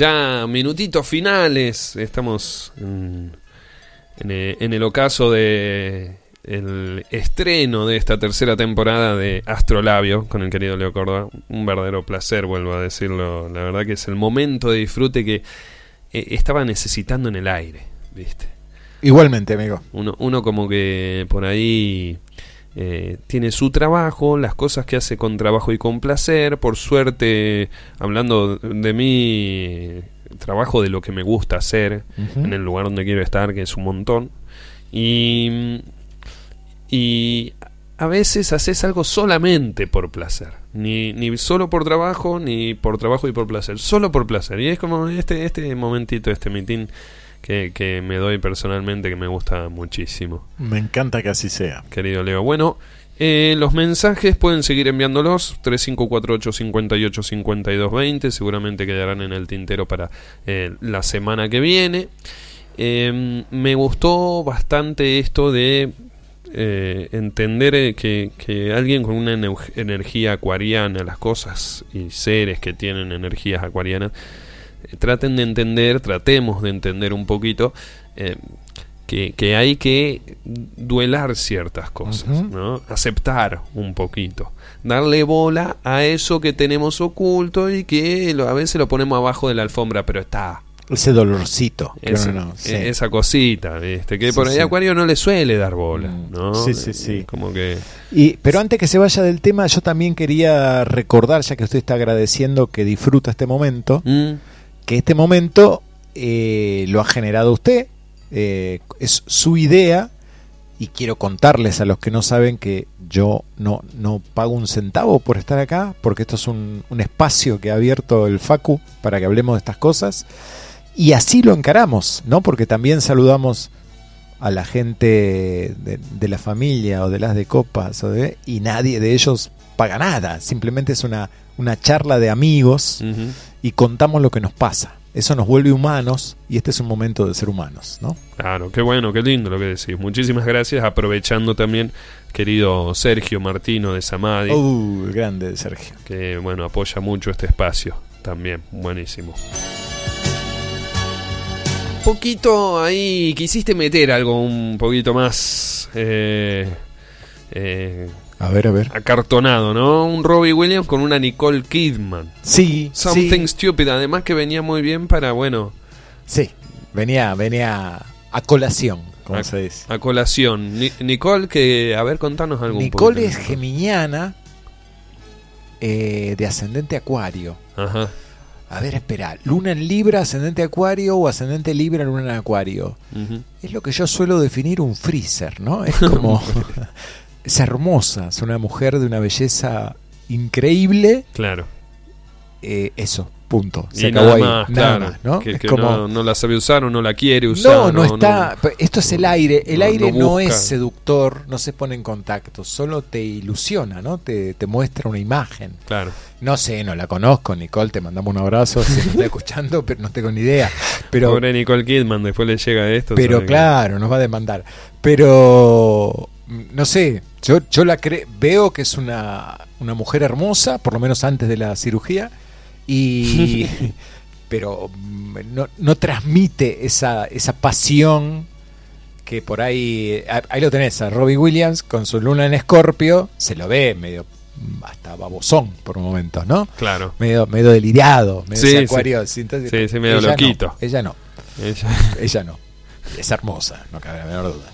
[0.00, 3.36] Ya minutitos finales, estamos en,
[4.16, 10.40] en el, en el ocaso de el estreno de esta tercera temporada de Astrolabio con
[10.40, 11.28] el querido Leo Córdoba.
[11.50, 13.50] Un verdadero placer, vuelvo a decirlo.
[13.50, 15.42] La verdad que es el momento de disfrute que
[16.14, 17.82] eh, estaba necesitando en el aire,
[18.14, 18.46] ¿viste?
[19.02, 19.82] Igualmente, amigo.
[19.92, 22.16] Uno, uno como que por ahí
[22.76, 26.58] eh, tiene su trabajo, las cosas que hace con trabajo y con placer.
[26.58, 27.68] Por suerte,
[27.98, 30.00] hablando de mí,
[30.38, 32.04] trabajo de lo que me gusta hacer
[32.36, 34.30] en el lugar donde quiero estar, que es un montón.
[34.92, 35.82] Y,
[36.88, 37.52] y
[37.98, 40.52] a veces haces algo solamente por placer.
[40.72, 43.78] Ni, ni solo por trabajo, ni por trabajo y por placer.
[43.78, 44.60] Solo por placer.
[44.60, 46.88] Y es como este, este momentito, este mitin
[47.42, 50.46] que, que me doy personalmente que me gusta muchísimo.
[50.58, 51.84] Me encanta que así sea.
[51.90, 52.42] Querido Leo.
[52.42, 52.78] Bueno,
[53.18, 59.86] eh, los mensajes pueden seguir enviándolos 3548 58 52 20 seguramente quedarán en el tintero
[59.86, 60.10] para
[60.46, 62.08] eh, la semana que viene
[62.78, 65.92] Eh, me gustó bastante esto de
[66.52, 69.34] eh, entender eh, que, que alguien con una
[69.76, 74.12] energía acuariana las cosas y seres que tienen energías acuarianas
[74.98, 77.72] traten de entender tratemos de entender un poquito
[78.16, 78.36] eh,
[79.06, 80.22] que, que hay que
[80.76, 82.28] duelar ciertas cosas.
[82.44, 82.80] ¿no?
[82.88, 84.52] Aceptar un poquito.
[84.84, 89.48] Darle bola a eso que tenemos oculto y que lo- a veces lo ponemos abajo
[89.48, 90.62] de la alfombra, pero está.
[90.88, 91.92] Ese dolorcito.
[92.02, 92.72] que Esa, uno no- sí.
[92.74, 94.18] esa cosita, ¿viste?
[94.18, 94.60] Que Sí, por ahí sí.
[94.60, 96.54] Acuario no le suele dar bola, ¿no?
[96.54, 97.24] Sí, sí, sí.
[97.28, 97.78] Como que...
[98.10, 101.78] Y, pero antes que se vaya del tema, yo también quería recordar, ya que usted
[101.78, 104.32] está agradeciendo que disfruta este momento, Mm.
[104.90, 105.84] Que este momento
[106.16, 107.86] eh, lo ha generado usted,
[108.32, 110.10] eh, es su idea,
[110.80, 115.20] y quiero contarles a los que no saben que yo no, no pago un centavo
[115.20, 119.20] por estar acá, porque esto es un, un espacio que ha abierto el Facu para
[119.20, 120.26] que hablemos de estas cosas,
[120.96, 122.40] y así lo encaramos, ¿no?
[122.40, 123.70] Porque también saludamos
[124.40, 128.04] a la gente de, la familia o de las de copas
[128.44, 133.04] y nadie de ellos paga nada, simplemente es una, una charla de amigos.
[133.62, 134.94] Y contamos lo que nos pasa.
[135.12, 138.16] Eso nos vuelve humanos y este es un momento de ser humanos, ¿no?
[138.36, 139.98] Claro, qué bueno, qué lindo lo que decís.
[139.98, 140.84] Muchísimas gracias.
[140.84, 141.90] Aprovechando también,
[142.32, 145.96] querido Sergio Martino de Samadi, Uh, el grande Sergio.
[146.04, 148.62] que bueno, apoya mucho este espacio también.
[148.70, 149.34] Buenísimo.
[152.04, 156.66] Poquito ahí, quisiste meter algo un poquito más eh,
[157.50, 158.08] eh,
[158.40, 158.90] A ver, a ver.
[158.94, 160.06] acartonado, ¿no?
[160.06, 162.32] Un Robbie Williams con una Nicole Kidman.
[162.42, 165.72] Sí, Something sí, Stupid, además que venía muy bien para, bueno,
[166.26, 166.50] sí.
[166.94, 168.00] Venía, venía
[168.32, 169.84] a colación, como a, se dice.
[169.92, 170.78] a colación.
[170.78, 172.78] Ni- Nicole, que, a ver, contanos algo.
[172.78, 174.34] un Nicole es geminiana
[175.80, 177.56] eh, de ascendente acuario.
[177.76, 178.08] Ajá.
[178.70, 182.96] A ver, espera, luna en Libra, ascendente Acuario o ascendente Libra, luna en Acuario.
[183.62, 185.84] Es lo que yo suelo definir un freezer, ¿no?
[185.84, 186.40] Es como...
[187.44, 189.96] es hermosa, es una mujer de una belleza
[190.28, 191.24] increíble.
[191.32, 191.66] Claro.
[192.62, 193.88] Eh, eso, punto.
[193.90, 195.12] Se y acabó nada ahí, más, nada claro.
[195.12, 195.40] más, ¿no?
[195.40, 197.72] Que, Es que como- no, no la sabe usar o no la quiere usar.
[197.74, 198.56] No, no está.
[198.78, 199.62] Esto es el aire.
[199.66, 204.18] El aire no es seductor, no se pone en contacto, solo te ilusiona, ¿no?
[204.18, 205.72] Te, te muestra una imagen.
[205.86, 206.10] Claro.
[206.42, 210.00] No sé, no la conozco, Nicole, te mandamos un abrazo si me está escuchando, pero
[210.02, 210.70] no tengo ni idea.
[211.10, 213.14] Pero, Pobre Nicole Kidman, después le llega esto.
[213.14, 214.64] pero que- claro, nos va a demandar.
[215.00, 220.78] Pero, mm, no sé, yo, yo la cre- veo que es una, una mujer hermosa,
[220.78, 222.30] por lo menos antes de la cirugía,
[222.86, 223.66] y
[224.48, 228.46] pero mm, no, no transmite esa, esa pasión
[229.24, 233.28] que por ahí, ah, ahí lo tenés, a Robbie Williams con su luna en escorpio,
[233.38, 234.26] se lo ve medio
[234.56, 236.66] mm, hasta babosón por momentos, ¿no?
[236.76, 237.14] Claro.
[237.20, 239.24] Medio, medio delirado, medio Sí, acuario.
[239.26, 240.74] sí, entonces, Sí, sí, medio ella no, loquito.
[240.80, 241.14] ella no.
[241.62, 241.88] Ella.
[242.20, 242.58] Ella no.
[243.18, 244.66] Es hermosa, no cabe la menor duda.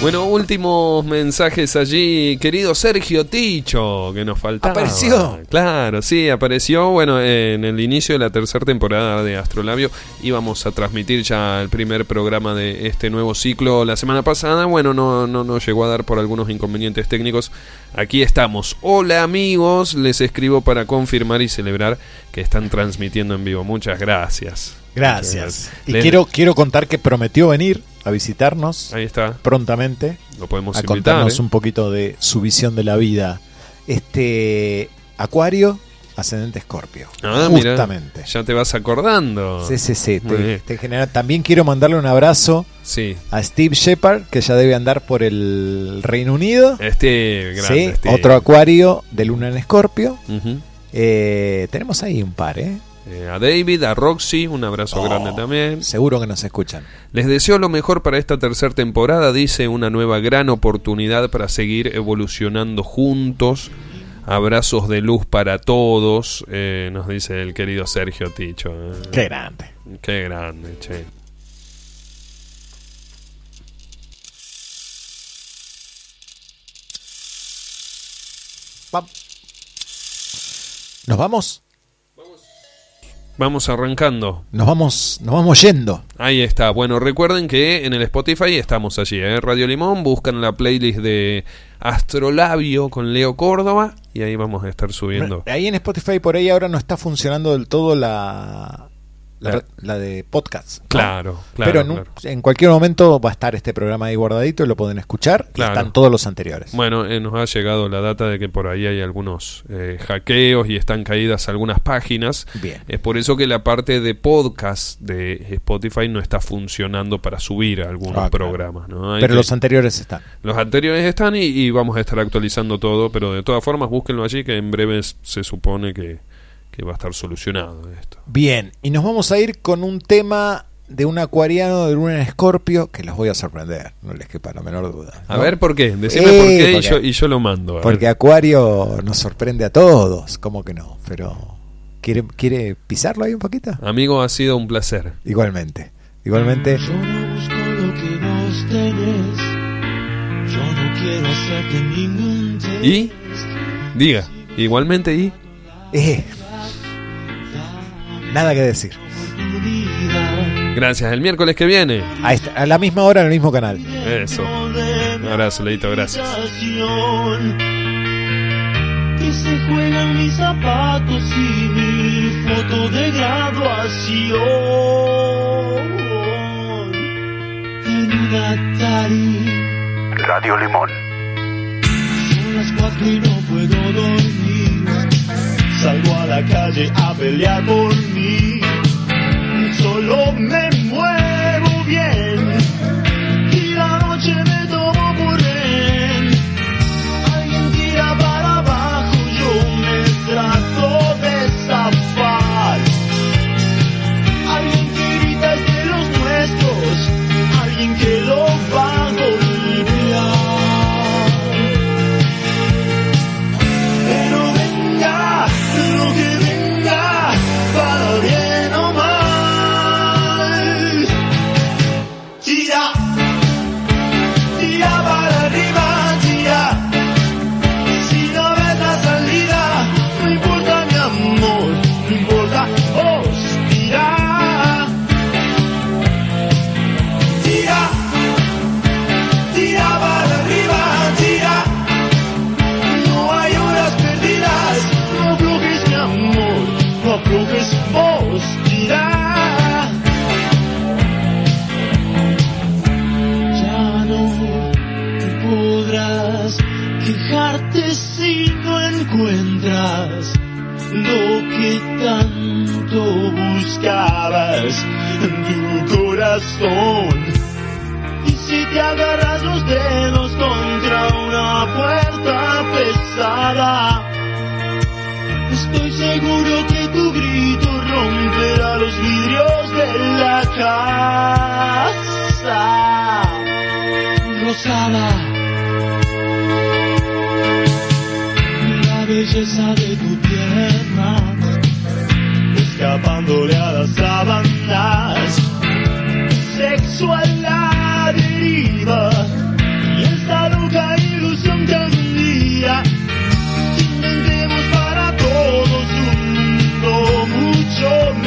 [0.00, 4.70] Bueno, últimos mensajes allí, querido Sergio Ticho, que nos faltaba.
[4.70, 5.40] ¿Apareció?
[5.50, 6.90] Claro, sí, apareció.
[6.90, 9.90] Bueno, en el inicio de la tercera temporada de Astrolabio
[10.22, 14.66] íbamos a transmitir ya el primer programa de este nuevo ciclo la semana pasada.
[14.66, 17.50] Bueno, no, no nos llegó a dar por algunos inconvenientes técnicos.
[17.92, 18.76] Aquí estamos.
[18.82, 21.98] Hola amigos, les escribo para confirmar y celebrar
[22.30, 23.64] que están transmitiendo en vivo.
[23.64, 24.76] Muchas gracias.
[24.94, 25.70] Gracias.
[25.86, 29.34] Y Les- quiero, quiero contar que prometió venir a visitarnos Ahí está.
[29.42, 30.18] prontamente.
[30.38, 30.96] Lo podemos a invitar.
[30.96, 31.42] contarnos ¿eh?
[31.42, 33.40] un poquito de su visión de la vida.
[33.86, 35.78] Este Acuario,
[36.16, 37.08] ascendente Escorpio.
[37.22, 38.22] Ah, justamente.
[38.26, 39.66] ya te vas acordando.
[39.66, 40.20] Sí, sí, sí.
[40.20, 40.62] Te- bien.
[40.64, 43.16] te genera- También quiero mandarle un abrazo Sí.
[43.30, 46.76] a Steve Shepard, que ya debe andar por el Reino Unido.
[46.80, 47.74] Este grande.
[47.74, 48.08] Sí, este.
[48.10, 50.18] otro Acuario de Luna en Escorpio.
[50.92, 52.78] Eh, tenemos ahí un par, ¿eh?
[53.10, 55.04] Eh, a David, a Roxy, un abrazo Oh.
[55.04, 55.82] grande también.
[55.82, 56.84] Seguro que nos escuchan.
[57.12, 61.94] Les deseo lo mejor para esta tercera temporada, dice una nueva gran oportunidad para seguir
[61.94, 63.70] evolucionando juntos.
[64.26, 68.70] Abrazos de luz para todos, eh, nos dice el querido Sergio Ticho.
[68.70, 68.92] eh.
[69.10, 69.64] Qué grande.
[70.02, 71.06] Qué grande, che.
[81.06, 81.62] ¿Nos vamos?
[83.38, 84.42] Vamos arrancando.
[84.50, 86.02] Nos vamos, nos vamos yendo.
[86.18, 86.70] Ahí está.
[86.70, 89.40] Bueno, recuerden que en el Spotify estamos allí, ¿eh?
[89.40, 90.02] Radio Limón.
[90.02, 91.44] Buscan la playlist de
[91.78, 95.44] Astrolabio con Leo Córdoba y ahí vamos a estar subiendo.
[95.46, 98.88] Ahí en Spotify por ahí ahora no está funcionando del todo la,
[99.40, 100.80] la, de podcast.
[100.82, 100.88] ¿no?
[100.88, 102.10] Claro, claro, Pero en, un- claro.
[102.24, 105.46] en cualquier momento va a estar este programa ahí guardadito y lo pueden escuchar.
[105.50, 105.72] y Claro.
[105.74, 106.72] están todos los anteriores.
[106.72, 110.68] Bueno, eh, nos ha llegado la data de que por ahí hay algunos eh, hackeos
[110.68, 112.46] y están caídas algunas páginas.
[112.62, 112.82] Bien.
[112.88, 117.82] Es por eso que la parte de podcast de Spotify no está funcionando para subir
[117.82, 118.88] algunos Ah, programas.
[118.88, 119.14] ¿no?
[119.20, 120.22] Pero que- los anteriores están.
[120.42, 124.24] los anteriores están y, y vamos a estar actualizando todo, pero de todas formas búsquenlo
[124.24, 126.18] allí que en breve se supone que,
[126.78, 128.18] que va a estar solucionado esto.
[128.26, 132.20] Bien, y nos vamos a ir con un tema de un acuariano de luna en
[132.20, 135.24] escorpio que los voy a sorprender, no les quepa la menor duda.
[135.26, 137.78] A ver por qué, decime Eh, por qué y yo, y yo lo mando.
[137.78, 138.10] a Porque ver.
[138.14, 140.98] Acuario nos sorprende a todos, ¿cómo que no?
[141.08, 141.56] Pero
[142.00, 143.72] ¿quiere, quiere pisarlo ahí un poquito?
[143.82, 145.14] Amigo, ha sido un placer.
[145.24, 145.90] Igualmente,
[146.24, 146.78] igualmente.
[146.78, 149.38] Yo no busco lo que vos tenés.
[150.52, 152.84] Yo no quiero hacerte ningún test.
[152.84, 153.12] Y,
[153.96, 155.32] diga, igualmente y...
[155.92, 156.22] Eh,
[158.32, 158.92] nada que decir.
[160.74, 162.02] Gracias, el miércoles que viene.
[162.22, 163.78] A, esta- a la misma hora en el mismo canal.
[164.06, 164.42] Eso.
[164.44, 166.24] Un abrazo, Leito, gracias.
[169.18, 174.38] Que se juegan mis zapatos y mi foto de graduación.
[177.86, 180.14] En un Atari.
[180.26, 180.88] Radio Limón.
[182.30, 185.17] Son las cuatro y no puedo dormir.
[185.82, 188.60] Salgo a la calle a pelear por mí.
[189.80, 190.77] Solo me
[264.36, 267.24] en tu corazón.
[268.26, 274.02] Y si te agarras los dedos contra una puerta pesada,
[275.52, 281.68] estoy seguro que tu grito romperá los vidrios de la casa
[284.44, 285.08] rosada.
[288.84, 291.27] La belleza de tu pierna,
[292.88, 295.36] escapándole a las sábanas,
[296.56, 299.10] sexo a la deriva,
[299.98, 302.82] y esta loca ilusión que algún día
[303.78, 308.17] inventemos para todos un mundo mucho